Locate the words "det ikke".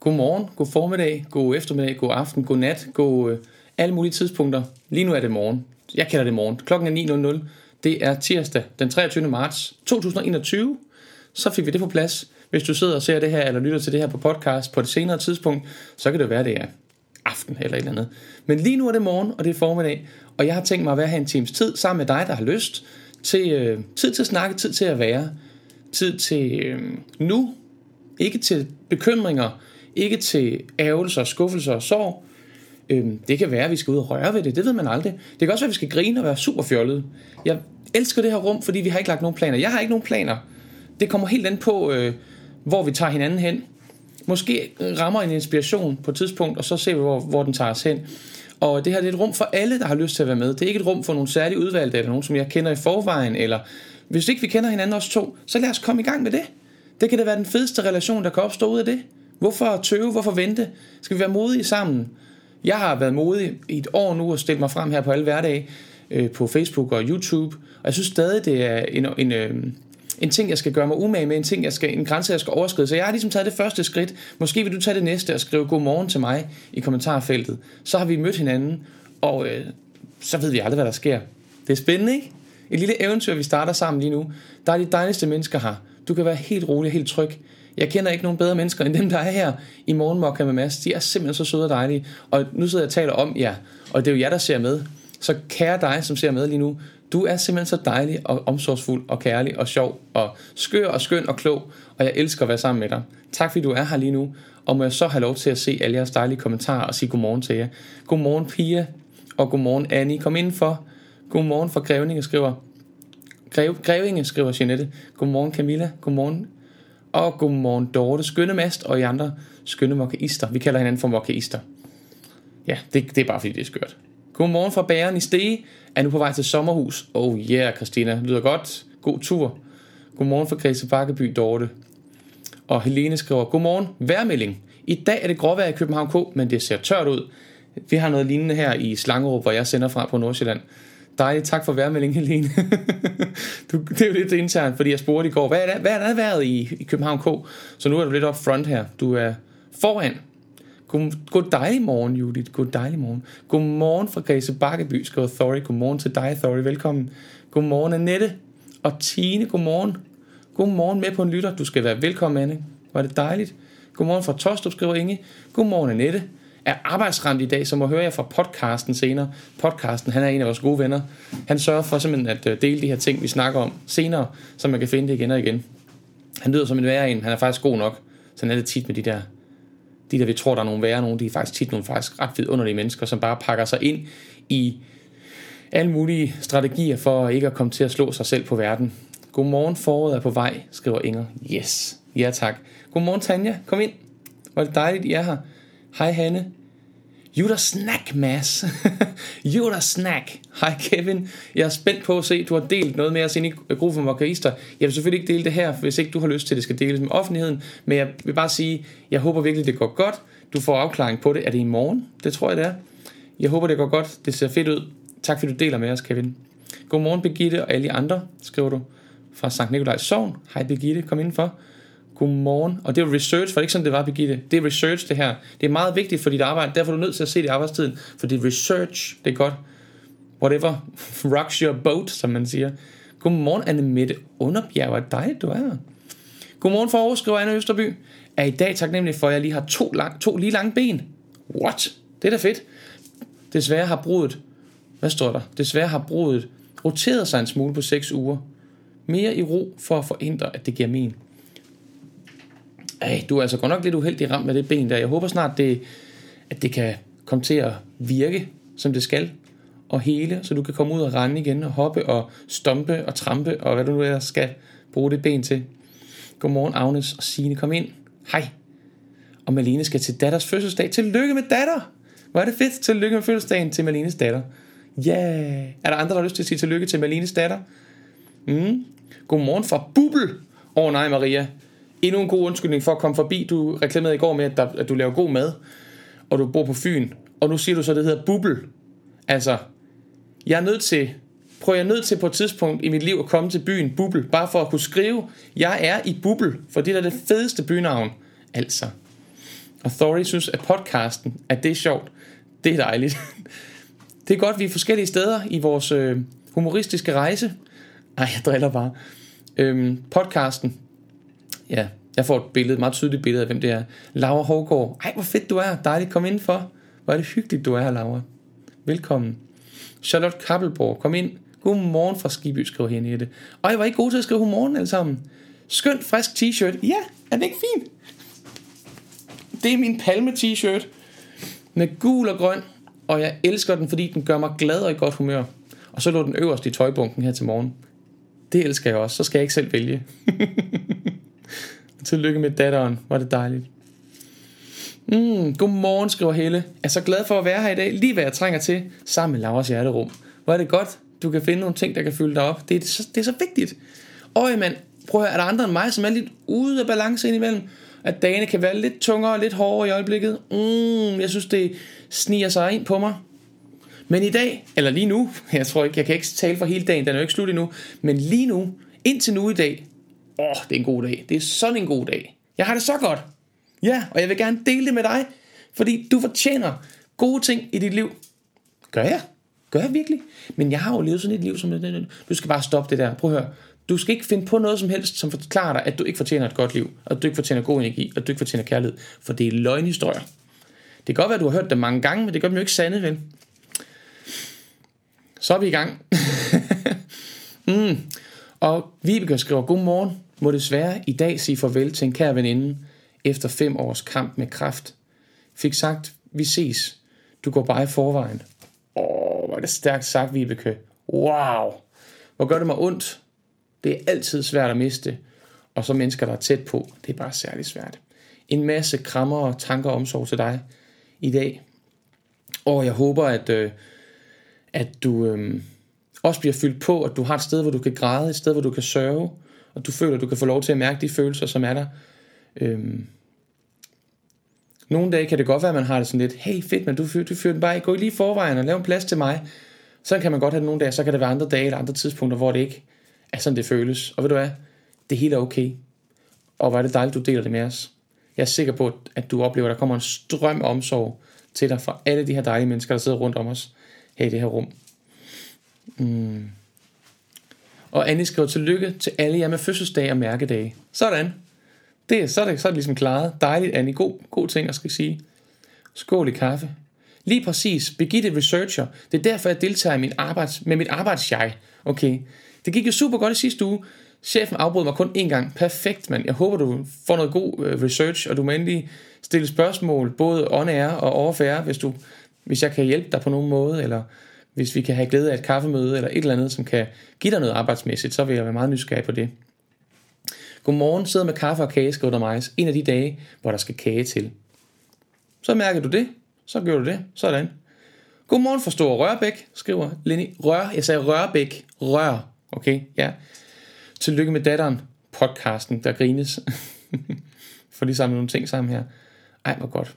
223.60-223.72, 327.36-327.56, 442.52-442.84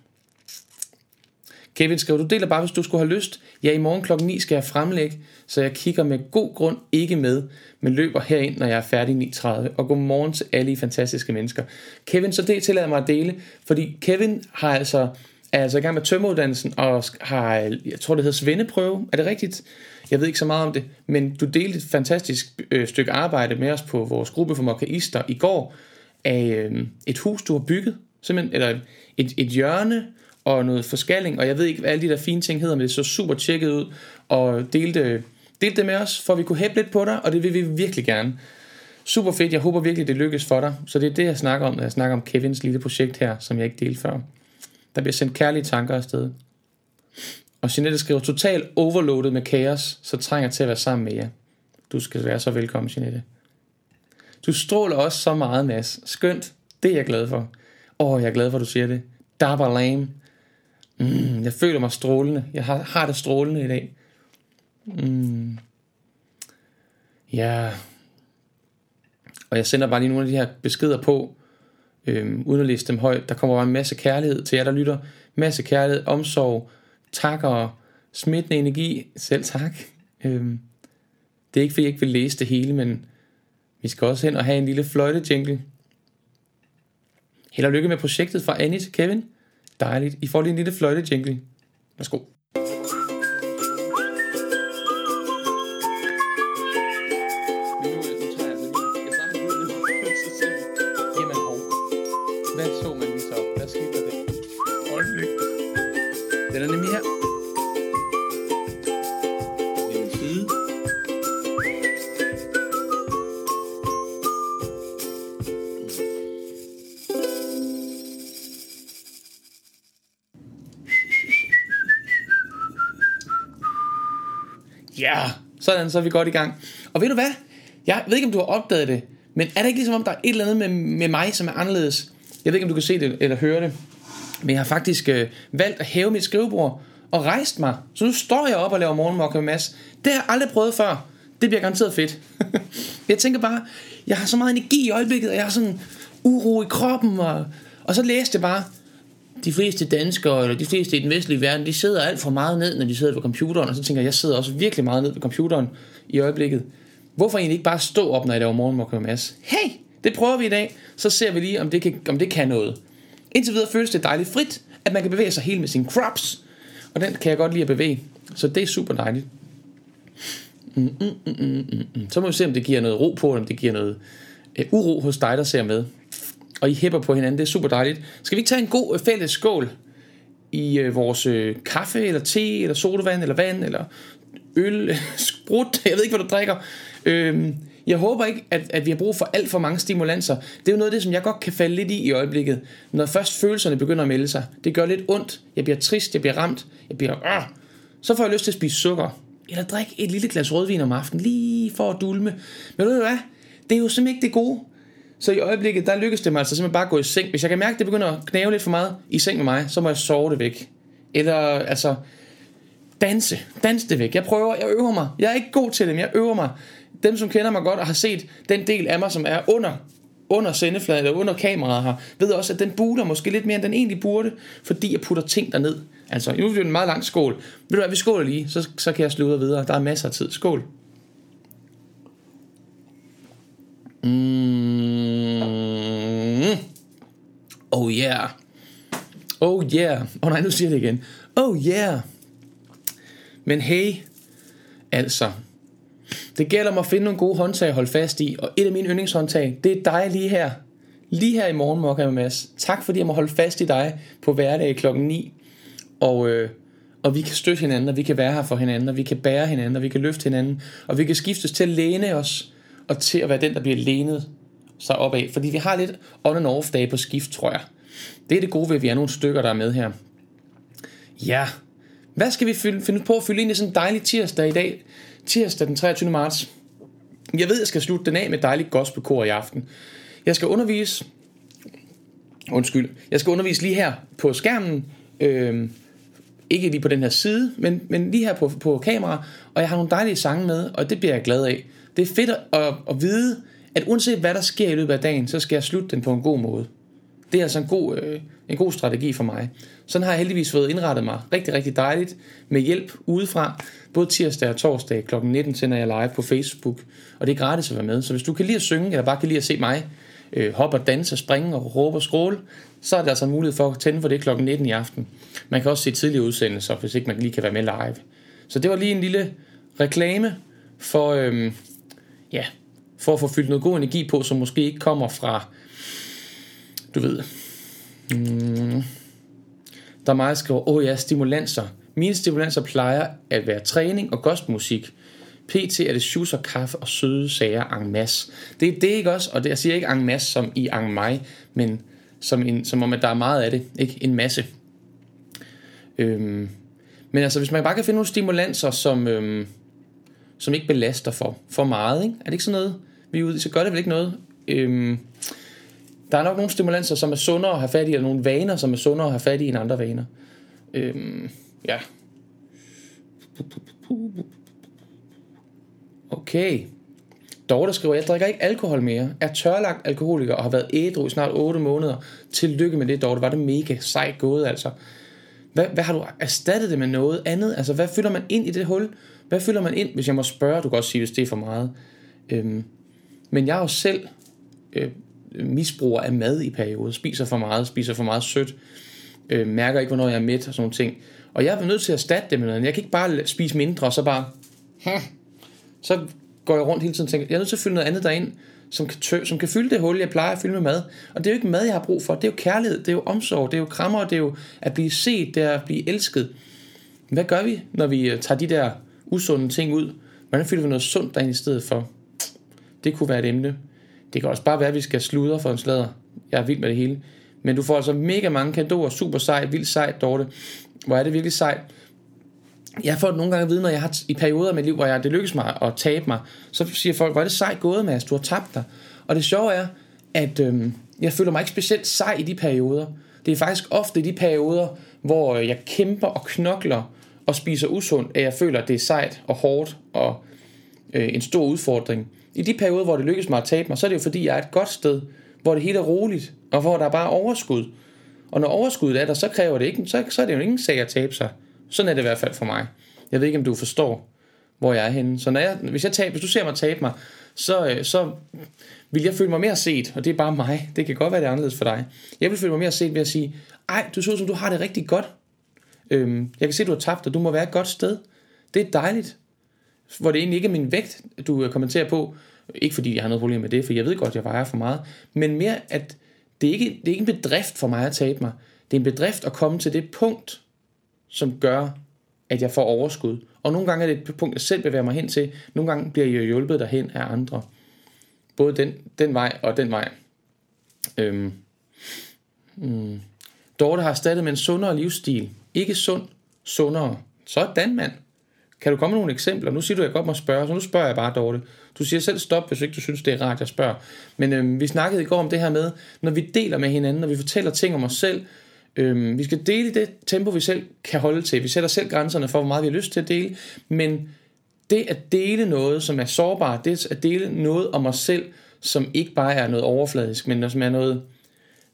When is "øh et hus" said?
26.71-27.42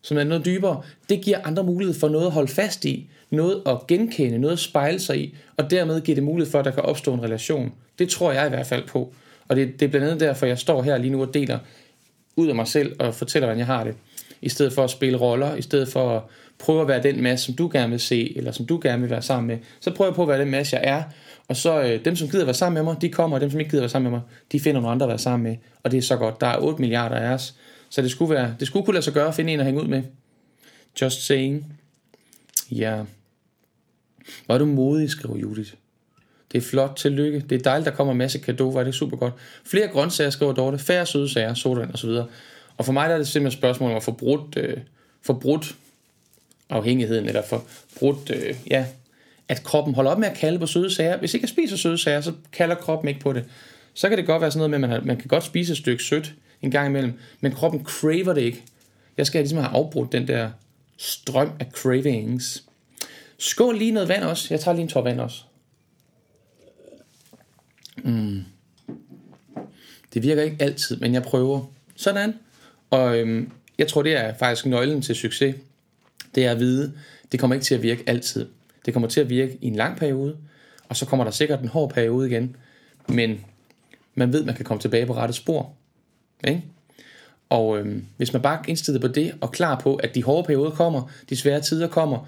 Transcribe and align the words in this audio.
som 0.02 0.18
er 0.18 0.24
noget 0.24 0.46
dybere, 0.46 0.82
det 1.10 1.22
giver 1.22 1.40
andre 1.44 1.64
mulighed 1.64 1.96
for 1.96 2.10
noget 2.10 2.26
at 2.26 2.32
holde 2.32 2.52
fast 2.52 2.86
i, 2.86 3.10
noget 3.30 3.62
at 3.66 3.88
genkende, 3.88 4.40
noget 4.40 4.54
at 4.54 4.60
spejle 4.60 5.00
sig 5.00 5.20
i, 5.20 5.36
og 5.58 5.72
dermed 5.72 6.02
give 6.02 6.16
det 6.16 6.24
mulighed 6.24 6.52
for, 6.52 6.60
at 6.60 6.66
der 6.66 6.72
kan 6.72 6.84
opstå 6.84 7.14
en 7.14 7.24
relation. 7.24 7.74
Det 8.00 8.10
tror 8.10 8.32
jeg 8.32 8.46
i 8.46 8.50
hvert 8.50 8.68
fald 8.68 8.88
på. 8.88 9.14
Og 9.48 9.56
det, 9.56 9.80
det 9.80 9.86
er 9.86 9.90
blandt 9.90 10.08
andet 10.08 10.20
derfor, 10.20 10.46
jeg 10.46 10.60
står 10.60 10.82
her 10.82 10.98
lige 10.98 11.12
nu 11.12 11.22
og 11.22 11.34
deler 11.34 11.60
ud 12.36 12.48
af 12.48 12.56
mig 12.56 12.68
selv 12.68 12.96
og 13.00 13.16
fortæller, 13.16 13.46
hvordan 13.46 13.60
jeg 13.60 13.68
har 13.68 13.84
det. 13.84 13.96
I 14.42 14.50
stedet 14.50 14.74
for 14.74 14.84
at 14.84 14.90
spille 14.90 15.18
roller, 15.18 15.56
i 15.56 15.62
stedet 15.62 15.88
for 15.88 16.18
at 16.18 16.22
prøve 16.60 16.82
at 16.82 16.88
være 16.88 17.04
den 17.04 17.24
masse, 17.24 17.46
som 17.46 17.56
du 17.56 17.70
gerne 17.74 17.90
vil 17.90 18.00
se, 18.00 18.38
eller 18.38 18.52
som 18.52 18.66
du 18.66 18.80
gerne 18.84 19.02
vil 19.02 19.10
være 19.10 19.22
sammen 19.22 19.48
med, 19.48 19.58
så 19.80 19.92
prøver 19.92 20.12
jeg 20.12 20.16
på 20.16 20.22
at 20.22 20.28
være 20.28 20.40
den 20.40 20.52
masse, 20.52 20.76
jeg 20.76 20.90
er. 20.90 21.04
Og 21.48 21.56
så 21.56 21.82
øh, 21.84 22.06
dem, 22.06 22.16
som 22.16 22.30
gider 22.30 22.46
være 22.46 22.54
sammen 22.54 22.74
med 22.74 22.94
mig, 22.94 23.02
de 23.02 23.10
kommer, 23.10 23.38
og 23.38 23.42
dem, 23.42 23.52
som 23.52 23.60
ikke 23.60 23.70
gider 23.70 23.82
være 23.82 23.90
sammen 23.90 24.12
med 24.12 24.20
mig, 24.20 24.28
de 24.52 24.60
finder 24.60 24.82
nogle 24.82 24.92
andre 24.92 25.04
at 25.04 25.10
være 25.10 25.18
sammen 25.18 25.50
med. 25.50 25.58
Og 25.84 25.92
det 25.92 25.98
er 25.98 26.02
så 26.02 26.16
godt. 26.16 26.42
Der 26.42 26.48
er 26.48 26.58
8 26.60 26.82
milliarder 26.82 27.16
af 27.16 27.34
os. 27.34 27.56
Så 27.90 28.02
det 28.02 28.12
skulle, 28.12 28.36
være, 28.36 28.56
det 28.60 28.68
skulle 28.68 28.86
kunne 28.86 28.94
lade 28.94 29.04
sig 29.04 29.14
gøre 29.14 29.28
at 29.28 29.36
finde 29.36 29.54
en 29.54 29.60
at 29.60 29.66
hænge 29.66 29.82
ud 29.82 29.88
med. 29.88 30.04
Just 31.02 31.26
saying. 31.26 31.74
Ja. 32.72 33.02
Hvor 34.46 34.56
er 34.56 34.60
du 34.60 34.66
modig, 34.66 35.10
skriver 35.10 35.38
Judith. 35.38 35.74
Det 36.52 36.58
er 36.58 36.62
flot, 36.62 36.96
tillykke. 36.96 37.40
Det 37.50 37.56
er 37.56 37.60
dejligt, 37.64 37.86
der 37.86 37.96
kommer 37.96 38.12
en 38.12 38.18
masse 38.18 38.40
var 38.48 38.84
det 38.84 38.88
er 38.88 38.92
super 38.92 39.18
godt. 39.18 39.34
Flere 39.66 39.88
grøntsager, 39.88 40.30
skriver 40.30 40.54
Dorte. 40.54 40.78
Færre 40.78 41.06
søde 41.06 41.30
sager, 41.30 41.54
sodavand 41.54 41.94
osv. 41.94 42.10
Og 42.78 42.86
for 42.86 42.92
mig 42.92 43.10
der 43.10 43.16
er 43.16 43.18
det 43.18 43.28
simpelthen 43.28 43.58
et 43.58 43.60
spørgsmål 43.60 43.90
om 43.90 43.96
at 43.98 44.04
få 44.04 44.12
brudt, 44.12 44.58
øh, 44.58 44.78
få 45.22 45.34
brudt 45.34 45.76
afhængigheden, 46.70 47.26
eller 47.26 47.42
få 47.50 47.62
brudt, 48.00 48.32
øh, 48.36 48.56
ja, 48.70 48.86
at 49.48 49.64
kroppen 49.64 49.96
holder 49.96 50.12
op 50.12 50.20
med 50.20 50.28
at 50.28 50.38
kalde 50.38 50.60
på 50.60 50.66
søde 50.66 50.90
sager. 50.90 51.18
Hvis 51.18 51.34
ikke 51.34 51.44
jeg 51.44 51.50
spiser 51.50 51.76
søde 51.76 51.98
sager, 51.98 52.22
så 52.22 52.34
kalder 52.52 52.76
kroppen 52.76 53.08
ikke 53.08 53.20
på 53.20 53.34
det. 53.34 53.46
Så 53.94 54.10
kan 54.10 54.18
det 54.18 54.26
godt 54.26 54.42
være 54.42 54.52
sådan 54.52 54.70
noget 54.70 54.70
med, 54.70 54.78
at 54.78 54.82
man, 54.82 54.90
har, 54.90 55.08
man 55.08 55.18
kan 55.18 55.28
godt 55.28 55.44
spise 55.44 55.72
et 55.72 55.78
stykke 55.78 56.04
sødt 56.04 56.34
en 56.62 56.72
gang 56.72 56.88
imellem, 56.88 57.14
men 57.42 57.52
kroppen 57.52 57.86
craver 57.86 58.34
det 58.34 58.42
ikke. 58.42 58.64
Jeg 59.18 59.28
skal 59.28 59.42
ligesom 59.42 59.58
have 59.58 59.70
afbrudt 59.70 60.12
den 60.12 60.28
der 60.28 60.50
strøm 60.98 61.52
af 61.60 61.66
cravings. 61.72 62.64
Skål 63.38 63.78
lige 63.78 63.92
noget 63.92 64.10
vand 64.10 64.24
også. 64.24 64.48
Jeg 64.50 64.60
tager 64.60 64.76
lige 64.76 64.84
en 64.84 64.90
tår 64.90 65.02
vand 65.02 65.22
også. 65.22 65.44
Mm. 68.04 68.44
Det 70.14 70.24
virker 70.24 70.44
ikke 70.44 70.58
altid, 70.60 70.98
men 70.98 71.14
jeg 71.14 71.24
prøver. 71.24 71.66
Sådan. 71.96 72.34
Og 72.90 73.20
øhm, 73.20 73.52
jeg 73.78 73.88
tror, 73.88 74.02
det 74.02 74.16
er 74.16 74.34
faktisk 74.34 74.66
nøglen 74.66 75.02
til 75.02 75.16
succes. 75.16 75.56
Det 76.36 76.46
er 76.46 76.52
at 76.52 76.60
vide, 76.60 76.94
det 77.32 77.40
kommer 77.40 77.54
ikke 77.54 77.66
til 77.66 77.76
at 77.76 77.84
virke 77.84 78.04
altid. 78.08 78.48
Det 78.86 78.94
kommer 78.94 79.10
til 79.10 79.22
at 79.22 79.30
virke 79.30 79.58
i 79.62 79.68
en 79.68 79.76
lang 79.76 79.98
periode, 79.98 80.38
og 80.90 80.96
så 80.96 81.06
kommer 81.06 81.24
der 81.24 81.32
sikkert 81.32 81.62
en 81.62 81.68
hård 81.68 81.90
periode 81.90 82.30
igen. 82.30 82.56
Men 83.10 83.46
man 84.16 84.34
ved, 84.34 84.44
man 84.44 84.56
kan 84.56 84.66
komme 84.66 84.82
tilbage 84.82 85.06
på 85.06 85.16
rette 85.16 85.34
spor. 85.34 85.74
Ikke? 86.48 86.64
Og 87.50 87.80
øhm, 87.80 88.06
hvis 88.18 88.34
man 88.34 88.42
bare 88.42 88.60
er 88.60 88.64
indstillet 88.68 89.02
på 89.02 89.08
det, 89.08 89.34
og 89.42 89.52
klar 89.52 89.80
på, 89.80 89.96
at 89.96 90.16
de 90.16 90.24
hårde 90.24 90.44
perioder 90.44 90.72
kommer, 90.72 91.12
de 91.30 91.36
svære 91.36 91.62
tider 91.62 91.88
kommer, 91.88 92.28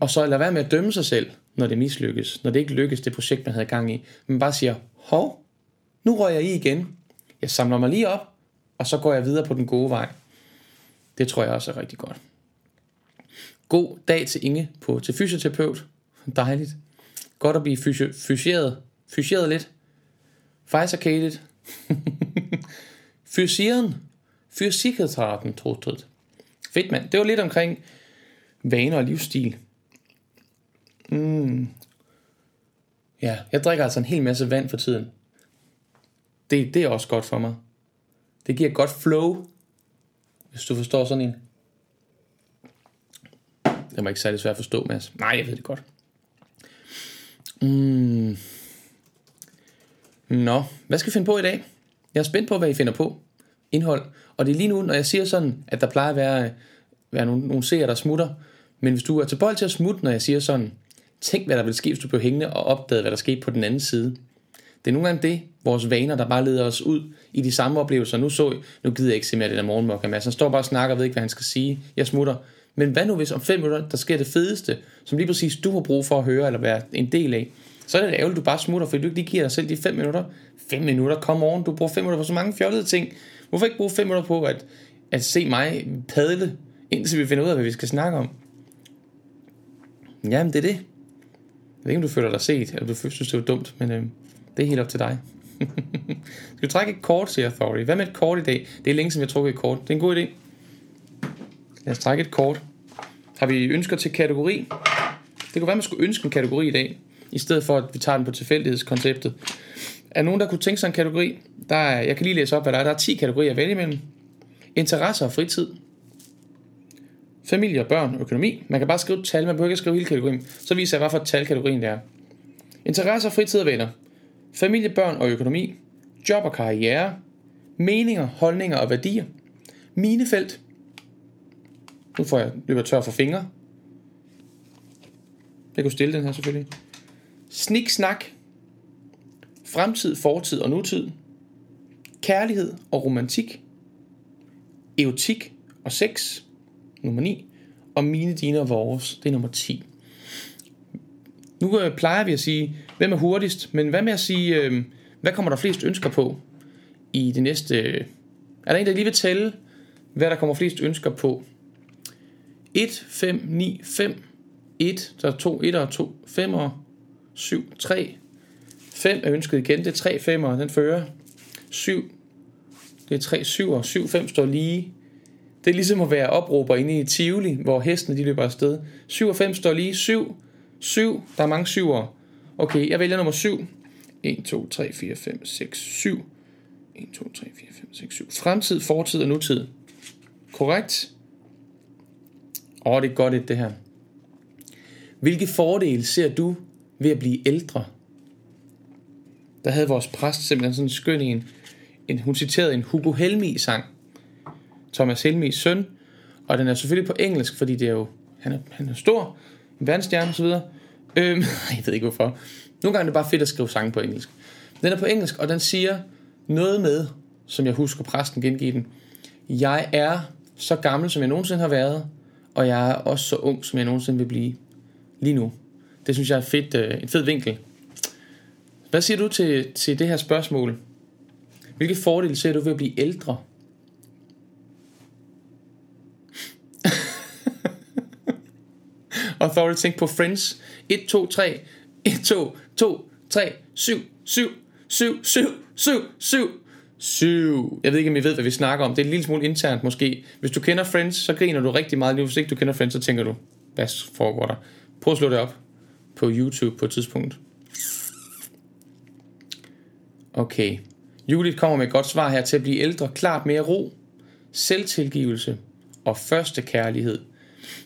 og 0.00 0.10
så 0.10 0.26
lade 0.26 0.40
være 0.40 0.52
med 0.52 0.64
at 0.64 0.70
dømme 0.70 0.92
sig 0.92 1.04
selv, 1.04 1.30
når 1.56 1.66
det 1.66 1.78
mislykkes, 1.78 2.44
når 2.44 2.50
det 2.50 2.60
ikke 2.60 2.74
lykkes, 2.74 3.00
det 3.00 3.12
projekt, 3.12 3.46
man 3.46 3.52
havde 3.52 3.66
gang 3.66 3.94
i. 3.94 4.04
Men 4.26 4.38
bare 4.38 4.52
siger, 4.52 4.74
hov, 4.96 5.44
nu 6.04 6.16
rører 6.16 6.30
jeg 6.30 6.42
i 6.42 6.54
igen. 6.54 6.96
Jeg 7.42 7.50
samler 7.50 7.78
mig 7.78 7.90
lige 7.90 8.08
op, 8.08 8.28
og 8.78 8.86
så 8.86 8.98
går 8.98 9.14
jeg 9.14 9.24
videre 9.24 9.46
på 9.46 9.54
den 9.54 9.66
gode 9.66 9.90
vej. 9.90 10.08
Det 11.18 11.28
tror 11.28 11.42
jeg 11.42 11.52
også 11.52 11.70
er 11.70 11.76
rigtig 11.76 11.98
godt. 11.98 12.16
God 13.68 13.98
dag 14.08 14.26
til 14.26 14.44
Inge 14.44 14.70
på, 14.80 15.00
til 15.00 15.14
fysioterapeut. 15.14 15.84
Dejligt. 16.36 16.70
Godt 17.38 17.56
at 17.56 17.62
blive 17.62 17.76
fysieret. 18.12 18.78
Fysieret 19.08 19.48
lidt. 19.48 19.70
Fejserkatet. 20.66 21.42
Fysieren. 23.34 23.94
Fysikkertraten, 24.50 25.54
trodt. 25.54 26.06
Fedt 26.72 26.90
mand. 26.90 27.10
Det 27.10 27.20
var 27.20 27.26
lidt 27.26 27.40
omkring 27.40 27.84
vaner 28.62 28.96
og 28.96 29.04
livsstil. 29.04 29.56
Mm. 31.08 31.68
Ja, 33.22 33.38
jeg 33.52 33.64
drikker 33.64 33.84
altså 33.84 34.00
en 34.00 34.04
hel 34.04 34.22
masse 34.22 34.50
vand 34.50 34.68
for 34.68 34.76
tiden. 34.76 35.10
Det, 36.50 36.74
det 36.74 36.82
er 36.82 36.88
også 36.88 37.08
godt 37.08 37.24
for 37.24 37.38
mig. 37.38 37.54
Det 38.46 38.56
giver 38.56 38.70
godt 38.70 38.90
flow, 38.90 39.46
hvis 40.50 40.64
du 40.64 40.74
forstår 40.74 41.04
sådan 41.04 41.24
en. 41.24 41.34
Det 43.64 44.04
var 44.04 44.08
ikke 44.08 44.20
særlig 44.20 44.40
svært 44.40 44.52
at 44.52 44.56
forstå, 44.56 44.84
Mads. 44.84 45.12
Nej, 45.18 45.34
jeg 45.38 45.46
ved 45.46 45.56
det 45.56 45.64
godt. 45.64 45.82
Mm. 47.62 48.36
Nå, 50.28 50.62
hvad 50.86 50.98
skal 50.98 51.10
vi 51.10 51.12
finde 51.12 51.26
på 51.26 51.38
i 51.38 51.42
dag? 51.42 51.64
Jeg 52.14 52.20
er 52.20 52.24
spændt 52.24 52.48
på, 52.48 52.58
hvad 52.58 52.68
I 52.68 52.74
finder 52.74 52.92
på. 52.92 53.20
Indhold. 53.72 54.02
Og 54.36 54.46
det 54.46 54.52
er 54.52 54.56
lige 54.56 54.68
nu, 54.68 54.82
når 54.82 54.94
jeg 54.94 55.06
siger 55.06 55.24
sådan, 55.24 55.64
at 55.68 55.80
der 55.80 55.90
plejer 55.90 56.10
at 56.10 56.16
være, 56.16 56.50
være 57.10 57.26
nogle, 57.26 57.46
nogle 57.46 57.62
seere, 57.62 57.86
der 57.86 57.94
smutter. 57.94 58.28
Men 58.80 58.92
hvis 58.92 59.02
du 59.02 59.18
er 59.18 59.24
tilbøjelig 59.24 59.58
til 59.58 59.64
at 59.64 59.70
smutte, 59.70 60.04
når 60.04 60.10
jeg 60.10 60.22
siger 60.22 60.40
sådan, 60.40 60.72
tænk 61.24 61.46
hvad 61.46 61.56
der 61.56 61.62
ville 61.62 61.76
ske, 61.76 61.90
hvis 61.90 61.98
du 61.98 62.08
blev 62.08 62.20
hængende 62.20 62.52
og 62.52 62.64
opdagede, 62.64 63.02
hvad 63.02 63.10
der 63.10 63.16
skete 63.16 63.40
på 63.40 63.50
den 63.50 63.64
anden 63.64 63.80
side. 63.80 64.16
Det 64.84 64.90
er 64.90 64.92
nogle 64.92 65.08
gange 65.08 65.28
det, 65.28 65.40
vores 65.64 65.90
vaner, 65.90 66.16
der 66.16 66.28
bare 66.28 66.44
leder 66.44 66.64
os 66.64 66.82
ud 66.82 67.02
i 67.32 67.42
de 67.42 67.52
samme 67.52 67.80
oplevelser. 67.80 68.18
Nu 68.18 68.28
så 68.28 68.54
nu 68.84 68.90
gider 68.90 69.10
jeg 69.10 69.14
ikke 69.14 69.26
se 69.26 69.36
mere 69.36 69.48
det 69.48 69.56
der 69.56 69.62
morgenmok. 69.62 70.08
Mads. 70.08 70.24
han 70.24 70.32
står 70.32 70.48
bare 70.48 70.60
og 70.60 70.64
snakker 70.64 70.96
ved 70.96 71.04
ikke, 71.04 71.14
hvad 71.14 71.22
han 71.22 71.28
skal 71.28 71.44
sige. 71.44 71.80
Jeg 71.96 72.06
smutter. 72.06 72.34
Men 72.76 72.90
hvad 72.90 73.06
nu 73.06 73.16
hvis 73.16 73.32
om 73.32 73.40
5 73.40 73.60
minutter, 73.60 73.88
der 73.88 73.96
sker 73.96 74.16
det 74.16 74.26
fedeste, 74.26 74.76
som 75.04 75.18
lige 75.18 75.26
præcis 75.26 75.56
du 75.56 75.70
har 75.70 75.80
brug 75.80 76.06
for 76.06 76.18
at 76.18 76.24
høre 76.24 76.46
eller 76.46 76.60
være 76.60 76.80
en 76.92 77.12
del 77.12 77.34
af, 77.34 77.52
så 77.86 77.98
er 77.98 78.06
det 78.06 78.14
ærgerligt, 78.14 78.36
du 78.36 78.42
bare 78.42 78.58
smutter, 78.58 78.86
fordi 78.86 79.02
du 79.02 79.06
ikke 79.06 79.16
lige 79.16 79.26
giver 79.26 79.42
dig 79.42 79.50
selv 79.50 79.68
de 79.68 79.76
5 79.76 79.94
minutter. 79.94 80.24
5 80.70 80.82
minutter, 80.82 81.20
kom 81.20 81.42
on, 81.42 81.64
du 81.64 81.72
bruger 81.72 81.92
5 81.92 82.04
minutter 82.04 82.22
på 82.22 82.26
så 82.26 82.32
mange 82.32 82.52
fjollede 82.52 82.84
ting. 82.84 83.08
Hvorfor 83.48 83.66
ikke 83.66 83.76
bruge 83.76 83.90
5 83.90 84.06
minutter 84.06 84.26
på 84.26 84.42
at, 84.42 84.64
at 85.10 85.24
se 85.24 85.48
mig 85.48 85.88
padle, 86.08 86.56
indtil 86.90 87.18
vi 87.18 87.26
finder 87.26 87.44
ud 87.44 87.48
af, 87.48 87.54
hvad 87.54 87.64
vi 87.64 87.72
skal 87.72 87.88
snakke 87.88 88.18
om? 88.18 88.28
Jamen, 90.24 90.52
det 90.52 90.64
er 90.64 90.72
det. 90.72 90.78
Jeg 91.84 91.88
ved 91.88 91.92
ikke, 91.92 91.98
om 91.98 92.08
du 92.08 92.14
føler 92.14 92.30
dig 92.30 92.40
set, 92.40 92.74
eller 92.74 92.86
du 92.86 92.94
synes, 92.94 93.30
det 93.30 93.34
var 93.34 93.44
dumt, 93.44 93.74
men 93.78 93.90
øh, 93.90 94.02
det 94.56 94.62
er 94.62 94.66
helt 94.66 94.80
op 94.80 94.88
til 94.88 94.98
dig. 94.98 95.18
skal 96.56 96.68
du 96.68 96.72
trække 96.72 96.92
et 96.92 97.02
kort, 97.02 97.32
siger 97.32 97.50
Authority. 97.50 97.84
Hvad 97.84 97.96
med 97.96 98.06
et 98.06 98.12
kort 98.12 98.38
i 98.38 98.42
dag? 98.42 98.66
Det 98.84 98.90
er 98.90 98.94
længe 98.94 99.10
siden, 99.10 99.20
jeg 99.20 99.26
har 99.26 99.32
trukket 99.32 99.50
et 99.50 99.58
kort. 99.58 99.78
Det 99.82 99.90
er 99.90 99.94
en 99.94 100.00
god 100.00 100.16
idé. 100.16 100.28
Lad 101.84 101.92
os 101.92 101.98
trække 101.98 102.20
et 102.20 102.30
kort. 102.30 102.62
Har 103.38 103.46
vi 103.46 103.64
ønsker 103.64 103.96
til 103.96 104.12
kategori? 104.12 104.68
Det 105.54 105.60
kunne 105.60 105.66
være, 105.66 105.76
man 105.76 105.82
skulle 105.82 106.04
ønske 106.04 106.24
en 106.24 106.30
kategori 106.30 106.68
i 106.68 106.70
dag, 106.70 106.98
i 107.32 107.38
stedet 107.38 107.64
for, 107.64 107.78
at 107.78 107.84
vi 107.92 107.98
tager 107.98 108.16
den 108.16 108.26
på 108.26 108.32
tilfældighedskonceptet. 108.32 109.34
Er 110.10 110.22
nogen, 110.22 110.40
der 110.40 110.48
kunne 110.48 110.58
tænke 110.58 110.80
sig 110.80 110.86
en 110.86 110.92
kategori? 110.92 111.38
Der 111.68 111.76
er, 111.76 112.02
jeg 112.02 112.16
kan 112.16 112.24
lige 112.24 112.36
læse 112.36 112.56
op, 112.56 112.62
hvad 112.62 112.72
der 112.72 112.78
er. 112.78 112.84
Der 112.84 112.90
er 112.90 112.96
10 112.96 113.14
kategorier 113.14 113.50
at 113.50 113.56
vælge 113.56 113.72
imellem. 113.72 113.98
Interesser 114.76 115.26
og 115.26 115.32
fritid. 115.32 115.66
Familie 117.44 117.80
og 117.80 117.86
børn 117.86 118.16
økonomi. 118.20 118.62
Man 118.68 118.80
kan 118.80 118.86
bare 118.88 118.98
skrive 118.98 119.22
tal, 119.22 119.46
man 119.46 119.56
behøver 119.56 119.70
ikke 119.70 119.76
skrive 119.76 119.94
hele 119.94 120.06
kategorien. 120.06 120.46
Så 120.58 120.74
viser 120.74 120.96
jeg, 120.96 121.00
hvad 121.00 121.10
for 121.10 121.24
tal 121.24 121.46
kategorien 121.46 121.82
det 121.82 121.88
er. 121.88 121.98
Interesser, 122.84 123.30
fritid 123.30 123.60
og 123.60 123.66
venner. 123.66 123.88
Familie, 124.54 124.88
børn 124.88 125.16
og 125.16 125.28
økonomi. 125.28 125.74
Job 126.28 126.44
og 126.44 126.52
karriere. 126.52 127.16
Meninger, 127.76 128.26
holdninger 128.26 128.78
og 128.78 128.90
værdier. 128.90 129.24
Minefelt. 129.94 130.60
Nu 132.18 132.24
får 132.24 132.38
jeg 132.38 132.52
løber 132.66 132.82
tør 132.82 133.00
for 133.00 133.12
fingre. 133.12 133.48
Jeg 135.76 135.84
kunne 135.84 135.92
stille 135.92 136.14
den 136.14 136.24
her 136.24 136.32
selvfølgelig. 136.32 136.66
Snik 137.50 137.90
snak. 137.90 138.24
Fremtid, 139.64 140.16
fortid 140.16 140.60
og 140.60 140.70
nutid. 140.70 141.10
Kærlighed 142.22 142.74
og 142.90 143.04
romantik. 143.04 143.60
Eotik 144.98 145.52
og 145.84 145.92
sex. 145.92 146.42
Nummer 147.04 147.22
9. 147.22 147.44
Og 147.94 148.04
mine, 148.04 148.34
dine 148.34 148.60
og 148.60 148.68
vores. 148.68 149.20
Det 149.22 149.28
er 149.28 149.32
nummer 149.32 149.48
10. 149.48 149.82
Nu 151.60 151.80
øh, 151.80 151.96
plejer 151.96 152.24
vi 152.24 152.32
at 152.32 152.40
sige, 152.40 152.76
hvem 152.98 153.12
er 153.12 153.16
hurtigst, 153.16 153.74
men 153.74 153.88
hvad 153.88 154.02
med 154.02 154.12
at 154.12 154.20
sige, 154.20 154.62
øh, 154.62 154.82
hvad 155.20 155.32
kommer 155.32 155.50
der 155.50 155.56
flest 155.56 155.84
ønsker 155.84 156.10
på 156.10 156.36
i 157.12 157.32
det 157.32 157.42
næste... 157.42 157.80
Øh, 157.82 158.04
er 158.66 158.72
der 158.72 158.78
en, 158.78 158.86
der 158.86 158.94
lige 158.94 159.04
vil 159.04 159.12
tælle, 159.12 159.52
hvad 160.14 160.30
der 160.30 160.36
kommer 160.36 160.54
flest 160.54 160.80
ønsker 160.80 161.10
på? 161.10 161.42
1, 162.74 163.04
5, 163.08 163.42
9, 163.48 163.80
5, 163.84 164.22
1, 164.78 165.14
der 165.22 165.32
er 165.32 165.36
2 165.36 165.62
1 165.62 165.74
og 165.74 165.90
2 165.90 166.16
5 166.26 166.54
og 166.54 166.72
7, 167.34 167.76
3, 167.78 168.16
5 168.94 169.20
er 169.22 169.32
ønsket 169.32 169.58
igen, 169.58 169.78
det 169.78 169.86
er 169.86 169.92
3 169.92 170.18
5 170.18 170.44
og 170.44 170.58
den 170.58 170.70
fører. 170.70 171.04
7, 171.70 172.10
det 173.08 173.14
er 173.14 173.18
3 173.18 173.44
7 173.44 173.70
og 173.70 173.84
7 173.84 174.08
5 174.08 174.28
står 174.28 174.46
lige. 174.46 174.92
Det 175.64 175.70
er 175.70 175.74
ligesom 175.74 176.00
at 176.00 176.10
være 176.10 176.30
opråber 176.30 176.76
inde 176.76 177.00
i 177.00 177.04
Tivoli, 177.04 177.58
hvor 177.62 177.80
hestene 177.80 178.18
de 178.18 178.24
løber 178.24 178.42
afsted. 178.42 178.78
7 179.06 179.28
og 179.28 179.36
5 179.36 179.54
står 179.54 179.72
lige. 179.72 179.94
7, 179.94 180.36
7, 180.78 181.22
der 181.36 181.42
er 181.42 181.46
mange 181.46 181.66
syvere. 181.66 182.08
Okay, 182.58 182.90
jeg 182.90 182.98
vælger 182.98 183.16
nummer 183.16 183.32
7. 183.32 183.66
1, 184.22 184.44
2, 184.44 184.68
3, 184.68 184.92
4, 184.92 185.16
5, 185.16 185.44
6, 185.44 185.78
7. 185.78 186.24
1, 186.94 187.08
2, 187.14 187.32
3, 187.32 187.46
4, 187.56 187.68
5, 187.72 187.94
6, 187.94 188.14
7. 188.14 188.30
Fremtid, 188.30 188.80
fortid 188.80 189.22
og 189.22 189.28
nutid. 189.28 189.66
Korrekt? 190.52 191.10
Åh, 192.86 192.92
oh, 192.92 193.02
det 193.02 193.10
er 193.10 193.14
godt 193.14 193.34
et, 193.34 193.48
det 193.48 193.56
her. 193.56 193.70
Hvilke 195.20 195.46
fordele 195.46 196.04
ser 196.04 196.34
du 196.34 196.56
ved 196.98 197.10
at 197.10 197.18
blive 197.18 197.48
ældre? 197.48 197.84
Der 199.64 199.70
havde 199.70 199.88
vores 199.88 200.06
præst 200.06 200.48
simpelthen 200.48 200.74
sådan 200.74 200.84
en 200.84 200.90
skøn 200.90 201.20
en. 201.20 201.44
en 202.08 202.18
hun 202.18 202.34
citerede 202.34 202.74
en 202.74 202.82
Hugo 202.82 203.12
Helmi 203.12 203.58
sang. 203.58 203.84
Thomas 204.94 205.22
Helmis 205.22 205.54
søn. 205.54 205.86
Og 206.48 206.58
den 206.58 206.68
er 206.68 206.74
selvfølgelig 206.74 207.06
på 207.06 207.16
engelsk, 207.20 207.58
fordi 207.58 207.76
det 207.76 207.88
er 207.88 207.92
jo, 207.92 208.06
han 208.40 208.52
er, 208.52 208.58
han 208.70 208.88
er 208.88 208.94
stor, 208.94 209.36
en 209.80 209.86
verdensstjerne 209.86 210.30
osv. 210.30 210.44
Øhm, 211.16 211.44
jeg 211.76 211.82
ved 211.86 211.94
ikke 211.94 212.04
hvorfor. 212.04 212.36
Nogle 212.82 212.98
gange 212.98 213.00
er 213.00 213.04
det 213.04 213.14
bare 213.14 213.30
fedt 213.30 213.42
at 213.42 213.48
skrive 213.48 213.68
sange 213.68 213.92
på 213.92 214.00
engelsk. 214.00 214.28
Den 214.82 214.92
er 214.92 214.96
på 214.96 215.04
engelsk, 215.04 215.38
og 215.38 215.48
den 215.48 215.60
siger 215.60 215.98
noget 216.46 216.80
med, 216.80 217.06
som 217.46 217.66
jeg 217.66 217.74
husker 217.74 218.04
præsten 218.04 218.42
gengive 218.42 218.72
den. 218.72 218.86
Jeg 219.48 219.88
er 219.92 220.20
så 220.56 220.76
gammel, 220.76 221.10
som 221.10 221.20
jeg 221.20 221.28
nogensinde 221.28 221.60
har 221.60 221.68
været, 221.68 222.04
og 222.54 222.66
jeg 222.66 222.90
er 222.90 222.94
også 222.94 223.24
så 223.24 223.36
ung, 223.36 223.64
som 223.64 223.76
jeg 223.76 223.84
nogensinde 223.84 224.18
vil 224.18 224.26
blive 224.26 224.54
lige 225.20 225.34
nu. 225.34 225.52
Det 226.06 226.14
synes 226.14 226.30
jeg 226.30 226.36
er 226.36 226.42
fedt, 226.42 226.74
øh, 226.74 227.02
en 227.02 227.08
fed 227.08 227.22
vinkel. 227.22 227.58
Hvad 228.90 229.00
siger 229.00 229.18
du 229.18 229.28
til, 229.28 229.72
til 229.72 229.98
det 229.98 230.08
her 230.08 230.16
spørgsmål? 230.16 230.78
Hvilke 231.76 231.94
fordele 231.94 232.36
ser 232.36 232.52
du 232.52 232.60
ved 232.60 232.70
at 232.70 232.76
blive 232.76 233.00
ældre? 233.00 233.36
Authority 239.44 239.80
tænk 239.80 239.98
på 239.98 240.06
Friends. 240.06 240.62
1, 240.88 241.00
2, 241.08 241.26
3, 241.26 241.60
1, 242.04 242.12
2, 242.24 242.56
2, 242.76 243.10
3, 243.30 243.52
7, 243.74 243.98
7, 244.24 244.48
7, 244.88 245.24
7, 245.24 245.46
7, 245.76 245.90
7, 246.18 246.48
7. 246.98 247.80
Jeg 247.84 247.92
ved 247.92 247.98
ikke, 247.98 248.10
om 248.10 248.16
I 248.16 248.24
ved, 248.24 248.34
hvad 248.34 248.44
vi 248.44 248.50
snakker 248.50 248.84
om. 248.84 248.94
Det 248.94 249.02
er 249.02 249.04
en 249.04 249.10
lille 249.10 249.24
smule 249.24 249.44
internt 249.44 249.84
måske. 249.84 250.24
Hvis 250.40 250.50
du 250.50 250.60
kender 250.60 250.84
Friends, 250.84 251.16
så 251.16 251.34
griner 251.34 251.60
du 251.60 251.70
rigtig 251.70 251.98
meget. 251.98 252.16
Hvis 252.16 252.36
ikke 252.36 252.50
du 252.50 252.54
kender 252.54 252.74
Friends, 252.74 252.92
så 252.92 253.00
tænker 253.00 253.24
du, 253.24 253.34
hvad 253.74 253.88
foregår 254.14 254.46
der? 254.46 254.54
Prøv 255.00 255.12
at 255.12 255.18
slå 255.18 255.28
det 255.28 255.38
op 255.38 255.56
på 256.16 256.30
YouTube 256.30 256.76
på 256.76 256.84
et 256.84 256.90
tidspunkt. 256.90 257.38
Okay. 260.34 260.78
Judith 261.28 261.56
kommer 261.56 261.76
med 261.76 261.86
et 261.86 261.92
godt 261.92 262.06
svar 262.06 262.30
her 262.30 262.42
til 262.42 262.56
at 262.56 262.62
blive 262.62 262.78
ældre. 262.78 263.08
Klart 263.14 263.46
mere 263.46 263.60
ro, 263.60 263.92
selvtilgivelse 264.52 265.56
og 266.04 266.16
første 266.16 266.62
kærlighed. 266.62 267.18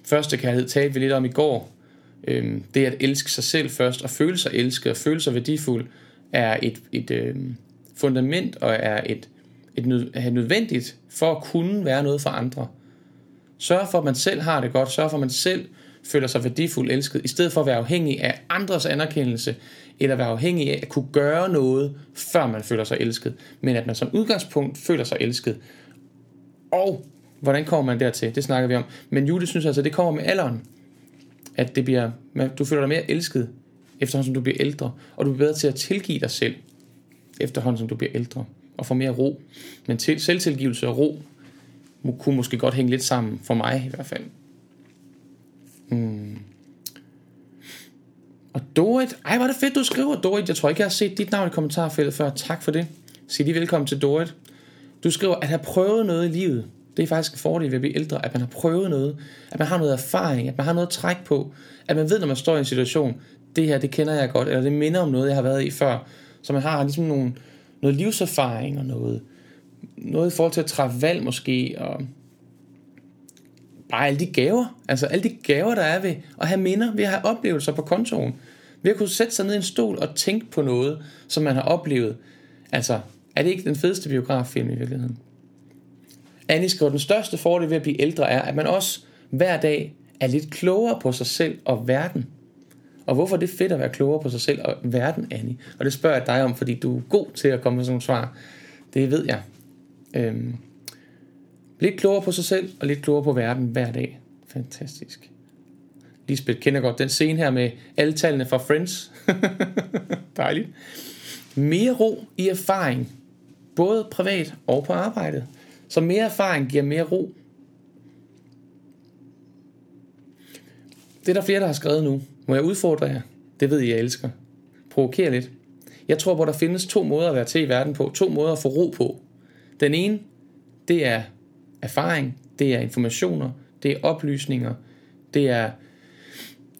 Første 0.05 0.37
kærlighed 0.37 0.69
talte 0.69 0.95
vi 0.95 1.01
lidt 1.01 1.13
om 1.13 1.25
i 1.25 1.29
går. 1.29 1.73
Øhm, 2.29 2.63
det 2.75 2.87
at 2.87 2.95
elske 3.01 3.31
sig 3.31 3.45
selv 3.45 3.71
først 3.71 4.03
og 4.03 4.11
føle 4.11 4.39
sig 4.39 4.51
elsket 4.55 4.91
og 4.93 4.97
føle 4.97 5.21
sig 5.21 5.35
værdifuld 5.35 5.87
er 6.33 6.59
et, 6.63 6.83
et 6.93 7.11
øhm, 7.11 7.57
fundament 7.97 8.57
og 8.57 8.77
er 8.81 9.01
et, 9.07 9.29
et, 9.77 9.87
nød, 9.87 10.11
er 10.15 10.31
nødvendigt 10.31 10.97
for 11.09 11.35
at 11.35 11.43
kunne 11.43 11.85
være 11.85 12.03
noget 12.03 12.21
for 12.21 12.31
andre. 12.31 12.69
Sørg 13.59 13.89
for, 13.91 13.99
at 13.99 14.05
man 14.05 14.15
selv 14.15 14.41
har 14.41 14.61
det 14.61 14.73
godt. 14.73 14.93
Sørg 14.93 15.11
for, 15.11 15.17
at 15.17 15.21
man 15.21 15.31
selv 15.31 15.69
føler 16.05 16.27
sig 16.27 16.45
værdifuld 16.45 16.91
elsket, 16.91 17.25
i 17.25 17.29
stedet 17.29 17.53
for 17.53 17.61
at 17.61 17.67
være 17.67 17.77
afhængig 17.77 18.23
af 18.23 18.43
andres 18.49 18.87
anerkendelse, 18.87 19.57
eller 20.01 20.17
være 20.17 20.27
afhængig 20.27 20.71
af 20.71 20.79
at 20.83 20.89
kunne 20.89 21.09
gøre 21.13 21.49
noget, 21.49 21.95
før 22.15 22.47
man 22.47 22.63
føler 22.63 22.85
sig 22.85 22.97
elsket, 23.01 23.35
men 23.61 23.77
at 23.77 23.87
man 23.87 23.95
som 23.95 24.11
udgangspunkt 24.13 24.79
føler 24.79 25.05
sig 25.05 25.19
elsket. 25.21 25.57
Og 26.73 27.07
hvordan 27.41 27.65
kommer 27.65 27.93
man 27.93 28.01
dertil? 28.01 28.35
Det 28.35 28.45
snakker 28.45 28.69
vi 28.69 28.75
om. 28.75 28.85
Men 29.11 29.27
Julie 29.27 29.47
synes 29.47 29.67
altså, 29.67 29.81
at 29.81 29.85
det 29.85 29.93
kommer 29.93 30.13
med 30.13 30.23
alderen. 30.25 30.63
At 31.57 31.77
det 31.77 31.85
bliver, 31.85 32.11
du 32.59 32.65
føler 32.65 32.83
dig 32.83 32.89
mere 32.89 33.11
elsket, 33.11 33.49
efterhånden 34.01 34.27
som 34.27 34.35
du 34.35 34.41
bliver 34.41 34.57
ældre, 34.61 34.93
og 35.17 35.27
du 35.27 35.33
bliver 35.33 35.47
bedre 35.47 35.59
til 35.59 35.69
at 35.69 35.75
tilgive 35.75 36.19
dig 36.19 36.31
selv, 36.31 36.55
efterhånden 37.41 37.79
som 37.79 37.89
du 37.89 37.95
bliver 37.95 38.13
ældre, 38.15 38.45
og 38.77 38.87
får 38.87 38.95
mere 38.95 39.11
ro. 39.11 39.43
Men 39.87 39.97
til, 39.97 40.21
selvtilgivelse 40.21 40.89
og 40.89 40.99
ro 40.99 41.23
kunne 42.19 42.37
måske 42.37 42.59
godt 42.59 42.75
hænge 42.75 42.91
lidt 42.91 43.03
sammen, 43.03 43.41
for 43.45 43.55
mig 43.55 43.83
i 43.87 43.89
hvert 43.89 44.07
fald. 44.07 44.25
Hmm. 45.89 46.39
Og 48.53 48.61
Dorit, 48.77 49.17
ej 49.25 49.37
hvor 49.37 49.45
er 49.45 49.49
det 49.49 49.57
fedt 49.61 49.75
du 49.75 49.85
skriver 49.85 50.21
Dorit, 50.21 50.49
jeg 50.49 50.57
tror 50.57 50.69
ikke 50.69 50.81
jeg 50.81 50.87
har 50.87 50.91
set 50.91 51.19
dit 51.19 51.31
navn 51.31 51.49
i 51.49 51.51
kommentarfeltet 51.51 52.15
før, 52.15 52.31
tak 52.31 52.63
for 52.63 52.71
det. 52.71 52.87
Sig 53.29 53.45
lige 53.45 53.55
velkommen 53.55 53.87
til 53.87 54.03
Dorit. 54.03 54.35
Du 55.05 55.11
skriver, 55.11 55.35
at 55.35 55.49
have 55.49 55.59
prøvet 55.59 56.07
noget 56.07 56.29
i 56.29 56.33
livet, 56.33 56.65
det 56.99 57.05
er 57.05 57.07
faktisk 57.07 57.33
en 57.33 57.39
fordel 57.39 57.69
ved 57.69 57.75
at 57.75 57.81
blive 57.81 57.97
ældre, 57.97 58.25
at 58.25 58.35
man 58.35 58.41
har 58.41 58.49
prøvet 58.49 58.91
noget, 58.91 59.17
at 59.53 59.59
man 59.59 59.69
har 59.69 59.79
noget 59.79 59.93
erfaring, 59.93 60.49
at 60.49 60.59
man 60.59 60.65
har 60.65 60.73
noget 60.73 60.87
at 60.87 60.93
trække 60.93 61.25
på, 61.25 61.53
at 61.89 61.97
man 61.97 62.11
ved, 62.11 62.19
når 62.19 62.27
man 62.27 62.37
står 62.37 62.57
i 62.57 62.59
en 62.59 62.65
situation, 62.65 63.21
det 63.57 63.67
her, 63.67 63.79
det 63.79 63.91
kender 63.91 64.15
jeg 64.15 64.31
godt, 64.31 64.49
eller 64.49 64.61
det 64.61 64.73
minder 64.73 65.01
om 65.01 65.09
noget, 65.09 65.29
jeg 65.29 65.35
har 65.35 65.43
været 65.43 65.65
i 65.65 65.71
før. 65.71 66.09
Så 66.43 66.53
man 66.53 66.63
har 66.63 66.83
ligesom 66.83 67.05
nogle, 67.05 67.33
noget 67.83 67.97
livserfaring 67.97 68.79
og 68.79 68.85
noget, 68.85 69.23
noget 69.97 70.33
i 70.33 70.37
forhold 70.37 70.53
til 70.53 70.61
at 70.61 70.67
træffe 70.67 71.03
valg 71.03 71.25
måske, 71.25 71.75
og 71.79 72.01
bare 73.91 74.07
alle 74.07 74.21
de 74.21 74.27
gaver, 74.27 74.79
altså 74.89 75.07
alle 75.07 75.23
de 75.23 75.37
gaver, 75.43 75.75
der 75.75 75.83
er 75.83 76.01
ved 76.03 76.15
at 76.41 76.49
have 76.49 76.61
minder, 76.61 76.95
ved 76.95 77.05
at 77.05 77.11
have 77.11 77.25
oplevelser 77.25 77.73
på 77.73 77.83
kontoen, 77.83 78.35
ved 78.83 78.93
at 78.93 78.99
kunne 78.99 79.09
sætte 79.09 79.35
sig 79.35 79.47
ned 79.47 79.55
i 79.55 79.57
en 79.57 79.63
stol 79.63 79.99
og 79.99 80.15
tænke 80.15 80.47
på 80.51 80.63
noget, 80.63 81.05
som 81.29 81.43
man 81.43 81.55
har 81.55 81.63
oplevet. 81.63 82.17
Altså, 82.73 83.01
er 83.37 83.43
det 83.43 83.51
ikke 83.51 83.65
den 83.65 83.77
fedeste 83.77 84.09
biograffilm 84.09 84.71
i 84.71 84.75
virkeligheden? 84.75 85.19
Annie 86.49 86.69
skriver, 86.69 86.91
den 86.91 86.99
største 86.99 87.39
fordel 87.39 87.71
ved 87.71 87.77
at 87.77 87.83
blive 87.83 88.01
ældre 88.01 88.31
er, 88.31 88.43
at 88.43 88.55
man 88.55 88.67
også 88.67 89.01
hver 89.31 89.61
dag 89.61 89.95
er 90.21 90.27
lidt 90.27 90.51
klogere 90.51 90.99
på 91.03 91.13
sig 91.13 91.27
selv 91.27 91.59
og 91.65 91.89
verden. 91.89 92.27
Og 93.07 93.15
hvorfor 93.15 93.37
er 93.37 93.41
det 93.41 93.51
fedt 93.51 93.73
at 93.73 93.79
være 93.79 93.89
klogere 93.89 94.23
på 94.23 94.31
sig 94.31 94.41
selv 94.41 94.61
og 94.65 94.75
verden, 94.83 95.27
Annie? 95.31 95.57
Og 95.79 95.85
det 95.85 95.93
spørger 95.93 96.17
jeg 96.17 96.27
dig 96.27 96.45
om, 96.45 96.55
fordi 96.55 96.75
du 96.75 96.97
er 96.97 97.03
god 97.09 97.27
til 97.35 97.49
at 97.49 97.61
komme 97.61 97.77
med 97.77 97.85
sådan 97.85 97.93
nogle 97.93 98.03
svar. 98.03 98.37
Det 98.95 99.11
ved 99.11 99.25
jeg. 99.27 99.43
Øhm, 100.15 100.57
lidt 101.81 101.97
klogere 101.97 102.23
på 102.23 102.33
sig 102.33 102.45
selv 102.45 102.71
og 102.81 102.87
lidt 102.87 103.03
klogere 103.03 103.25
på 103.25 103.33
verden 103.33 103.67
hver 103.67 103.93
dag. 103.93 104.21
Fantastisk. 104.47 105.31
Lisbeth 106.29 106.61
kender 106.61 106.81
godt 106.81 106.99
den 106.99 107.09
scene 107.09 107.39
her 107.39 107.51
med 107.51 107.71
alle 107.97 108.13
tallene 108.13 108.47
fra 108.47 108.57
Friends. 108.57 109.13
Dejligt. 110.37 110.69
Mere 111.55 111.93
ro 111.93 112.25
i 112.37 112.49
erfaring, 112.49 113.13
både 113.77 114.09
privat 114.11 114.55
og 114.67 114.85
på 114.85 114.93
arbejdet. 114.93 115.47
Så 115.89 116.01
mere 116.01 116.25
erfaring 116.25 116.69
giver 116.69 116.83
mere 116.83 117.03
ro. 117.03 117.35
Det 121.21 121.29
er 121.29 121.41
der 121.41 121.47
flere, 121.47 121.61
der 121.61 121.67
har 121.67 121.73
skrevet 121.73 122.05
nu. 122.05 122.23
Må 122.47 122.55
jeg 122.55 122.65
udfordre 122.65 123.07
jer? 123.07 123.21
Det 123.61 123.71
ved 123.71 123.81
I, 123.81 123.91
jeg 123.91 123.99
elsker. 123.99 124.29
Provoker 124.91 125.31
lidt. 125.31 125.51
Jeg 126.09 126.19
tror 126.19 126.35
på, 126.35 126.43
at 126.43 126.47
der 126.47 126.53
findes 126.53 126.87
to 126.87 127.03
måder 127.03 127.29
at 127.29 127.35
være 127.35 127.45
til 127.45 127.63
i 127.63 127.69
verden 127.69 127.95
på. 127.95 128.11
To 128.15 128.29
måder 128.29 128.53
at 128.53 128.59
få 128.59 128.69
ro 128.69 128.95
på. 128.97 129.21
Den 129.81 129.95
ene, 129.95 130.19
det 130.89 131.07
er 131.07 131.23
erfaring, 131.83 132.39
det 132.59 132.75
er 132.75 132.81
informationer, 132.81 133.51
det 133.83 133.91
er 133.91 133.97
oplysninger, 134.03 134.75
det 135.35 135.49
er, 135.49 135.71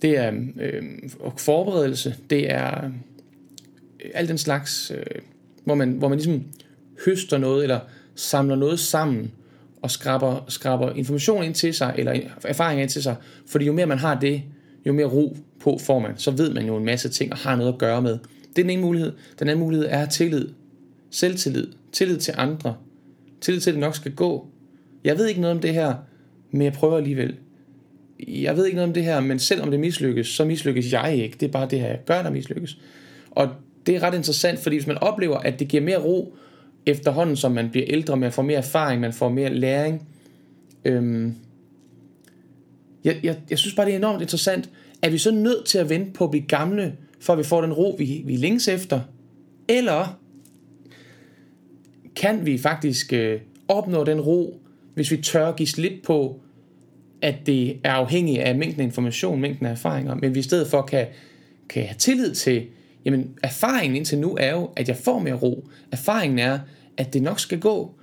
det 0.03 0.17
er 0.17 0.33
øh, 0.61 0.83
forberedelse, 1.37 2.15
det 2.31 2.51
er 2.51 2.85
øh, 2.85 4.11
alt 4.15 4.29
den 4.29 4.39
slags, 4.39 4.93
øh, 4.95 5.05
hvor, 5.65 5.75
man, 5.75 5.93
hvor 5.93 6.09
man 6.09 6.19
ligesom 6.19 6.45
høster 7.05 7.39
noget, 7.39 7.63
eller 7.63 7.81
samler 8.19 8.57
noget 8.57 8.81
sammen, 8.81 9.33
og 9.83 9.91
skraber, 9.91 10.45
skraber 10.49 10.93
information 10.93 11.45
ind 11.45 11.55
til 11.55 11.75
sig, 11.75 11.95
eller 11.99 12.21
erfaring 12.45 12.81
ind 12.81 12.89
til 12.89 13.03
sig, 13.03 13.17
fordi 13.47 13.65
jo 13.65 13.73
mere 13.73 13.87
man 13.87 13.99
har 13.99 14.21
det, 14.21 14.43
jo 14.87 14.93
mere 14.93 15.07
ro 15.07 15.37
på 15.61 15.79
får 15.81 15.99
man, 15.99 16.13
så 16.17 16.31
ved 16.31 16.55
man 16.55 16.67
jo 16.67 16.77
en 16.77 16.85
masse 16.85 17.09
ting, 17.09 17.33
og 17.33 17.39
har 17.39 17.57
noget 17.57 17.73
at 17.73 17.79
gøre 17.79 18.03
med. 18.03 18.19
Det 18.59 18.59
er 18.59 18.63
den 18.63 18.71
ene 18.71 18.83
mulighed. 18.83 19.13
Den 19.39 19.49
anden 19.49 19.65
mulighed 19.65 19.87
er 19.91 20.07
tillid. 20.07 20.49
Selvtillid. 21.11 21.67
Tillid 21.93 22.19
til 22.19 22.35
andre. 22.37 22.77
Tillid 23.41 23.61
til, 23.61 23.71
at 23.71 23.75
det 23.75 23.81
nok 23.81 23.95
skal 23.95 24.13
gå. 24.13 24.47
Jeg 25.05 25.19
ved 25.19 25.27
ikke 25.27 25.41
noget 25.41 25.57
om 25.57 25.61
det 25.61 25.75
her, 25.75 25.95
men 26.51 26.63
jeg 26.63 26.73
prøver 26.73 26.97
alligevel. 26.97 27.37
Jeg 28.29 28.57
ved 28.57 28.65
ikke 28.65 28.77
noget 28.77 28.89
om 28.89 28.95
det 28.95 29.05
her, 29.05 29.21
men 29.21 29.39
selvom 29.39 29.71
det 29.71 29.81
mislykkes, 29.81 30.27
så 30.27 30.45
mislykkes 30.45 30.93
jeg 30.93 31.17
ikke. 31.17 31.37
Det 31.41 31.47
er 31.47 31.53
bare 31.53 31.69
det 31.71 31.81
her, 31.81 31.89
jeg 31.89 32.01
gør, 32.07 32.23
der 32.23 32.31
mislykkes. 32.31 32.79
Og 33.31 33.49
det 33.87 33.97
er 33.97 34.03
ret 34.03 34.15
interessant, 34.15 34.59
fordi 34.59 34.77
hvis 34.77 34.87
man 34.87 34.99
oplever, 34.99 35.39
at 35.39 35.59
det 35.59 35.69
giver 35.69 35.83
mere 35.83 35.99
ro, 35.99 36.35
efterhånden 36.89 37.37
som 37.37 37.53
man 37.53 37.71
bliver 37.71 37.87
ældre, 37.89 38.17
man 38.17 38.33
får 38.33 38.43
mere 38.43 38.59
erfaring, 38.59 39.01
man 39.01 39.13
får 39.13 39.29
mere 39.29 39.55
læring. 39.55 40.09
Øhm, 40.85 41.35
jeg, 43.05 43.17
jeg, 43.23 43.37
jeg 43.51 43.59
synes 43.59 43.75
bare, 43.75 43.87
det 43.87 43.93
er 43.93 43.99
enormt 43.99 44.23
interessant. 44.23 44.71
Er 45.03 45.11
vi 45.11 45.19
så 45.19 45.31
nødt 45.31 45.65
til 45.65 45.79
at 45.79 45.89
vente 45.91 46.13
på 46.13 46.25
at 46.25 46.31
blive 46.31 46.47
gamle, 46.47 46.97
for 47.21 47.33
at 47.33 47.39
vi 47.39 47.45
får 47.45 47.61
den 47.61 47.73
ro, 47.73 47.95
vi, 47.99 48.23
vi 48.27 48.37
længes 48.37 48.69
efter? 48.69 49.01
Eller 49.69 50.19
kan 52.17 52.47
vi 52.47 52.59
faktisk 52.59 53.13
øh, 53.13 53.41
opnå 53.69 54.05
den 54.05 54.21
ro, 54.21 54.61
hvis 54.95 55.11
vi 55.11 55.17
tør 55.17 55.53
give 55.53 55.67
slip 55.67 55.93
på, 56.05 56.41
at 57.23 57.35
det 57.47 57.79
er 57.85 57.93
afhængigt 57.93 58.41
af 58.41 58.55
mængden 58.55 58.81
af 58.81 58.85
information, 58.85 59.41
mængden 59.41 59.67
af 59.67 59.71
erfaringer, 59.71 60.15
men 60.15 60.35
vi 60.35 60.41
i 60.41 60.43
stedet 60.43 60.67
for 60.67 60.83
kan, 60.83 61.07
kan 61.69 61.83
have 61.83 61.97
tillid 61.99 62.35
til, 62.35 62.67
jamen 63.05 63.39
erfaringen 63.43 63.97
indtil 63.97 64.19
nu 64.19 64.37
er 64.41 64.51
jo, 64.51 64.71
at 64.77 64.89
jeg 64.89 64.97
får 64.97 65.19
mere 65.19 65.35
ro. 65.35 65.69
Erfaringen 65.93 66.39
er, 66.39 66.59
at 66.99 67.13
det 67.13 67.23
nok 67.23 67.41
skal 67.41 67.61
gå. 67.61 67.95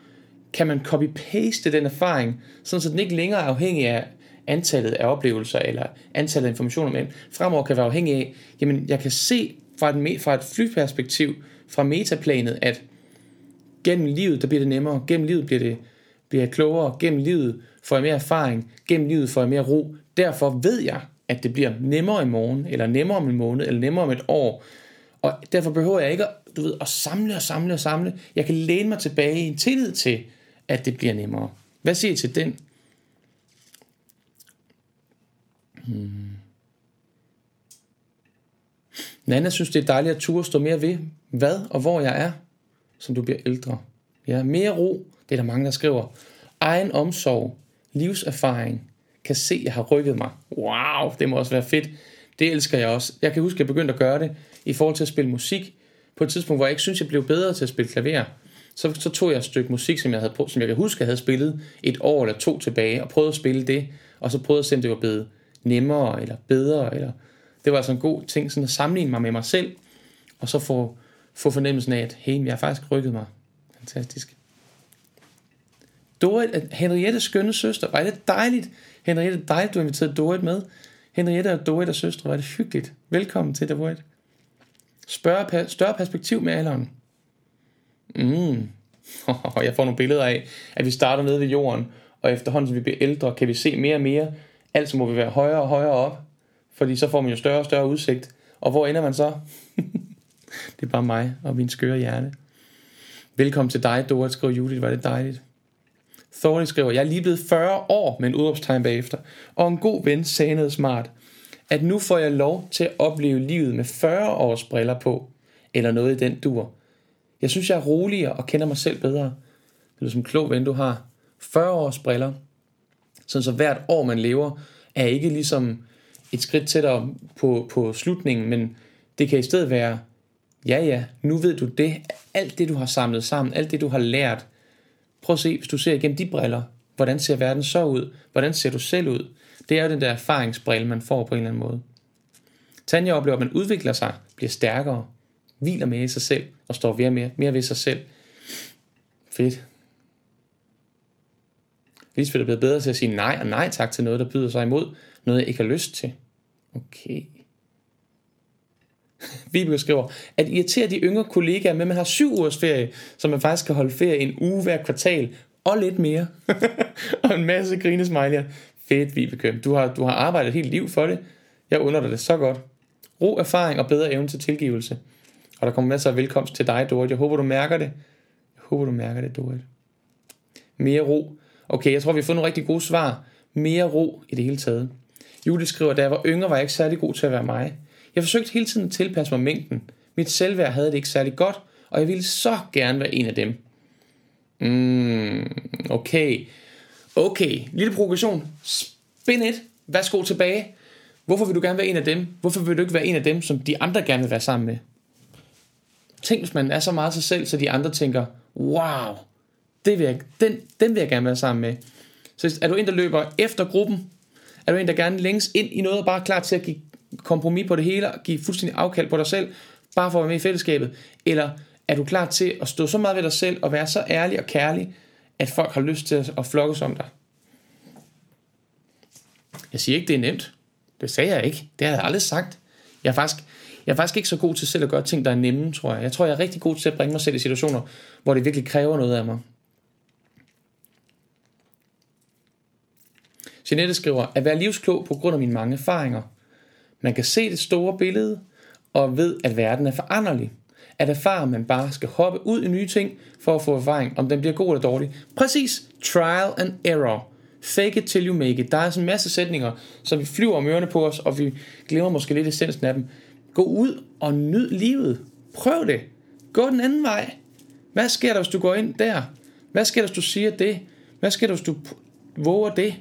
Kan 0.53 0.67
man 0.67 0.79
copy-paste 0.79 1.71
den 1.71 1.85
erfaring, 1.85 2.41
sådan 2.63 2.81
så 2.81 2.89
den 2.89 2.99
ikke 2.99 3.15
længere 3.15 3.39
er 3.39 3.45
afhængig 3.45 3.87
af 3.87 4.03
antallet 4.47 4.91
af 4.91 5.07
oplevelser 5.07 5.59
eller 5.59 5.85
antallet 6.13 6.47
af 6.47 6.51
informationer, 6.51 6.91
men 6.91 7.07
fremover 7.31 7.63
kan 7.63 7.77
være 7.77 7.85
afhængig 7.85 8.15
af, 8.15 8.33
jamen 8.61 8.85
jeg 8.87 8.99
kan 8.99 9.11
se 9.11 9.55
fra 9.79 9.89
et, 9.89 10.21
fra 10.21 10.33
et 10.33 10.43
flyperspektiv, 10.43 11.33
fra 11.67 11.83
metaplanet, 11.83 12.59
at 12.61 12.81
gennem 13.83 14.05
livet, 14.05 14.41
der 14.41 14.47
bliver 14.47 14.59
det 14.59 14.67
nemmere, 14.67 15.03
gennem 15.07 15.27
livet 15.27 15.45
bliver 15.45 15.59
det 15.59 15.77
bliver 16.29 16.43
jeg 16.43 16.51
klogere, 16.51 16.95
gennem 16.99 17.19
livet 17.19 17.61
får 17.83 17.95
jeg 17.95 18.03
mere 18.03 18.15
erfaring, 18.15 18.71
gennem 18.87 19.07
livet 19.07 19.29
får 19.29 19.41
jeg 19.41 19.49
mere 19.49 19.61
ro. 19.61 19.95
Derfor 20.17 20.59
ved 20.63 20.81
jeg, 20.81 21.01
at 21.27 21.43
det 21.43 21.53
bliver 21.53 21.73
nemmere 21.79 22.21
i 22.21 22.25
morgen, 22.25 22.67
eller 22.69 22.87
nemmere 22.87 23.17
om 23.17 23.29
en 23.29 23.35
måned, 23.35 23.67
eller 23.67 23.79
nemmere 23.79 24.03
om 24.03 24.11
et 24.11 24.21
år. 24.27 24.63
Og 25.21 25.33
derfor 25.51 25.71
behøver 25.71 25.99
jeg 25.99 26.11
ikke 26.11 26.23
at, 26.23 26.29
du 26.55 26.61
ved, 26.61 26.73
at 26.81 26.87
samle 26.87 27.35
og 27.35 27.41
samle 27.41 27.73
og 27.73 27.79
samle. 27.79 28.19
Jeg 28.35 28.45
kan 28.45 28.55
læne 28.55 28.89
mig 28.89 28.99
tilbage 28.99 29.39
i 29.39 29.47
en 29.47 29.57
tillid 29.57 29.91
til, 29.91 30.23
at 30.67 30.85
det 30.85 30.97
bliver 30.97 31.13
nemmere. 31.13 31.49
Hvad 31.81 31.95
siger 31.95 32.11
I 32.11 32.15
til 32.15 32.35
den? 32.35 32.59
Hmm. 35.87 36.29
Nana 39.25 39.49
synes, 39.49 39.69
det 39.69 39.81
er 39.81 39.85
dejligt 39.85 40.15
at 40.15 40.21
turde 40.21 40.43
stå 40.43 40.59
mere 40.59 40.81
ved, 40.81 40.97
hvad 41.29 41.59
og 41.69 41.79
hvor 41.79 42.01
jeg 42.01 42.21
er, 42.21 42.31
som 42.99 43.15
du 43.15 43.21
bliver 43.21 43.39
ældre. 43.45 43.77
Ja, 44.27 44.43
mere 44.43 44.69
ro, 44.69 45.05
det 45.29 45.35
er 45.35 45.41
der 45.41 45.43
mange, 45.43 45.65
der 45.65 45.71
skriver. 45.71 46.07
Egen 46.59 46.91
omsorg, 46.91 47.57
livserfaring, 47.93 48.91
kan 49.23 49.35
se, 49.35 49.55
at 49.55 49.63
jeg 49.63 49.73
har 49.73 49.83
rykket 49.83 50.17
mig. 50.17 50.29
Wow, 50.57 51.13
det 51.19 51.29
må 51.29 51.37
også 51.37 51.51
være 51.51 51.63
fedt. 51.63 51.89
Det 52.39 52.51
elsker 52.51 52.77
jeg 52.77 52.87
også. 52.87 53.13
Jeg 53.21 53.33
kan 53.33 53.41
huske, 53.41 53.55
at 53.55 53.59
jeg 53.59 53.67
begyndte 53.67 53.93
at 53.93 53.99
gøre 53.99 54.19
det 54.19 54.35
i 54.65 54.73
forhold 54.73 54.95
til 54.95 55.03
at 55.03 55.07
spille 55.07 55.31
musik. 55.31 55.75
På 56.15 56.23
et 56.23 56.29
tidspunkt, 56.29 56.59
hvor 56.59 56.65
jeg 56.65 56.71
ikke 56.71 56.81
synes, 56.81 56.99
jeg 56.99 57.07
blev 57.07 57.27
bedre 57.27 57.53
til 57.53 57.65
at 57.65 57.69
spille 57.69 57.91
klaver. 57.91 58.23
Så, 58.75 58.93
så 58.93 59.09
tog 59.09 59.31
jeg 59.31 59.37
et 59.37 59.43
stykke 59.43 59.71
musik, 59.71 59.99
som 59.99 60.11
jeg, 60.11 60.19
havde, 60.19 60.33
som 60.47 60.61
jeg 60.61 60.67
kan 60.67 60.75
huske, 60.77 61.01
jeg 61.01 61.07
havde 61.07 61.17
spillet 61.17 61.61
et 61.83 61.97
år 61.99 62.25
eller 62.25 62.39
to 62.39 62.59
tilbage, 62.59 63.03
og 63.03 63.09
prøvede 63.09 63.29
at 63.29 63.35
spille 63.35 63.63
det, 63.63 63.87
og 64.19 64.31
så 64.31 64.39
prøvede 64.39 64.59
at 64.59 64.65
se, 64.65 64.75
om 64.75 64.81
det 64.81 64.89
var 64.89 64.99
blevet 64.99 65.27
nemmere, 65.63 66.21
eller 66.21 66.35
bedre, 66.47 66.95
eller 66.95 67.11
det 67.65 67.71
var 67.71 67.77
altså 67.77 67.91
en 67.91 67.97
god 67.97 68.23
ting, 68.23 68.51
sådan 68.51 68.63
at 68.63 68.69
sammenligne 68.69 69.11
mig 69.11 69.21
med 69.21 69.31
mig 69.31 69.45
selv, 69.45 69.75
og 70.39 70.49
så 70.49 70.59
få, 70.59 70.97
få 71.33 71.49
fornemmelsen 71.49 71.93
af, 71.93 71.99
at 71.99 72.13
hey, 72.19 72.45
jeg 72.45 72.53
har 72.53 72.57
faktisk 72.57 72.91
rykket 72.91 73.13
mig. 73.13 73.25
Fantastisk. 73.77 74.35
Dorit, 76.21 76.49
Henriettes 76.71 77.23
skønne 77.23 77.53
søster, 77.53 77.91
var 77.91 78.03
det 78.03 78.27
dejligt. 78.27 78.69
Henriette, 79.03 79.41
dejligt, 79.47 79.73
du 79.73 79.79
inviterede 79.79 80.15
Dorit 80.15 80.43
med. 80.43 80.61
Henriette 81.11 81.53
og 81.53 81.65
Dorit 81.65 81.89
er 81.89 81.93
søstre, 81.93 82.29
var 82.29 82.35
det 82.35 82.45
hyggeligt. 82.45 82.93
Velkommen 83.09 83.53
til 83.53 83.69
Dorit. 83.69 83.97
Spørge, 85.07 85.67
større 85.67 85.93
perspektiv 85.93 86.41
med 86.41 86.53
alderen. 86.53 86.89
Mm. 88.15 88.69
jeg 89.63 89.75
får 89.75 89.83
nogle 89.83 89.97
billeder 89.97 90.25
af, 90.25 90.45
at 90.75 90.85
vi 90.85 90.91
starter 90.91 91.23
nede 91.23 91.39
ved 91.39 91.47
jorden, 91.47 91.87
og 92.21 92.31
efterhånden 92.31 92.67
som 92.67 92.75
vi 92.75 92.81
bliver 92.81 92.97
ældre, 93.01 93.35
kan 93.37 93.47
vi 93.47 93.53
se 93.53 93.77
mere 93.77 93.95
og 93.95 94.01
mere. 94.01 94.33
Altså 94.73 94.97
må 94.97 95.05
vi 95.05 95.15
være 95.15 95.29
højere 95.29 95.61
og 95.61 95.67
højere 95.67 95.91
op, 95.91 96.21
fordi 96.73 96.95
så 96.95 97.09
får 97.09 97.21
man 97.21 97.31
jo 97.31 97.37
større 97.37 97.59
og 97.59 97.65
større 97.65 97.87
udsigt. 97.87 98.35
Og 98.61 98.71
hvor 98.71 98.87
ender 98.87 99.01
man 99.01 99.13
så? 99.13 99.33
det 100.79 100.83
er 100.83 100.87
bare 100.87 101.03
mig 101.03 101.35
og 101.43 101.55
min 101.55 101.69
skøre 101.69 101.97
hjerne. 101.97 102.33
Velkommen 103.35 103.69
til 103.69 103.83
dig, 103.83 104.05
Dorit, 104.09 104.31
skriver 104.31 104.53
Judith, 104.53 104.81
var 104.81 104.89
det 104.89 105.03
dejligt. 105.03 105.41
Thorny 106.41 106.65
skriver, 106.65 106.91
jeg 106.91 106.99
er 106.99 107.03
lige 107.03 107.21
blevet 107.21 107.39
40 107.49 107.85
år 107.89 108.17
med 108.19 108.29
en 108.29 108.35
udråbstegn 108.35 108.83
bagefter, 108.83 109.17
og 109.55 109.67
en 109.67 109.77
god 109.77 110.03
ven 110.03 110.23
sagde 110.23 110.55
noget 110.55 110.73
smart, 110.73 111.11
at 111.69 111.83
nu 111.83 111.99
får 111.99 112.17
jeg 112.17 112.31
lov 112.31 112.67
til 112.71 112.83
at 112.83 112.93
opleve 112.99 113.39
livet 113.39 113.75
med 113.75 113.83
40 113.83 114.29
års 114.29 114.63
briller 114.63 114.99
på, 114.99 115.29
eller 115.73 115.91
noget 115.91 116.15
i 116.15 116.25
den 116.25 116.39
dur. 116.39 116.71
Jeg 117.41 117.49
synes, 117.49 117.69
jeg 117.69 117.77
er 117.77 117.81
roligere 117.81 118.33
og 118.33 118.45
kender 118.45 118.67
mig 118.67 118.77
selv 118.77 119.01
bedre. 119.01 119.33
Det 119.99 120.05
er 120.05 120.09
som 120.09 120.23
klog 120.23 120.49
ven, 120.49 120.63
du 120.63 120.71
har. 120.71 121.05
40 121.39 121.71
års 121.71 121.99
briller. 121.99 122.33
Sådan 123.27 123.43
så 123.43 123.51
hvert 123.51 123.81
år, 123.87 124.03
man 124.03 124.19
lever, 124.19 124.61
er 124.95 125.05
ikke 125.05 125.29
ligesom 125.29 125.83
et 126.31 126.41
skridt 126.41 126.67
tættere 126.67 127.09
på, 127.35 127.69
på 127.71 127.93
slutningen, 127.93 128.49
men 128.49 128.77
det 129.17 129.29
kan 129.29 129.39
i 129.39 129.43
stedet 129.43 129.69
være, 129.69 129.99
ja 130.67 130.85
ja, 130.85 131.03
nu 131.21 131.37
ved 131.37 131.57
du 131.57 131.65
det, 131.65 131.95
alt 132.33 132.57
det 132.57 132.69
du 132.69 132.73
har 132.73 132.85
samlet 132.85 133.23
sammen, 133.23 133.53
alt 133.53 133.71
det 133.71 133.81
du 133.81 133.87
har 133.87 133.97
lært, 133.97 134.45
Prøv 135.25 135.33
at 135.33 135.39
se, 135.39 135.57
hvis 135.57 135.67
du 135.67 135.77
ser 135.77 135.93
igennem 135.93 136.17
de 136.17 136.25
briller, 136.25 136.61
hvordan 136.95 137.19
ser 137.19 137.35
verden 137.35 137.63
så 137.63 137.85
ud? 137.85 138.13
Hvordan 138.31 138.53
ser 138.53 138.71
du 138.71 138.79
selv 138.79 139.07
ud? 139.07 139.27
Det 139.69 139.79
er 139.79 139.83
jo 139.83 139.89
den 139.89 140.01
der 140.01 140.09
erfaringsbrille, 140.09 140.87
man 140.87 141.01
får 141.01 141.23
på 141.23 141.35
en 141.35 141.39
eller 141.39 141.49
anden 141.49 141.63
måde. 141.63 141.81
Tanja 142.87 143.13
oplever, 143.13 143.37
at 143.37 143.43
man 143.43 143.51
udvikler 143.51 143.93
sig, 143.93 144.13
bliver 144.35 144.49
stærkere, 144.49 145.07
hviler 145.59 145.85
mere 145.85 146.03
i 146.03 146.07
sig 146.07 146.21
selv 146.21 146.43
og 146.67 146.75
står 146.75 146.97
mere, 146.97 147.11
mere, 147.11 147.31
mere 147.37 147.53
ved 147.53 147.61
sig 147.61 147.77
selv. 147.77 147.99
Fedt. 149.31 149.65
Lisbeth 152.15 152.41
er 152.41 152.45
blevet 152.45 152.61
bedre 152.61 152.79
til 152.79 152.89
at 152.89 152.95
sige 152.95 153.15
nej 153.15 153.37
og 153.39 153.47
nej 153.47 153.69
tak 153.69 153.91
til 153.91 154.03
noget, 154.03 154.19
der 154.19 154.29
byder 154.29 154.49
sig 154.49 154.63
imod. 154.63 154.95
Noget, 155.25 155.39
jeg 155.39 155.47
ikke 155.47 155.63
har 155.63 155.69
lyst 155.69 155.95
til. 155.95 156.13
Okay. 156.75 157.21
Vibeke 159.51 159.77
skriver, 159.77 160.11
at 160.37 160.49
irritere 160.49 160.87
de 160.87 160.97
yngre 160.97 161.23
kollegaer 161.23 161.73
med, 161.73 161.81
at 161.81 161.87
man 161.87 161.97
har 161.97 162.03
syv 162.03 162.33
ugers 162.33 162.57
ferie, 162.57 162.91
så 163.17 163.27
man 163.27 163.41
faktisk 163.41 163.65
kan 163.65 163.75
holde 163.75 163.91
ferie 163.91 164.17
en 164.17 164.37
uge 164.41 164.63
hver 164.63 164.83
kvartal, 164.83 165.35
og 165.63 165.77
lidt 165.77 165.99
mere. 165.99 166.27
og 167.23 167.35
en 167.35 167.45
masse 167.45 167.75
grinesmiley'er. 167.75 168.43
Fedt, 168.87 169.15
Vibeke. 169.15 169.59
Du 169.63 169.73
har, 169.73 169.93
du 169.93 170.03
har 170.03 170.11
arbejdet 170.11 170.53
helt 170.53 170.69
liv 170.69 170.89
for 170.89 171.07
det. 171.07 171.19
Jeg 171.71 171.79
under 171.79 172.01
dig 172.01 172.09
det 172.11 172.19
så 172.19 172.37
godt. 172.37 172.59
Ro, 173.21 173.37
erfaring 173.37 173.79
og 173.79 173.87
bedre 173.87 174.13
evne 174.13 174.27
til 174.27 174.39
tilgivelse. 174.39 174.97
Og 175.61 175.67
der 175.67 175.73
kommer 175.73 175.89
masser 175.89 176.09
af 176.09 176.15
velkomst 176.15 176.55
til 176.55 176.67
dig, 176.67 176.87
Dorit. 176.89 177.09
Jeg 177.09 177.17
håber, 177.17 177.37
du 177.37 177.43
mærker 177.43 177.77
det. 177.77 177.91
Jeg 178.55 178.63
håber, 178.63 178.85
du 178.85 178.91
mærker 178.91 179.21
det, 179.21 179.35
Dorit. 179.35 179.61
Mere 180.77 181.01
ro. 181.01 181.31
Okay, 181.69 181.91
jeg 181.91 182.03
tror, 182.03 182.13
vi 182.13 182.19
har 182.19 182.25
fået 182.25 182.35
nogle 182.35 182.47
rigtig 182.47 182.65
gode 182.65 182.81
svar. 182.81 183.23
Mere 183.53 183.83
ro 183.83 184.23
i 184.29 184.35
det 184.35 184.43
hele 184.43 184.57
taget. 184.57 184.89
Julie 185.47 185.65
skriver, 185.65 185.93
da 185.93 186.01
jeg 186.01 186.11
var 186.11 186.21
yngre, 186.25 186.49
var 186.49 186.55
jeg 186.55 186.63
ikke 186.63 186.73
særlig 186.73 186.99
god 186.99 187.13
til 187.13 187.25
at 187.25 187.31
være 187.31 187.43
mig. 187.43 187.73
Jeg 188.15 188.23
forsøgte 188.23 188.53
hele 188.53 188.65
tiden 188.65 188.85
at 188.85 188.91
tilpasse 188.91 189.33
mig 189.33 189.43
mængden. 189.43 189.89
Mit 190.15 190.29
selvværd 190.29 190.71
havde 190.71 190.87
det 190.87 190.95
ikke 190.95 191.09
særlig 191.09 191.35
godt, 191.35 191.61
og 191.89 191.99
jeg 191.99 192.07
ville 192.07 192.23
så 192.23 192.57
gerne 192.73 192.99
være 192.99 193.15
en 193.15 193.25
af 193.25 193.35
dem. 193.35 193.53
Mm, 194.59 195.51
okay. 195.89 196.45
Okay, 197.15 197.59
lille 197.73 197.93
provokation. 197.93 198.47
Spin 198.63 199.41
1. 199.41 199.55
Værsgo 199.87 200.23
tilbage. 200.23 200.75
Hvorfor 201.25 201.45
vil 201.45 201.55
du 201.55 201.61
gerne 201.61 201.77
være 201.77 201.87
en 201.87 201.97
af 201.97 202.03
dem? 202.03 202.27
Hvorfor 202.41 202.59
vil 202.59 202.77
du 202.77 202.81
ikke 202.81 202.93
være 202.93 203.05
en 203.05 203.15
af 203.15 203.23
dem, 203.23 203.41
som 203.41 203.59
de 203.59 203.81
andre 203.81 204.01
gerne 204.01 204.23
vil 204.23 204.31
være 204.31 204.39
sammen 204.39 204.65
med? 204.65 204.77
Tænk, 206.21 206.41
hvis 206.41 206.53
man 206.53 206.71
er 206.71 206.79
så 206.79 206.91
meget 206.91 207.13
sig 207.13 207.23
selv, 207.23 207.45
så 207.45 207.57
de 207.57 207.71
andre 207.71 207.91
tænker, 207.91 208.25
wow, 208.55 209.15
det 209.85 209.99
vil 209.99 210.05
jeg, 210.05 210.19
den, 210.39 210.57
den 210.79 210.95
vil 210.95 210.99
jeg 210.99 211.09
gerne 211.09 211.25
være 211.25 211.35
sammen 211.35 211.61
med. 211.61 211.75
Så 212.37 212.59
er 212.61 212.67
du 212.67 212.75
en, 212.75 212.85
der 212.85 212.91
løber 212.91 213.25
efter 213.37 213.65
gruppen? 213.65 214.09
Er 214.67 214.71
du 214.71 214.77
en, 214.77 214.87
der 214.87 214.93
gerne 214.93 215.17
længes 215.17 215.51
ind 215.53 215.69
i 215.71 215.81
noget 215.81 215.99
og 215.99 216.05
bare 216.05 216.19
er 216.19 216.23
klar 216.23 216.39
til 216.39 216.55
at 216.55 216.61
give 216.61 216.77
kompromis 217.17 217.67
på 217.67 217.75
det 217.75 217.83
hele 217.83 218.11
og 218.11 218.23
give 218.23 218.39
fuldstændig 218.43 218.77
afkald 218.77 219.09
på 219.09 219.17
dig 219.17 219.25
selv, 219.25 219.53
bare 219.95 220.11
for 220.11 220.19
at 220.19 220.23
være 220.23 220.29
med 220.29 220.35
i 220.35 220.39
fællesskabet? 220.39 220.91
Eller 221.25 221.49
er 221.87 221.95
du 221.95 222.03
klar 222.03 222.25
til 222.25 222.55
at 222.61 222.67
stå 222.67 222.87
så 222.87 222.97
meget 222.97 223.15
ved 223.15 223.23
dig 223.23 223.33
selv 223.33 223.57
og 223.61 223.71
være 223.71 223.87
så 223.87 224.03
ærlig 224.09 224.39
og 224.39 224.45
kærlig, 224.45 224.95
at 225.39 225.49
folk 225.49 225.71
har 225.71 225.81
lyst 225.81 226.05
til 226.05 226.31
at 226.37 226.45
flokkes 226.45 226.81
om 226.81 226.95
dig? 226.95 227.05
Jeg 229.71 229.81
siger 229.81 229.95
ikke, 229.95 230.07
det 230.07 230.15
er 230.15 230.19
nemt. 230.19 230.53
Det 231.01 231.11
sagde 231.11 231.35
jeg 231.35 231.45
ikke. 231.45 231.69
Det 231.79 231.87
havde 231.87 231.97
jeg 231.97 232.05
aldrig 232.05 232.21
sagt. 232.21 232.59
Jeg 233.03 233.09
er 233.09 233.13
faktisk, 233.13 233.43
jeg 233.85 233.91
er 233.91 233.95
faktisk 233.95 234.17
ikke 234.17 234.29
så 234.29 234.37
god 234.37 234.55
til 234.55 234.67
selv 234.67 234.83
at 234.83 234.89
gøre 234.89 235.03
ting, 235.03 235.25
der 235.25 235.31
er 235.31 235.35
nemme, 235.35 235.73
tror 235.73 235.93
jeg. 235.93 236.03
Jeg 236.03 236.11
tror, 236.11 236.25
jeg 236.25 236.33
er 236.33 236.39
rigtig 236.39 236.61
god 236.61 236.75
til 236.75 236.89
at 236.89 236.97
bringe 236.97 237.11
mig 237.11 237.21
selv 237.21 237.35
i 237.35 237.39
situationer, 237.39 237.81
hvor 238.23 238.33
det 238.33 238.45
virkelig 238.45 238.65
kræver 238.65 238.97
noget 238.97 239.15
af 239.15 239.25
mig. 239.25 239.39
Jeanette 243.71 243.93
skriver, 243.93 244.27
at 244.35 244.45
være 244.45 244.59
livsklog 244.59 245.05
på 245.05 245.13
grund 245.13 245.33
af 245.33 245.39
mine 245.39 245.53
mange 245.53 245.73
erfaringer. 245.73 246.21
Man 247.01 247.13
kan 247.13 247.23
se 247.23 247.49
det 247.49 247.59
store 247.59 247.97
billede, 247.97 248.39
og 248.93 249.17
ved, 249.17 249.37
at 249.43 249.57
verden 249.57 249.87
er 249.87 249.91
foranderlig. 249.91 250.51
At 250.99 251.09
erfare, 251.09 251.47
man 251.47 251.65
bare 251.65 251.91
skal 251.91 252.09
hoppe 252.09 252.47
ud 252.47 252.63
i 252.63 252.67
nye 252.67 252.87
ting, 252.87 253.11
for 253.39 253.55
at 253.55 253.61
få 253.61 253.75
erfaring, 253.75 254.19
om 254.19 254.29
den 254.29 254.39
bliver 254.39 254.53
god 254.53 254.67
eller 254.67 254.81
dårlig. 254.81 255.11
Præcis. 255.35 255.83
Trial 256.03 256.53
and 256.57 256.73
error. 256.83 257.27
Fake 257.61 257.99
it 257.99 258.05
till 258.05 258.27
you 258.27 258.33
make 258.33 258.55
it. 258.55 258.71
Der 258.71 258.77
er 258.77 258.89
sådan 258.89 259.03
en 259.03 259.05
masse 259.05 259.29
sætninger, 259.29 259.71
som 260.03 260.19
vi 260.19 260.25
flyver 260.25 260.55
om 260.55 260.67
ørerne 260.67 260.87
på 260.87 261.07
os, 261.07 261.19
og 261.19 261.39
vi 261.39 261.53
glemmer 261.87 262.09
måske 262.09 262.33
lidt 262.33 262.47
essensen 262.47 262.85
af 262.85 262.93
dem. 262.93 263.05
Gå 263.53 263.63
ud 263.63 264.03
og 264.19 264.33
nyd 264.33 264.69
livet. 264.69 265.19
Prøv 265.53 265.87
det. 265.87 265.99
Gå 266.53 266.69
den 266.69 266.81
anden 266.81 267.03
vej. 267.03 267.33
Hvad 267.93 268.09
sker 268.09 268.33
der, 268.33 268.39
hvis 268.39 268.47
du 268.47 268.59
går 268.59 268.75
ind 268.75 268.93
der? 268.93 269.21
Hvad 269.71 269.85
sker 269.85 270.01
der, 270.01 270.07
hvis 270.07 270.15
du 270.15 270.21
siger 270.21 270.51
det? 270.51 270.79
Hvad 271.19 271.31
sker 271.31 271.47
der, 271.47 271.53
hvis 271.55 271.65
du 271.65 271.75
våger 272.37 272.69
det? 272.69 272.93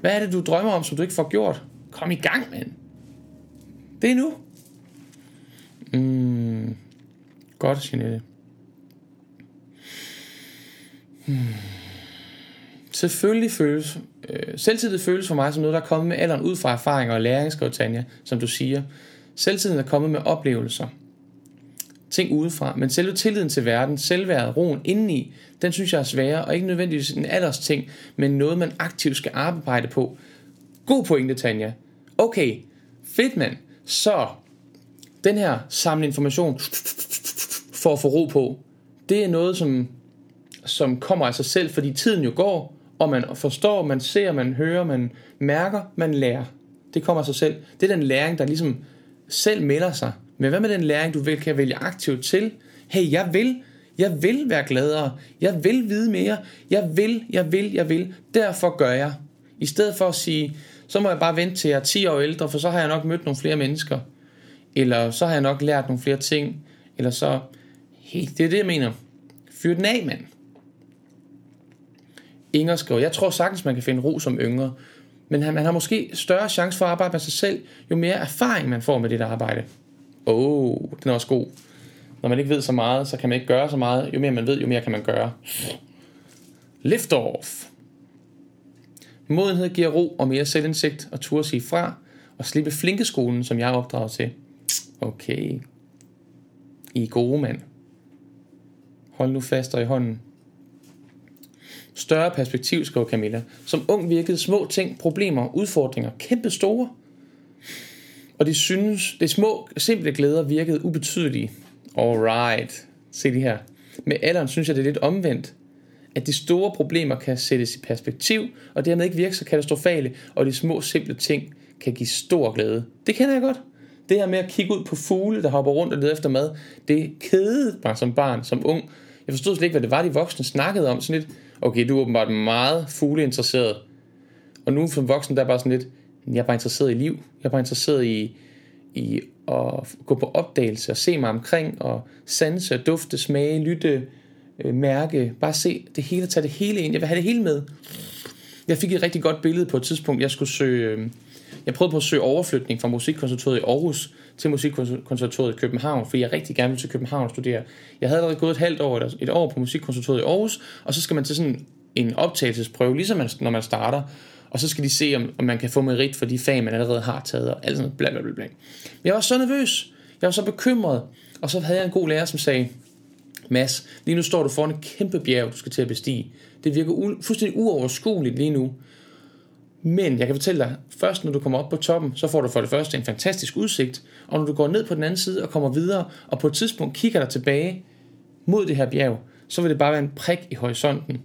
Hvad 0.00 0.10
er 0.10 0.20
det, 0.20 0.32
du 0.32 0.40
drømmer 0.40 0.72
om, 0.72 0.84
som 0.84 0.96
du 0.96 1.02
ikke 1.02 1.14
får 1.14 1.28
gjort? 1.28 1.62
Kom 1.90 2.10
i 2.10 2.14
gang, 2.14 2.50
mand. 2.50 2.70
Det 4.02 4.10
er 4.10 4.14
nu. 4.14 4.32
Mm. 5.92 6.76
Godt, 7.60 7.92
Jeanette. 7.92 8.22
Hmm. 11.26 11.36
Selvfølgelig 12.92 13.50
føles, 13.50 13.98
øh, 14.28 14.58
selvtillid 14.58 14.98
føles 14.98 15.28
for 15.28 15.34
mig 15.34 15.54
som 15.54 15.60
noget, 15.60 15.74
der 15.74 15.80
er 15.80 15.86
kommet 15.86 16.08
med 16.08 16.16
alderen 16.16 16.40
ud 16.40 16.56
fra 16.56 16.72
erfaringer 16.72 17.14
og 17.14 17.20
læring, 17.20 17.52
skriver 17.52 17.72
Tanja, 17.72 18.04
som 18.24 18.40
du 18.40 18.46
siger. 18.46 18.82
Selvtilliden 19.36 19.84
er 19.84 19.88
kommet 19.88 20.10
med 20.10 20.20
oplevelser. 20.24 20.86
Ting 22.10 22.32
udefra. 22.32 22.76
Men 22.76 22.90
selve 22.90 23.12
tilliden 23.12 23.48
til 23.48 23.64
verden, 23.64 23.98
selvværdet, 23.98 24.56
roen 24.56 24.80
indeni, 24.84 25.34
den 25.62 25.72
synes 25.72 25.92
jeg 25.92 25.98
er 25.98 26.02
sværere, 26.02 26.44
og 26.44 26.54
ikke 26.54 26.66
nødvendigvis 26.66 27.10
en 27.10 27.24
alders 27.24 27.58
ting, 27.58 27.90
men 28.16 28.30
noget, 28.30 28.58
man 28.58 28.72
aktivt 28.78 29.16
skal 29.16 29.32
arbejde 29.34 29.88
på. 29.88 30.18
God 30.86 31.04
pointe, 31.04 31.34
Tanja. 31.34 31.72
Okay, 32.18 32.56
fedt 33.04 33.36
mand. 33.36 33.56
Så, 33.84 34.26
den 35.24 35.38
her 35.38 35.58
samle 35.68 36.06
information 36.06 36.60
for 37.80 37.92
at 37.92 37.98
få 37.98 38.08
ro 38.08 38.26
på, 38.26 38.58
det 39.08 39.24
er 39.24 39.28
noget, 39.28 39.56
som, 39.56 39.88
som 40.64 41.00
kommer 41.00 41.26
af 41.26 41.34
sig 41.34 41.44
selv, 41.44 41.70
fordi 41.70 41.92
tiden 41.92 42.24
jo 42.24 42.32
går, 42.36 42.76
og 42.98 43.08
man 43.08 43.24
forstår, 43.34 43.84
man 43.86 44.00
ser, 44.00 44.32
man 44.32 44.54
hører, 44.54 44.84
man 44.84 45.12
mærker, 45.38 45.80
man 45.96 46.14
lærer. 46.14 46.44
Det 46.94 47.02
kommer 47.02 47.20
af 47.20 47.26
sig 47.26 47.34
selv. 47.34 47.54
Det 47.80 47.90
er 47.90 47.96
den 47.96 48.02
læring, 48.02 48.38
der 48.38 48.46
ligesom 48.46 48.76
selv 49.28 49.62
melder 49.62 49.92
sig. 49.92 50.12
Men 50.38 50.50
hvad 50.50 50.60
med 50.60 50.68
den 50.68 50.84
læring, 50.84 51.14
du 51.14 51.20
vil, 51.20 51.40
kan 51.40 51.56
vælge 51.56 51.76
aktivt 51.76 52.24
til? 52.24 52.50
Hey, 52.88 53.12
jeg 53.12 53.28
vil, 53.32 53.62
jeg 53.98 54.22
vil 54.22 54.44
være 54.48 54.64
gladere. 54.66 55.12
Jeg 55.40 55.64
vil 55.64 55.88
vide 55.88 56.10
mere. 56.10 56.36
Jeg 56.70 56.90
vil, 56.94 57.24
jeg 57.30 57.52
vil, 57.52 57.72
jeg 57.72 57.88
vil. 57.88 58.14
Derfor 58.34 58.76
gør 58.76 58.90
jeg. 58.90 59.12
I 59.58 59.66
stedet 59.66 59.94
for 59.94 60.08
at 60.08 60.14
sige, 60.14 60.56
så 60.86 61.00
må 61.00 61.08
jeg 61.08 61.18
bare 61.18 61.36
vente 61.36 61.54
til 61.54 61.68
jeg 61.68 61.76
er 61.76 61.82
10 61.84 62.06
år 62.06 62.20
ældre, 62.20 62.48
for 62.48 62.58
så 62.58 62.70
har 62.70 62.78
jeg 62.78 62.88
nok 62.88 63.04
mødt 63.04 63.24
nogle 63.24 63.36
flere 63.36 63.56
mennesker. 63.56 63.98
Eller 64.76 65.10
så 65.10 65.26
har 65.26 65.32
jeg 65.32 65.42
nok 65.42 65.62
lært 65.62 65.88
nogle 65.88 66.02
flere 66.02 66.16
ting. 66.16 66.64
Eller 66.98 67.10
så, 67.10 67.40
Helt, 68.10 68.38
det 68.38 68.46
er 68.46 68.50
det, 68.50 68.58
jeg 68.58 68.66
mener. 68.66 68.92
Fyr 69.50 69.74
den 69.74 69.84
af, 69.84 70.02
mand. 70.06 70.20
Inger 72.52 72.76
skriver, 72.76 73.00
jeg 73.00 73.12
tror 73.12 73.30
sagtens, 73.30 73.64
man 73.64 73.74
kan 73.74 73.82
finde 73.82 74.02
ro 74.02 74.18
som 74.18 74.38
yngre, 74.38 74.74
men 75.28 75.40
man 75.40 75.64
har 75.64 75.72
måske 75.72 76.10
større 76.12 76.48
chance 76.48 76.78
for 76.78 76.84
at 76.84 76.90
arbejde 76.90 77.12
med 77.12 77.20
sig 77.20 77.32
selv, 77.32 77.62
jo 77.90 77.96
mere 77.96 78.14
erfaring 78.14 78.68
man 78.68 78.82
får 78.82 78.98
med 78.98 79.10
det 79.10 79.20
arbejde. 79.20 79.64
Åh, 80.26 80.70
oh, 80.70 80.90
den 81.02 81.10
er 81.10 81.14
også 81.14 81.26
god. 81.26 81.46
Når 82.22 82.28
man 82.28 82.38
ikke 82.38 82.50
ved 82.50 82.60
så 82.60 82.72
meget, 82.72 83.08
så 83.08 83.16
kan 83.16 83.28
man 83.28 83.36
ikke 83.36 83.46
gøre 83.46 83.70
så 83.70 83.76
meget. 83.76 84.14
Jo 84.14 84.20
mere 84.20 84.30
man 84.30 84.46
ved, 84.46 84.60
jo 84.60 84.66
mere 84.66 84.80
kan 84.80 84.92
man 84.92 85.02
gøre. 85.02 85.32
Lift 86.82 87.12
off. 87.12 87.66
Modenhed 89.28 89.68
giver 89.68 89.88
ro 89.88 90.08
og 90.08 90.28
mere 90.28 90.46
selvindsigt 90.46 91.08
og 91.12 91.20
turde 91.20 91.44
sige 91.44 91.60
fra 91.60 91.94
og 92.38 92.44
slippe 92.44 92.70
flinkeskolen, 92.70 93.44
som 93.44 93.58
jeg 93.58 93.70
er 93.70 93.74
opdraget 93.74 94.10
til. 94.10 94.30
Okay. 95.00 95.60
I 96.94 97.02
er 97.02 97.06
gode, 97.06 97.40
mand. 97.42 97.60
Hold 99.20 99.32
nu 99.32 99.40
fast 99.40 99.74
og 99.74 99.82
i 99.82 99.84
hånden. 99.84 100.20
Større 101.94 102.30
perspektiv, 102.30 102.84
skriver 102.84 103.06
Camilla. 103.06 103.42
Som 103.66 103.84
ung 103.88 104.10
virkede 104.10 104.38
små 104.38 104.66
ting, 104.70 104.98
problemer, 104.98 105.56
udfordringer, 105.56 106.10
kæmpe 106.18 106.50
store. 106.50 106.90
Og 108.38 108.46
de 108.46 108.54
synes, 108.54 109.16
det 109.20 109.30
små, 109.30 109.68
simple 109.76 110.12
glæder 110.12 110.42
virkede 110.42 110.84
ubetydelige. 110.84 111.50
Alright. 111.96 112.86
Se 113.12 113.30
det 113.32 113.42
her. 113.42 113.58
Med 114.04 114.16
alderen 114.22 114.48
synes 114.48 114.68
jeg, 114.68 114.76
det 114.76 114.82
er 114.82 114.84
lidt 114.84 114.98
omvendt. 114.98 115.54
At 116.14 116.26
de 116.26 116.32
store 116.32 116.72
problemer 116.76 117.14
kan 117.14 117.38
sættes 117.38 117.76
i 117.76 117.80
perspektiv, 117.80 118.48
og 118.74 118.84
dermed 118.84 119.04
ikke 119.04 119.16
virke 119.16 119.36
så 119.36 119.44
katastrofale, 119.44 120.14
og 120.34 120.46
de 120.46 120.52
små, 120.52 120.80
simple 120.80 121.14
ting 121.14 121.54
kan 121.80 121.92
give 121.92 122.06
stor 122.06 122.52
glæde. 122.52 122.84
Det 123.06 123.14
kender 123.14 123.32
jeg 123.32 123.42
godt. 123.42 123.60
Det 124.08 124.16
her 124.16 124.26
med 124.26 124.38
at 124.38 124.50
kigge 124.50 124.78
ud 124.78 124.84
på 124.84 124.96
fugle, 124.96 125.42
der 125.42 125.50
hopper 125.50 125.72
rundt 125.72 125.92
og 125.92 125.98
leder 125.98 126.12
efter 126.12 126.28
mad, 126.28 126.50
det 126.88 127.12
kedede 127.20 127.78
mig 127.84 127.98
som 127.98 128.12
barn, 128.12 128.44
som 128.44 128.62
ung. 128.66 128.90
Jeg 129.26 129.32
forstod 129.32 129.56
slet 129.56 129.64
ikke, 129.64 129.72
hvad 129.72 129.82
det 129.82 129.90
var, 129.90 130.02
de 130.02 130.14
voksne 130.14 130.44
snakkede 130.44 130.90
om. 130.90 131.00
Sådan 131.00 131.20
lidt, 131.20 131.30
okay, 131.60 131.88
du 131.88 131.96
er 131.96 132.02
åbenbart 132.02 132.32
meget 132.32 132.86
fugleinteresseret. 132.88 133.76
Og 134.66 134.72
nu 134.72 134.88
som 134.88 135.08
voksen, 135.08 135.36
der 135.36 135.42
er 135.42 135.46
bare 135.46 135.58
sådan 135.58 135.72
lidt, 135.72 135.88
jeg 136.26 136.38
er 136.38 136.42
bare 136.42 136.54
interesseret 136.54 136.90
i 136.90 136.94
liv. 136.94 137.12
Jeg 137.42 137.48
er 137.48 137.50
bare 137.50 137.60
interesseret 137.60 138.04
i, 138.04 138.36
i 138.94 139.20
at 139.48 139.96
gå 140.06 140.14
på 140.14 140.30
opdagelse 140.34 140.92
og 140.92 140.96
se 140.96 141.18
mig 141.18 141.30
omkring 141.30 141.82
og 141.82 142.02
sanse, 142.26 142.78
dufte, 142.78 143.18
smage, 143.18 143.64
lytte, 143.64 144.06
øh, 144.64 144.74
mærke. 144.74 145.32
Bare 145.40 145.52
se 145.52 145.86
det 145.96 146.04
hele, 146.04 146.26
tage 146.26 146.42
det 146.42 146.50
hele 146.50 146.80
ind. 146.80 146.92
Jeg 146.92 147.00
vil 147.00 147.08
have 147.08 147.16
det 147.16 147.24
hele 147.24 147.42
med. 147.42 147.62
Jeg 148.68 148.78
fik 148.78 148.92
et 148.92 149.02
rigtig 149.02 149.22
godt 149.22 149.42
billede 149.42 149.66
på 149.66 149.76
et 149.76 149.82
tidspunkt. 149.82 150.22
Jeg 150.22 150.30
skulle 150.30 150.48
søge, 150.48 150.90
øh, 150.90 151.08
jeg 151.70 151.74
prøvede 151.74 151.90
på 151.90 151.96
at 151.96 152.02
søge 152.02 152.22
overflytning 152.22 152.80
fra 152.80 152.88
Musikkonservatoriet 152.88 153.58
i 153.58 153.62
Aarhus 153.62 154.10
til 154.36 154.50
Musikkonservatoriet 154.50 155.54
i 155.54 155.56
København, 155.56 156.06
fordi 156.06 156.22
jeg 156.22 156.32
rigtig 156.32 156.56
gerne 156.56 156.68
ville 156.68 156.80
til 156.80 156.88
København 156.88 157.24
og 157.24 157.30
studere. 157.30 157.62
Jeg 158.00 158.08
havde 158.08 158.18
allerede 158.18 158.40
gået 158.40 158.50
et 158.50 158.56
halvt 158.56 158.80
år, 158.80 158.96
eller 158.96 159.14
et 159.20 159.28
år 159.28 159.50
på 159.50 159.60
Musikkonservatoriet 159.60 160.20
i 160.20 160.24
Aarhus, 160.24 160.60
og 160.84 160.94
så 160.94 161.00
skal 161.00 161.14
man 161.14 161.24
til 161.24 161.36
sådan 161.36 161.66
en 161.94 162.14
optagelsesprøve, 162.14 162.96
ligesom 162.96 163.18
man, 163.18 163.30
når 163.40 163.50
man 163.50 163.62
starter, 163.62 164.02
og 164.50 164.60
så 164.60 164.68
skal 164.68 164.84
de 164.84 164.90
se, 164.90 165.12
om, 165.16 165.32
om 165.38 165.44
man 165.44 165.58
kan 165.58 165.70
få 165.70 165.80
merit 165.80 166.16
for 166.16 166.24
de 166.24 166.38
fag, 166.38 166.64
man 166.64 166.74
allerede 166.74 167.00
har 167.00 167.22
taget, 167.24 167.50
og 167.50 167.66
alt 167.66 167.76
sådan 167.76 167.82
noget, 167.82 167.98
bla 167.98 168.10
bla 168.10 168.22
bla 168.22 168.32
bla. 168.32 168.44
Jeg 169.04 169.14
var 169.14 169.20
så 169.20 169.38
nervøs, 169.38 169.92
jeg 170.22 170.26
var 170.26 170.32
så 170.32 170.44
bekymret, 170.44 171.02
og 171.40 171.50
så 171.50 171.60
havde 171.60 171.78
jeg 171.78 171.86
en 171.86 171.92
god 171.92 172.08
lærer, 172.08 172.24
som 172.24 172.38
sagde, 172.38 172.68
Mads, 173.48 173.86
lige 174.06 174.14
nu 174.14 174.22
står 174.22 174.42
du 174.42 174.48
foran 174.48 174.70
et 174.70 174.80
kæmpe 174.80 175.20
bjerg, 175.20 175.52
du 175.52 175.56
skal 175.56 175.72
til 175.72 175.82
at 175.82 175.88
bestige. 175.88 176.32
Det 176.64 176.74
virker 176.74 176.92
u- 176.92 177.22
fuldstændig 177.22 177.58
uoverskueligt 177.58 178.36
lige 178.36 178.50
nu. 178.50 178.72
Men 179.82 180.18
jeg 180.18 180.26
kan 180.26 180.36
fortælle 180.36 180.64
dig, 180.64 180.76
først 181.00 181.24
når 181.24 181.32
du 181.32 181.38
kommer 181.38 181.58
op 181.58 181.70
på 181.70 181.76
toppen, 181.76 182.12
så 182.14 182.28
får 182.28 182.40
du 182.40 182.48
for 182.48 182.60
det 182.60 182.70
første 182.70 182.96
en 182.96 183.04
fantastisk 183.04 183.56
udsigt, 183.56 184.02
og 184.28 184.38
når 184.38 184.46
du 184.46 184.52
går 184.52 184.68
ned 184.68 184.86
på 184.86 184.94
den 184.94 185.02
anden 185.02 185.16
side 185.16 185.42
og 185.42 185.50
kommer 185.50 185.68
videre, 185.68 186.04
og 186.28 186.38
på 186.38 186.46
et 186.46 186.52
tidspunkt 186.52 186.96
kigger 186.96 187.20
dig 187.20 187.28
tilbage 187.28 187.84
mod 188.46 188.66
det 188.66 188.76
her 188.76 188.90
bjerg, 188.90 189.18
så 189.48 189.62
vil 189.62 189.70
det 189.70 189.78
bare 189.78 189.92
være 189.92 190.00
en 190.00 190.12
prik 190.16 190.38
i 190.50 190.54
horisonten. 190.54 191.18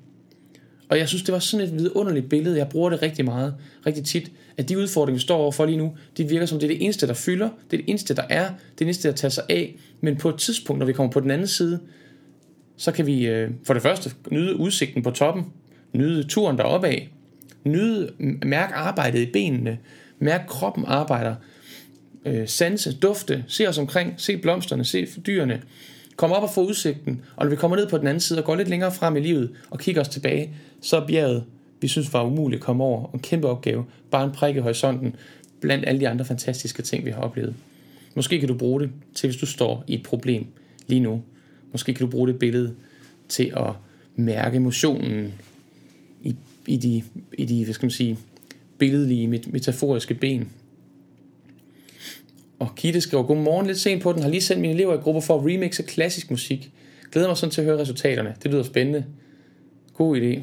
Og 0.90 0.98
jeg 0.98 1.08
synes, 1.08 1.24
det 1.24 1.34
var 1.34 1.40
sådan 1.40 1.66
et 1.66 1.74
vidunderligt 1.74 2.30
billede. 2.30 2.58
Jeg 2.58 2.70
bruger 2.70 2.90
det 2.90 3.02
rigtig 3.02 3.26
meget, 3.26 3.56
rigtig 3.86 4.06
tit, 4.06 4.32
at 4.58 4.70
de 4.70 4.78
udfordringer, 4.78 5.18
vi 5.18 5.22
står 5.22 5.38
overfor 5.38 5.66
lige 5.66 5.78
nu, 5.78 5.98
de 6.18 6.30
virker 6.30 6.46
som 6.46 6.60
det 6.60 6.66
er 6.66 6.74
det 6.74 6.84
eneste, 6.84 7.08
der 7.08 7.14
fylder, 7.14 7.50
det 7.72 7.80
er 7.80 7.82
det 7.82 7.90
eneste, 7.90 8.16
der 8.16 8.24
er, 8.30 8.44
det 8.44 8.54
er 8.54 8.76
det 8.78 8.86
eneste, 8.86 9.08
der 9.08 9.14
tager 9.14 9.30
sig 9.30 9.44
af. 9.50 9.76
Men 10.02 10.16
på 10.16 10.30
et 10.30 10.36
tidspunkt, 10.36 10.80
når 10.80 10.86
vi 10.86 10.94
kommer 10.94 11.12
på 11.12 11.20
den 11.20 11.32
anden 11.32 11.48
side, 11.48 11.80
så 12.78 12.92
kan 12.92 13.06
vi 13.06 13.28
øh, 13.28 13.52
for 13.64 13.74
det 13.74 13.84
første 13.84 14.12
nyde 14.32 14.56
udsigten 14.56 15.04
på 15.04 15.12
toppen, 15.12 15.44
nyde 15.94 16.24
turen 16.24 16.58
deroppe 16.58 16.88
af, 16.88 17.15
nyde, 17.66 18.12
mærke 18.46 18.74
arbejdet 18.74 19.20
i 19.20 19.32
benene, 19.32 19.78
mærke 20.20 20.48
kroppen 20.48 20.86
arbejder, 20.88 21.36
øh, 22.26 22.48
sanse, 22.48 22.94
dufte, 22.94 23.46
se 23.48 23.68
os 23.68 23.78
omkring, 23.78 24.14
se 24.18 24.38
blomsterne, 24.38 24.86
se 24.86 25.08
dyrene, 25.28 25.62
Kom 26.18 26.32
op 26.32 26.44
og 26.44 26.50
få 26.50 26.68
udsigten, 26.68 27.22
og 27.36 27.46
når 27.46 27.50
vi 27.50 27.56
kommer 27.56 27.78
ned 27.78 27.90
på 27.90 27.98
den 27.98 28.08
anden 28.08 28.22
side 28.22 28.40
og 28.40 28.46
går 28.46 28.56
lidt 28.56 28.68
længere 28.68 28.92
frem 28.92 29.16
i 29.16 29.20
livet 29.20 29.52
og 29.70 29.80
kigger 29.80 30.02
os 30.02 30.08
tilbage, 30.08 30.50
så 30.82 30.98
er 30.98 31.08
bjerget 31.08 31.44
vi 31.82 31.88
synes 31.88 32.14
var 32.14 32.24
umuligt 32.24 32.60
at 32.60 32.66
komme 32.66 32.84
over. 32.84 33.10
En 33.14 33.20
kæmpe 33.20 33.48
opgave. 33.48 33.86
Bare 34.12 34.24
en 34.24 34.32
prik 34.32 34.56
i 34.56 34.60
horisonten 34.60 35.16
blandt 35.62 35.88
alle 35.88 36.00
de 36.00 36.10
andre 36.10 36.26
fantastiske 36.26 36.82
ting, 36.82 37.06
vi 37.06 37.12
har 37.12 37.22
oplevet. 37.22 37.56
Måske 38.16 38.40
kan 38.40 38.48
du 38.48 38.58
bruge 38.58 38.82
det 38.82 38.92
til, 39.16 39.28
hvis 39.28 39.40
du 39.40 39.46
står 39.46 39.84
i 39.88 39.94
et 39.94 40.04
problem 40.04 40.46
lige 40.88 41.00
nu. 41.00 41.22
Måske 41.72 41.94
kan 41.94 42.06
du 42.06 42.12
bruge 42.12 42.28
det 42.28 42.40
billede 42.40 42.76
til 43.30 43.54
at 43.58 43.72
mærke 44.16 44.56
emotionen 44.56 45.34
i, 46.68 46.78
de, 46.78 47.04
i 47.38 47.46
de, 47.46 47.64
hvad 47.64 47.74
skal 47.74 47.86
man 47.86 47.92
sige, 47.92 48.18
billedlige, 48.78 49.28
metaforiske 49.28 50.14
ben. 50.14 50.50
Og 52.60 52.76
Kitte 52.76 53.02
skriver, 53.02 53.24
godmorgen 53.24 53.68
lidt 53.68 53.80
sent 53.80 54.04
på 54.04 54.14
den, 54.14 54.22
har 54.22 54.30
lige 54.30 54.42
sendt 54.42 54.62
mine 54.62 54.74
elever 54.74 54.94
i 54.94 54.98
grupper 54.98 55.22
for 55.22 55.40
at 55.40 55.46
remixe 55.46 55.84
klassisk 55.84 56.32
musik. 56.32 56.72
Glæder 57.12 57.28
mig 57.28 57.38
sådan 57.38 57.52
til 57.52 57.62
at 57.62 57.66
høre 57.66 57.80
resultaterne. 57.80 58.36
Det 58.44 58.52
lyder 58.52 58.64
spændende. 58.64 59.06
God 59.94 60.18
idé. 60.18 60.42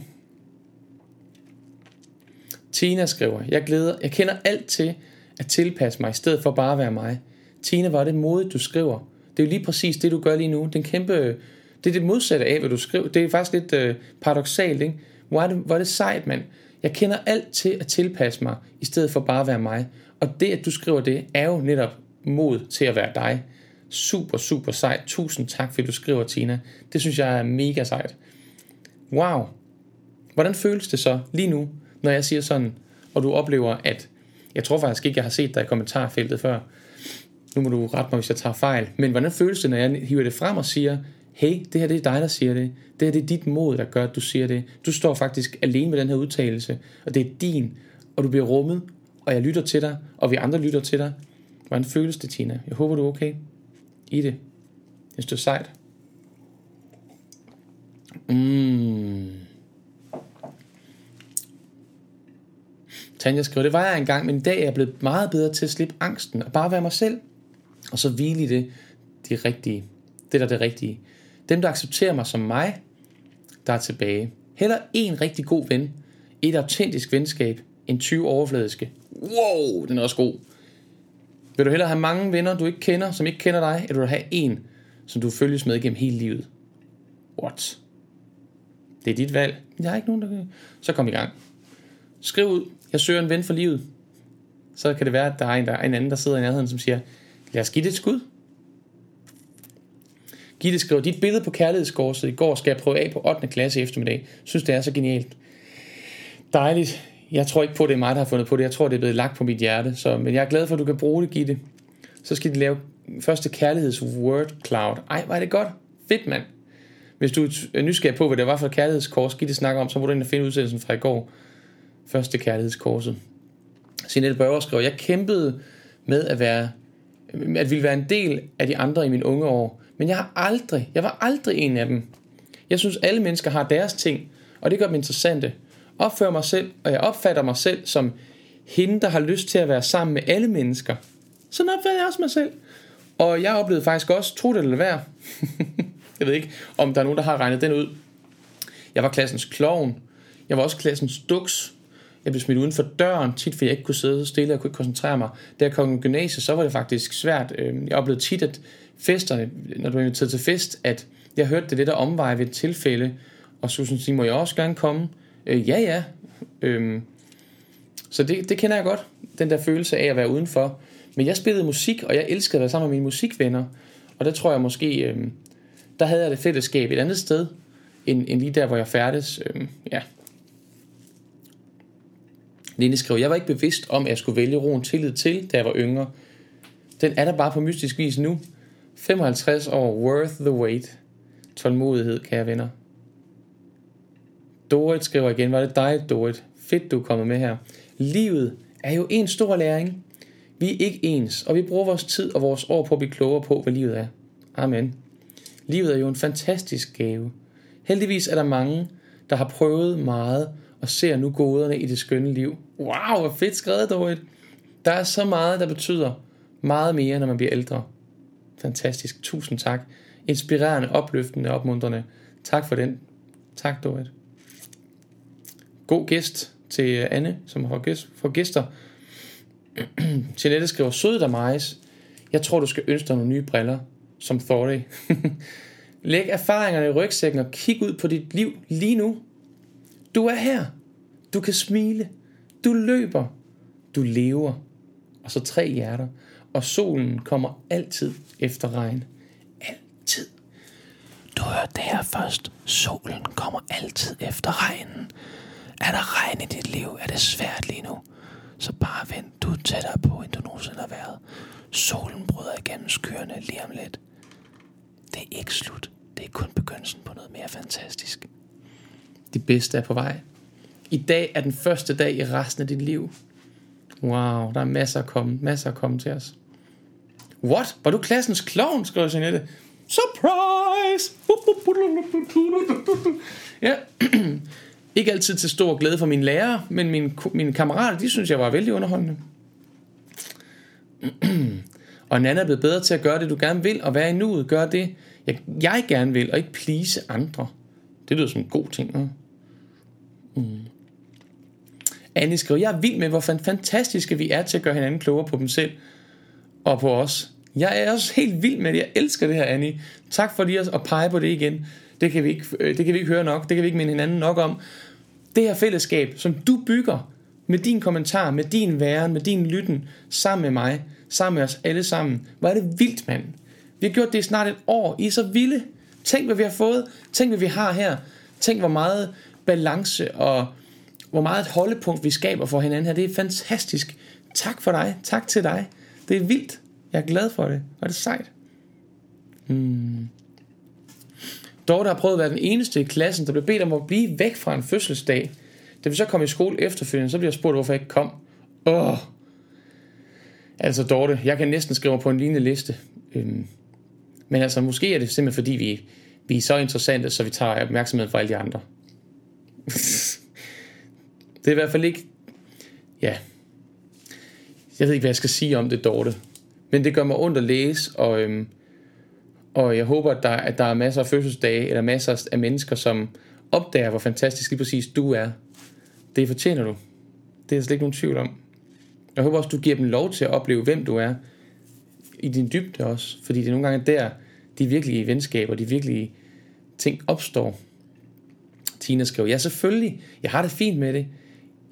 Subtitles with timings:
[2.72, 4.94] Tina skriver, jeg glæder, jeg kender alt til
[5.38, 7.20] at tilpasse mig, i stedet for bare at være mig.
[7.62, 9.08] Tina, var det modigt, du skriver.
[9.36, 10.68] Det er jo lige præcis det, du gør lige nu.
[10.72, 11.36] Den kæmpe,
[11.84, 13.08] det er det modsatte af, hvad du skriver.
[13.08, 14.94] Det er faktisk lidt øh, paradoxalt, ikke?
[15.33, 16.43] Hvor er, det, hvor er det sejt, mand.
[16.83, 19.89] Jeg kender alt til at tilpasse mig, i stedet for bare at være mig.
[20.20, 21.91] Og det, at du skriver det, er jo netop
[22.24, 23.43] mod til at være dig.
[23.89, 25.01] Super, super sejt.
[25.07, 26.61] Tusind tak, fordi du skriver, Tina.
[26.93, 28.16] Det synes jeg er mega sejt.
[29.12, 29.49] Wow.
[30.35, 31.68] Hvordan føles det så lige nu,
[32.03, 32.72] når jeg siger sådan,
[33.14, 34.09] og du oplever, at
[34.55, 36.61] jeg tror faktisk ikke, jeg har set dig i kommentarfeltet før.
[37.57, 38.89] Nu må du rette mig, hvis jeg tager fejl.
[38.97, 40.99] Men hvordan føles det, når jeg hiver det frem og siger,
[41.33, 42.72] hey, det her det er dig, der siger det.
[43.01, 44.64] Det her det er dit mod, der gør, at du siger det.
[44.87, 47.78] Du står faktisk alene med den her udtalelse, og det er din,
[48.16, 48.83] og du bliver rummet,
[49.20, 51.12] og jeg lytter til dig, og vi andre lytter til dig.
[51.68, 52.61] Hvordan føles det, Tina?
[52.68, 53.35] Jeg håber, du er okay
[54.11, 54.35] i det.
[55.16, 55.70] Jeg synes, sejt.
[58.28, 59.30] Mm.
[63.18, 65.64] Tanja skriver, det var jeg engang, men i dag er jeg blevet meget bedre til
[65.64, 67.20] at slippe angsten og bare være mig selv.
[67.93, 68.70] Og så hvile i det,
[69.28, 69.85] de rigtige.
[70.33, 71.01] Det der er det rigtige.
[71.49, 72.82] Dem, der accepterer mig som mig,
[73.66, 74.32] der er tilbage.
[74.55, 75.90] Heller en rigtig god ven.
[76.43, 77.61] Et autentisk venskab.
[77.86, 78.90] end 20 overfladiske.
[79.12, 80.34] Wow, den er også god.
[81.57, 84.03] Vil du hellere have mange venner, du ikke kender, som ikke kender dig, eller vil
[84.03, 84.61] du have en,
[85.07, 86.49] som du følges med gennem hele livet?
[87.43, 87.78] What?
[89.05, 89.57] Det er dit valg.
[89.80, 90.53] Jeg har ikke nogen, der kan...
[90.80, 91.30] Så kom i gang.
[92.20, 93.80] Skriv ud, jeg søger en ven for livet.
[94.74, 96.40] Så kan det være, at der er en, der er en anden, der sidder i
[96.40, 97.01] nærheden, som siger,
[97.53, 98.20] lad os give det et skud.
[100.62, 103.46] Gitte skriver, dit billede på kærlighedskorset i går skal jeg prøve af på 8.
[103.46, 104.26] klasse i eftermiddag.
[104.44, 105.36] Synes det er så genialt.
[106.52, 107.08] Dejligt.
[107.32, 108.62] Jeg tror ikke på, at det er mig, der har fundet på det.
[108.62, 109.96] Jeg tror, det er blevet lagt på mit hjerte.
[109.96, 111.58] Så, men jeg er glad for, at du kan bruge det, Gitte.
[112.24, 112.76] Så skal de lave
[113.20, 114.96] første kærligheds word cloud.
[115.10, 115.68] Ej, var det godt.
[116.08, 116.42] Fedt, mand.
[117.18, 119.98] Hvis du er nysgerrig på, hvad det var for et kærlighedskors, Gitte snakker om, så
[119.98, 121.30] må du ind og finde udsendelsen fra i går.
[122.06, 123.16] Første kærlighedskorset.
[124.08, 125.60] Sinette Børger skriver, jeg kæmpede
[126.06, 126.70] med at være
[127.56, 129.82] at ville være en del af de andre i mine unge år.
[130.03, 132.03] Men jeg har aldrig, jeg var aldrig en af dem.
[132.70, 134.28] Jeg synes, alle mennesker har deres ting,
[134.61, 135.53] og det gør dem interessante.
[135.98, 138.12] Opfører mig selv, og jeg opfatter mig selv som
[138.66, 140.96] hende, der har lyst til at være sammen med alle mennesker.
[141.50, 142.50] Sådan opfatter jeg også mig selv.
[143.18, 145.00] Og jeg oplevede faktisk også, tro det eller være.
[146.20, 147.88] jeg ved ikke, om der er nogen, der har regnet den ud.
[148.94, 149.96] Jeg var klassens klovn.
[150.48, 151.72] Jeg var også klassens duks.
[152.24, 154.68] Jeg blev smidt uden for døren, tit fordi jeg ikke kunne sidde stille og kunne
[154.68, 155.28] ikke koncentrere mig.
[155.61, 157.53] Da jeg kom i gymnasiet, så var det faktisk svært.
[157.59, 158.61] Øhm, jeg oplevede tit, at
[159.03, 162.46] festerne, når du er inviteret til fest, at jeg hørte det lidt af omveje ved
[162.46, 163.14] et tilfælde,
[163.62, 165.09] og så siger, må jeg også gerne komme?
[165.46, 166.05] Øh, ja, ja.
[166.62, 167.03] Øhm,
[168.11, 169.07] så det, det kender jeg godt,
[169.38, 170.78] den der følelse af at være udenfor.
[171.16, 173.64] Men jeg spillede musik, og jeg elskede at være sammen med mine musikvenner.
[174.18, 175.32] Og der tror jeg måske, øhm,
[175.98, 177.46] der havde jeg det fællesskab et andet sted,
[178.07, 179.40] end, end lige der, hvor jeg færdes.
[179.46, 180.00] Øhm, ja,
[182.76, 185.57] Line skrev, jeg var ikke bevidst om, at jeg skulle vælge roen tillid til, da
[185.57, 186.11] jeg var yngre.
[187.00, 188.40] Den er der bare på mystisk vis nu.
[189.03, 190.98] 55 år, worth the wait.
[191.57, 192.68] Tålmodighed, kære venner.
[194.70, 196.44] Dorit skriver igen, var det dig, Dorit?
[196.57, 197.57] Fedt, du er kommet med her.
[197.98, 200.05] Livet er jo en stor læring.
[200.59, 203.11] Vi er ikke ens, og vi bruger vores tid og vores år på at blive
[203.11, 204.07] klogere på, hvad livet er.
[204.57, 204.94] Amen.
[205.66, 207.32] Livet er jo en fantastisk gave.
[207.82, 208.88] Heldigvis er der mange,
[209.30, 210.48] der har prøvet meget
[210.80, 212.57] og ser nu goderne i det skønne liv.
[212.78, 214.18] Wow, hvor fedt skrevet, Dorit.
[214.84, 216.20] Der er så meget, der betyder
[216.61, 217.82] meget mere, når man bliver ældre.
[218.59, 219.22] Fantastisk.
[219.22, 219.80] Tusind tak.
[220.28, 222.05] Inspirerende, opløftende, opmuntrende.
[222.44, 223.00] Tak for den.
[223.57, 224.11] Tak, Dorit.
[225.86, 228.64] God gæst til Anne, som har gæst, for gæster.
[230.44, 231.78] Jeanette skriver, sød der majs.
[232.32, 233.78] Jeg tror, du skal ønske dig nogle nye briller,
[234.18, 234.80] som Thorley.
[236.03, 239.16] Læg erfaringerne i rygsækken og kig ud på dit liv lige nu.
[240.14, 240.64] Du er her.
[241.34, 242.09] Du kan smile.
[242.64, 243.26] Du løber.
[243.94, 244.53] Du lever.
[245.24, 246.09] Og så tre hjerter.
[246.55, 249.05] Og solen kommer altid efter regn.
[249.61, 250.26] Altid.
[251.36, 252.53] Du hørte det her først.
[252.64, 255.11] Solen kommer altid efter regnen.
[255.80, 256.98] Er der regn i dit liv?
[257.00, 257.98] Er det svært lige nu?
[258.59, 259.42] Så bare vent.
[259.42, 261.18] Du er tættere på, end du nogensinde har været.
[261.70, 264.00] Solen bryder igennem skyerne lige om lidt.
[265.14, 265.90] Det er ikke slut.
[266.16, 268.26] Det er kun begyndelsen på noget mere fantastisk.
[269.34, 270.20] Det bedste er på vej.
[270.90, 273.11] I dag er den første dag i resten af dit liv.
[274.03, 276.34] Wow, der er masser at komme, masser at komme til os.
[277.45, 277.76] What?
[277.84, 279.49] Var du klassens klovn, skrev Jeanette.
[279.88, 281.12] Surprise!
[283.62, 283.74] Ja.
[284.95, 288.38] Ikke altid til stor glæde for mine lærere, men mine, mine kammerater, de synes, jeg
[288.38, 289.16] var vældig underholdende.
[292.11, 294.12] og Nana er blevet bedre til at gøre det, du gerne vil, og være i
[294.12, 294.95] nuet, Gør det,
[295.26, 297.47] jeg, jeg gerne vil, og ikke please andre.
[298.09, 298.90] Det lyder som en god ting.
[298.95, 299.07] Ja?
[300.40, 300.59] Mm.
[302.14, 305.26] Annie skriver, jeg er vild med, hvor fantastiske vi er til at gøre hinanden klogere
[305.26, 305.70] på dem selv
[306.64, 307.32] og på os.
[307.57, 308.78] Jeg er også helt vild med det.
[308.78, 309.80] Jeg elsker det her, Annie.
[310.11, 311.66] Tak for lige at pege på det igen.
[312.00, 313.48] Det kan, vi ikke, øh, det kan vi ikke høre nok.
[313.48, 314.59] Det kan vi ikke minde hinanden nok om.
[315.36, 317.12] Det her fællesskab, som du bygger
[317.46, 321.61] med din kommentar, med din væren, med din lytten, sammen med mig, sammen med os
[321.64, 322.26] alle sammen.
[322.38, 323.22] Hvor er det vildt, mand.
[323.80, 324.96] Vi har gjort det i snart et år.
[324.98, 325.62] I er så vilde.
[326.05, 326.84] Tænk, hvad vi har fået.
[327.12, 327.96] Tænk, hvad vi har her.
[328.40, 329.14] Tænk, hvor meget
[329.46, 330.46] balance og
[331.11, 332.92] hvor meget et holdepunkt vi skaber for hinanden her.
[332.92, 333.96] Det er fantastisk.
[334.34, 334.96] Tak for dig.
[335.03, 335.68] Tak til dig.
[336.09, 336.61] Det er vildt.
[336.93, 337.62] Jeg er glad for det.
[337.80, 338.30] Og det er sejt.
[339.47, 340.09] Hmm.
[341.68, 344.18] Dorte har prøvet at være den eneste i klassen, der blev bedt om at blive
[344.18, 345.30] væk fra en fødselsdag.
[345.84, 348.11] Da vi så kom i skole efterfølgende, så blev jeg spurgt, hvorfor jeg ikke kom.
[348.66, 348.99] Åh.
[350.59, 352.76] Altså Dorte, jeg kan næsten skrive på en lignende liste.
[353.14, 353.47] Øhm.
[354.28, 355.84] Men altså, måske er det simpelthen fordi, vi,
[356.28, 358.61] vi er så interessante, så vi tager opmærksomheden fra alle de andre.
[361.45, 362.07] det er i hvert fald ikke...
[363.03, 363.16] Ja.
[364.78, 366.14] Jeg ved ikke, hvad jeg skal sige om det, Dorte.
[366.72, 368.46] Men det gør mig ondt at læse, og, øhm,
[369.54, 372.76] og jeg håber, at der, at der er masser af fødselsdage, eller masser af mennesker,
[372.76, 373.08] som
[373.52, 375.28] opdager, hvor fantastisk lige præcis du er.
[376.16, 376.76] Det fortjener du.
[377.50, 378.30] Det er slet ikke nogen tvivl om.
[379.16, 381.14] Jeg håber også, du giver dem lov til at opleve, hvem du er.
[382.18, 383.16] I din dybde også.
[383.24, 384.10] Fordi det er nogle gange der,
[384.58, 386.12] de virkelige venskaber, de virkelige
[386.78, 387.60] ting opstår.
[388.80, 391.06] Tina skrev, ja selvfølgelig, jeg har det fint med det.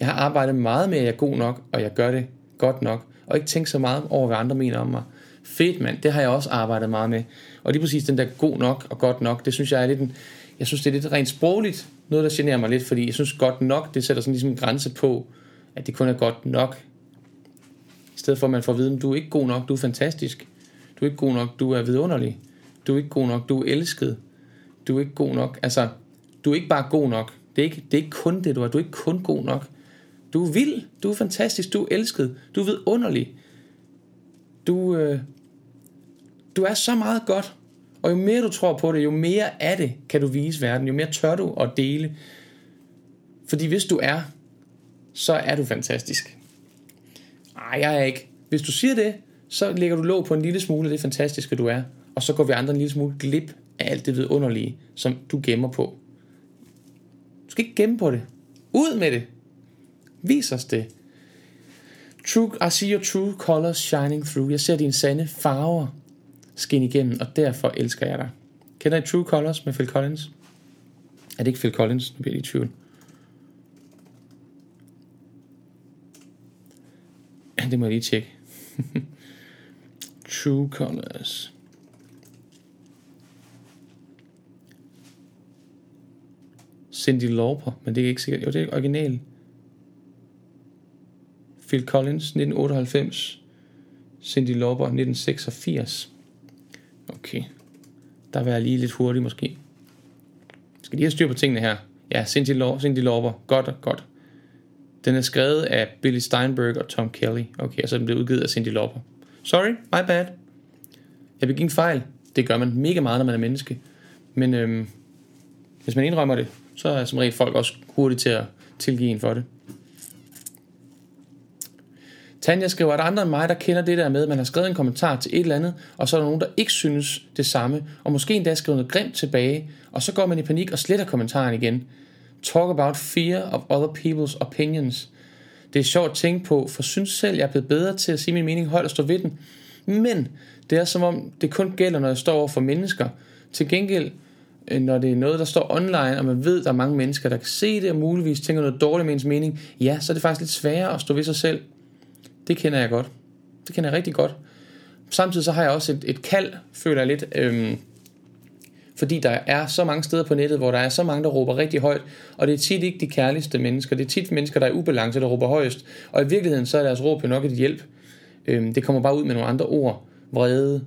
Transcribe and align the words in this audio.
Jeg 0.01 0.09
har 0.09 0.15
arbejdet 0.15 0.55
meget 0.55 0.91
med, 0.91 0.99
at 0.99 1.05
jeg 1.05 1.13
er 1.13 1.17
god 1.17 1.37
nok, 1.37 1.63
og 1.73 1.83
jeg 1.83 1.95
gør 1.95 2.11
det 2.11 2.27
godt 2.59 2.83
nok. 2.83 3.10
Og 3.31 3.37
ikke 3.37 3.49
tænke 3.49 3.71
så 3.71 3.79
meget 3.79 4.03
over, 4.11 4.27
hvad 4.27 4.37
andre 4.37 4.57
mener 4.57 4.79
om 4.79 4.87
mig. 4.87 5.03
Fedt 5.45 5.81
mand, 5.81 5.99
det 6.03 6.13
har 6.13 6.21
jeg 6.21 6.31
også 6.31 6.51
arbejdet 6.51 6.91
meget 6.91 7.11
med. 7.11 7.23
Og 7.65 7.73
lige 7.73 7.81
præcis 7.81 8.05
den 8.05 8.19
der 8.19 8.25
god 8.25 8.59
nok 8.59 8.87
og 8.91 8.99
godt 8.99 9.21
nok, 9.21 9.45
det 9.45 9.55
synes 9.55 9.73
jeg 9.73 9.83
er 9.83 9.87
lidt 9.87 10.01
en, 10.01 10.13
jeg 10.59 10.67
synes 10.67 10.83
det 10.83 10.91
er 10.91 10.95
lidt 10.95 11.13
rent 11.13 11.29
sprogligt, 11.29 11.89
noget 12.09 12.25
der 12.25 12.37
generer 12.37 12.57
mig 12.57 12.71
lidt, 12.71 12.85
fordi 12.85 13.07
jeg 13.07 13.15
synes 13.15 13.33
godt 13.33 13.61
nok, 13.61 13.95
det 13.95 14.05
sætter 14.05 14.21
sådan 14.21 14.33
ligesom 14.33 14.51
en 14.51 14.57
grænse 14.57 14.95
på, 14.95 15.27
at 15.77 15.87
det 15.87 15.95
kun 15.95 16.09
er 16.09 16.13
godt 16.13 16.47
nok. 16.47 16.83
I 18.17 18.19
stedet 18.19 18.39
for 18.39 18.47
at 18.47 18.51
man 18.51 18.63
får 18.63 18.73
at 18.73 18.79
vide, 18.79 18.99
du 18.99 19.13
er 19.13 19.17
ikke 19.17 19.31
god 19.31 19.47
nok, 19.47 19.69
du 19.69 19.73
er 19.73 19.79
fantastisk. 19.79 20.47
Du 21.01 21.05
er 21.05 21.09
ikke 21.09 21.17
god 21.17 21.35
nok, 21.35 21.61
du 21.61 21.73
er 21.73 21.83
vidunderlig. 21.83 22.39
Du 22.87 22.93
er 22.93 22.97
ikke 22.97 23.09
god 23.09 23.27
nok, 23.27 23.49
du 23.49 23.63
er 23.63 23.65
elsket. 23.67 24.17
Du 24.89 24.97
er 24.97 25.01
ikke 25.01 25.15
god 25.15 25.35
nok, 25.35 25.59
altså, 25.63 25.89
du 26.45 26.51
er 26.51 26.55
ikke 26.55 26.69
bare 26.69 26.87
god 26.91 27.09
nok. 27.09 27.33
Det 27.57 27.63
er 27.63 27.65
ikke, 27.65 27.85
det 27.91 27.99
er 27.99 28.03
ikke 28.03 28.11
kun 28.11 28.43
det, 28.43 28.57
du 28.57 28.63
er. 28.63 28.69
Du 28.69 28.79
er 28.79 28.83
ikke 28.83 28.93
kun 28.93 29.23
god 29.23 29.45
nok. 29.45 29.67
Du 30.33 30.47
er 30.47 30.53
vild, 30.53 30.83
du 31.03 31.11
er 31.11 31.15
fantastisk, 31.15 31.73
du 31.73 31.83
er 31.83 31.87
elsket, 31.91 32.37
du 32.55 32.61
er 32.61 32.65
vidunderlig. 32.65 33.35
Du, 34.67 34.97
øh, 34.97 35.21
du 36.57 36.63
er 36.63 36.75
så 36.75 36.95
meget 36.95 37.23
godt, 37.27 37.57
og 38.03 38.11
jo 38.11 38.17
mere 38.17 38.43
du 38.43 38.49
tror 38.49 38.79
på 38.79 38.93
det, 38.93 39.05
jo 39.05 39.11
mere 39.11 39.63
af 39.63 39.77
det 39.77 39.93
kan 40.09 40.21
du 40.21 40.27
vise 40.27 40.61
verden, 40.61 40.87
jo 40.87 40.93
mere 40.93 41.13
tør 41.13 41.37
du 41.37 41.53
at 41.53 41.71
dele. 41.77 42.17
Fordi 43.49 43.67
hvis 43.67 43.85
du 43.85 44.01
er, 44.03 44.21
så 45.13 45.33
er 45.33 45.57
du 45.57 45.65
fantastisk. 45.65 46.39
Nej, 47.55 47.81
jeg 47.81 47.99
er 47.99 48.03
ikke. 48.03 48.31
Hvis 48.49 48.63
du 48.63 48.73
siger 48.73 48.95
det, 48.95 49.15
så 49.49 49.73
lægger 49.73 49.97
du 49.97 50.03
låg 50.03 50.25
på 50.25 50.35
en 50.35 50.43
lille 50.43 50.61
smule 50.61 50.89
af 50.89 50.91
det 50.91 51.01
fantastiske, 51.01 51.57
du 51.57 51.67
er. 51.67 51.83
Og 52.15 52.23
så 52.23 52.33
går 52.33 52.45
vi 52.45 52.53
andre 52.53 52.71
en 52.71 52.79
lille 52.79 52.93
smule 52.93 53.15
glip 53.19 53.55
af 53.79 53.91
alt 53.91 54.07
det 54.07 54.17
vidunderlige, 54.17 54.79
som 54.95 55.17
du 55.31 55.41
gemmer 55.43 55.69
på. 55.69 55.99
Du 57.47 57.51
skal 57.51 57.65
ikke 57.65 57.83
gemme 57.83 57.99
på 57.99 58.11
det. 58.11 58.23
Ud 58.73 58.99
med 58.99 59.11
det. 59.11 59.23
Vis 60.23 60.53
os 60.53 60.65
det. 60.65 60.87
True, 62.29 62.51
I 62.67 62.71
see 62.71 62.93
your 62.93 63.03
true 63.03 63.35
colors 63.39 63.79
shining 63.79 64.27
through. 64.27 64.51
Jeg 64.51 64.61
ser 64.61 64.77
dine 64.77 64.93
sande 64.93 65.27
farver 65.27 65.87
skinne 66.55 66.87
igennem, 66.87 67.21
og 67.21 67.27
derfor 67.37 67.69
elsker 67.77 68.07
jeg 68.07 68.19
dig. 68.19 68.31
Kender 68.79 68.99
I 68.99 69.07
True 69.07 69.25
Colors 69.25 69.65
med 69.67 69.75
Phil 69.75 69.89
Collins? 69.89 70.31
Er 71.39 71.45
det 71.45 71.47
ikke 71.47 71.59
Phil 71.59 71.73
Collins? 71.73 72.15
Nu 72.19 72.23
bliver 72.23 72.35
jeg 72.35 72.41
i 72.41 72.43
tvivl. 72.43 72.71
Det 77.71 77.79
må 77.79 77.85
jeg 77.85 77.93
lige 77.93 78.01
tjekke. 78.01 78.29
True 80.43 80.69
Colors. 80.69 81.55
Cindy 86.93 87.25
Lauper, 87.25 87.73
men 87.85 87.95
det 87.95 88.05
er 88.05 88.09
ikke 88.09 88.23
sikkert. 88.23 88.47
Jo, 88.47 88.51
det 88.51 88.63
er 88.63 88.77
original. 88.77 89.21
Phil 91.71 91.85
Collins, 91.87 92.25
1998. 92.25 93.41
Cindy 94.23 94.51
Lauper, 94.51 94.85
1986. 94.85 96.11
Okay. 97.09 97.43
Der 98.35 98.43
var 98.43 98.51
jeg 98.51 98.63
lige 98.63 98.77
lidt 98.79 98.91
hurtigt 98.93 99.23
måske. 99.23 99.57
Skal 100.83 100.97
lige 100.97 101.05
have 101.05 101.11
styr 101.11 101.29
på 101.29 101.35
tingene 101.35 101.61
her. 101.61 101.77
Ja, 102.11 102.25
Cindy, 102.25 102.63
Lau- 102.63 102.81
Cindy 102.81 102.99
Lauper. 102.99 103.33
Godt, 103.47 103.81
godt. 103.81 104.05
Den 105.05 105.15
er 105.15 105.21
skrevet 105.21 105.63
af 105.63 105.89
Billy 106.03 106.19
Steinberg 106.19 106.77
og 106.77 106.89
Tom 106.89 107.11
Kelly. 107.11 107.43
Okay, 107.59 107.87
så 107.87 107.99
den 107.99 108.07
blev 108.07 108.19
udgivet 108.19 108.41
af 108.41 108.49
Cindy 108.49 108.69
Lauper. 108.69 109.01
Sorry, 109.43 109.71
my 109.71 110.07
bad. 110.07 110.27
Jeg 111.41 111.49
begik 111.49 111.61
en 111.63 111.71
fejl. 111.71 112.03
Det 112.37 112.47
gør 112.49 112.57
man 112.57 112.73
mega 112.75 113.01
meget, 113.01 113.19
når 113.19 113.25
man 113.25 113.35
er 113.35 113.39
menneske. 113.39 113.79
Men 114.35 114.55
øhm, 114.55 114.89
hvis 115.85 115.97
man 115.97 116.05
indrømmer 116.05 116.35
det, 116.35 116.47
så 116.75 116.89
er 116.89 117.05
som 117.05 117.19
regel 117.19 117.33
folk 117.33 117.55
også 117.55 117.75
hurtigt 117.89 118.21
til 118.21 118.29
at 118.29 118.45
tilgive 118.79 119.11
en 119.11 119.21
for 119.21 119.35
det. 119.35 119.45
Tanja 122.41 122.69
skriver, 122.69 122.93
at 122.93 123.01
andre 123.01 123.23
end 123.23 123.31
mig, 123.31 123.49
der 123.49 123.55
kender 123.55 123.83
det 123.83 123.99
der 123.99 124.09
med, 124.09 124.23
at 124.23 124.29
man 124.29 124.39
har 124.39 124.45
skrevet 124.45 124.69
en 124.69 124.75
kommentar 124.75 125.17
til 125.17 125.35
et 125.35 125.41
eller 125.41 125.57
andet, 125.57 125.75
og 125.97 126.09
så 126.09 126.17
er 126.17 126.21
der 126.21 126.27
nogen, 126.27 126.41
der 126.41 126.47
ikke 126.57 126.73
synes 126.73 127.23
det 127.37 127.47
samme, 127.47 127.83
og 128.05 128.13
måske 128.13 128.35
endda 128.35 128.55
skriver 128.55 128.77
noget 128.77 128.93
grimt 128.93 129.15
tilbage, 129.15 129.71
og 129.93 130.03
så 130.03 130.13
går 130.13 130.27
man 130.27 130.39
i 130.39 130.43
panik 130.43 130.73
og 130.73 130.79
sletter 130.79 131.05
kommentaren 131.05 131.55
igen. 131.55 131.85
Talk 132.43 132.71
about 132.71 132.97
fear 132.97 133.43
of 133.43 133.63
other 133.69 133.89
people's 133.89 134.37
opinions. 134.41 135.09
Det 135.73 135.81
er 135.81 135.85
sjovt 135.85 136.11
at 136.11 136.17
tænke 136.17 136.45
på, 136.45 136.69
for 136.69 136.83
synes 136.83 137.13
selv, 137.13 137.37
jeg 137.37 137.45
er 137.45 137.51
blevet 137.51 137.69
bedre 137.69 137.97
til 137.97 138.13
at 138.13 138.21
sige 138.21 138.35
min 138.35 138.45
mening 138.45 138.67
højt 138.67 138.85
og 138.85 138.91
stå 138.91 139.03
ved 139.03 139.19
den. 139.19 139.39
Men 139.87 140.29
det 140.71 140.79
er 140.79 140.85
som 140.85 141.03
om, 141.03 141.33
det 141.41 141.51
kun 141.51 141.73
gælder, 141.77 141.99
når 141.99 142.09
jeg 142.09 142.19
står 142.19 142.33
over 142.33 142.49
for 142.49 142.61
mennesker. 142.61 143.09
Til 143.53 143.69
gengæld, 143.69 144.11
øh, 144.71 144.81
når 144.81 144.99
det 144.99 145.13
er 145.13 145.17
noget, 145.17 145.39
der 145.39 145.45
står 145.45 145.67
online, 145.71 146.19
og 146.19 146.25
man 146.25 146.45
ved, 146.45 146.59
at 146.59 146.65
der 146.65 146.71
er 146.71 146.75
mange 146.75 146.97
mennesker, 146.97 147.29
der 147.29 147.37
kan 147.37 147.47
se 147.47 147.81
det, 147.81 147.91
og 147.91 147.97
muligvis 147.97 148.41
tænker 148.41 148.63
noget 148.63 148.81
dårligt 148.81 149.07
med 149.07 149.15
ens 149.15 149.25
mening, 149.25 149.61
ja, 149.81 149.99
så 150.01 150.13
er 150.13 150.15
det 150.15 150.23
faktisk 150.23 150.41
lidt 150.41 150.51
sværere 150.51 150.95
at 150.95 151.01
stå 151.01 151.15
ved 151.15 151.25
sig 151.25 151.37
selv. 151.37 151.61
Det 152.51 152.59
kender 152.59 152.79
jeg 152.79 152.91
godt. 152.91 153.11
Det 153.67 153.75
kender 153.75 153.91
jeg 153.91 153.97
rigtig 153.97 154.15
godt. 154.15 154.37
Samtidig 155.11 155.45
så 155.45 155.53
har 155.53 155.63
jeg 155.63 155.71
også 155.71 155.93
et, 155.93 156.05
et 156.07 156.23
kald, 156.23 156.53
føler 156.73 157.01
jeg 157.01 157.07
lidt, 157.07 157.25
øhm, 157.35 157.79
fordi 158.97 159.19
der 159.19 159.39
er 159.47 159.67
så 159.67 159.85
mange 159.85 160.03
steder 160.03 160.25
på 160.25 160.35
nettet, 160.35 160.59
hvor 160.59 160.71
der 160.71 160.79
er 160.79 160.89
så 160.89 161.03
mange, 161.03 161.23
der 161.23 161.29
råber 161.29 161.57
rigtig 161.57 161.81
højt, 161.81 162.03
og 162.37 162.47
det 162.47 162.53
er 162.55 162.59
tit 162.59 162.83
ikke 162.83 162.99
de 162.99 163.07
kærligste 163.07 163.59
mennesker, 163.59 163.97
det 163.97 164.05
er 164.05 164.09
tit 164.09 164.33
mennesker, 164.33 164.61
der 164.61 164.67
er 164.67 164.73
ubalance, 164.73 165.21
der 165.21 165.27
råber 165.27 165.47
højst, 165.47 165.85
og 166.13 166.23
i 166.23 166.29
virkeligheden 166.29 166.67
så 166.67 166.79
er 166.79 166.83
deres 166.83 167.03
råb 167.03 167.23
jo 167.23 167.29
nok 167.29 167.45
et 167.45 167.53
hjælp. 167.53 167.83
Øhm, 168.47 168.75
det 168.75 168.83
kommer 168.83 169.03
bare 169.03 169.17
ud 169.17 169.25
med 169.25 169.35
nogle 169.35 169.49
andre 169.49 169.67
ord, 169.67 170.07
vrede, 170.33 170.85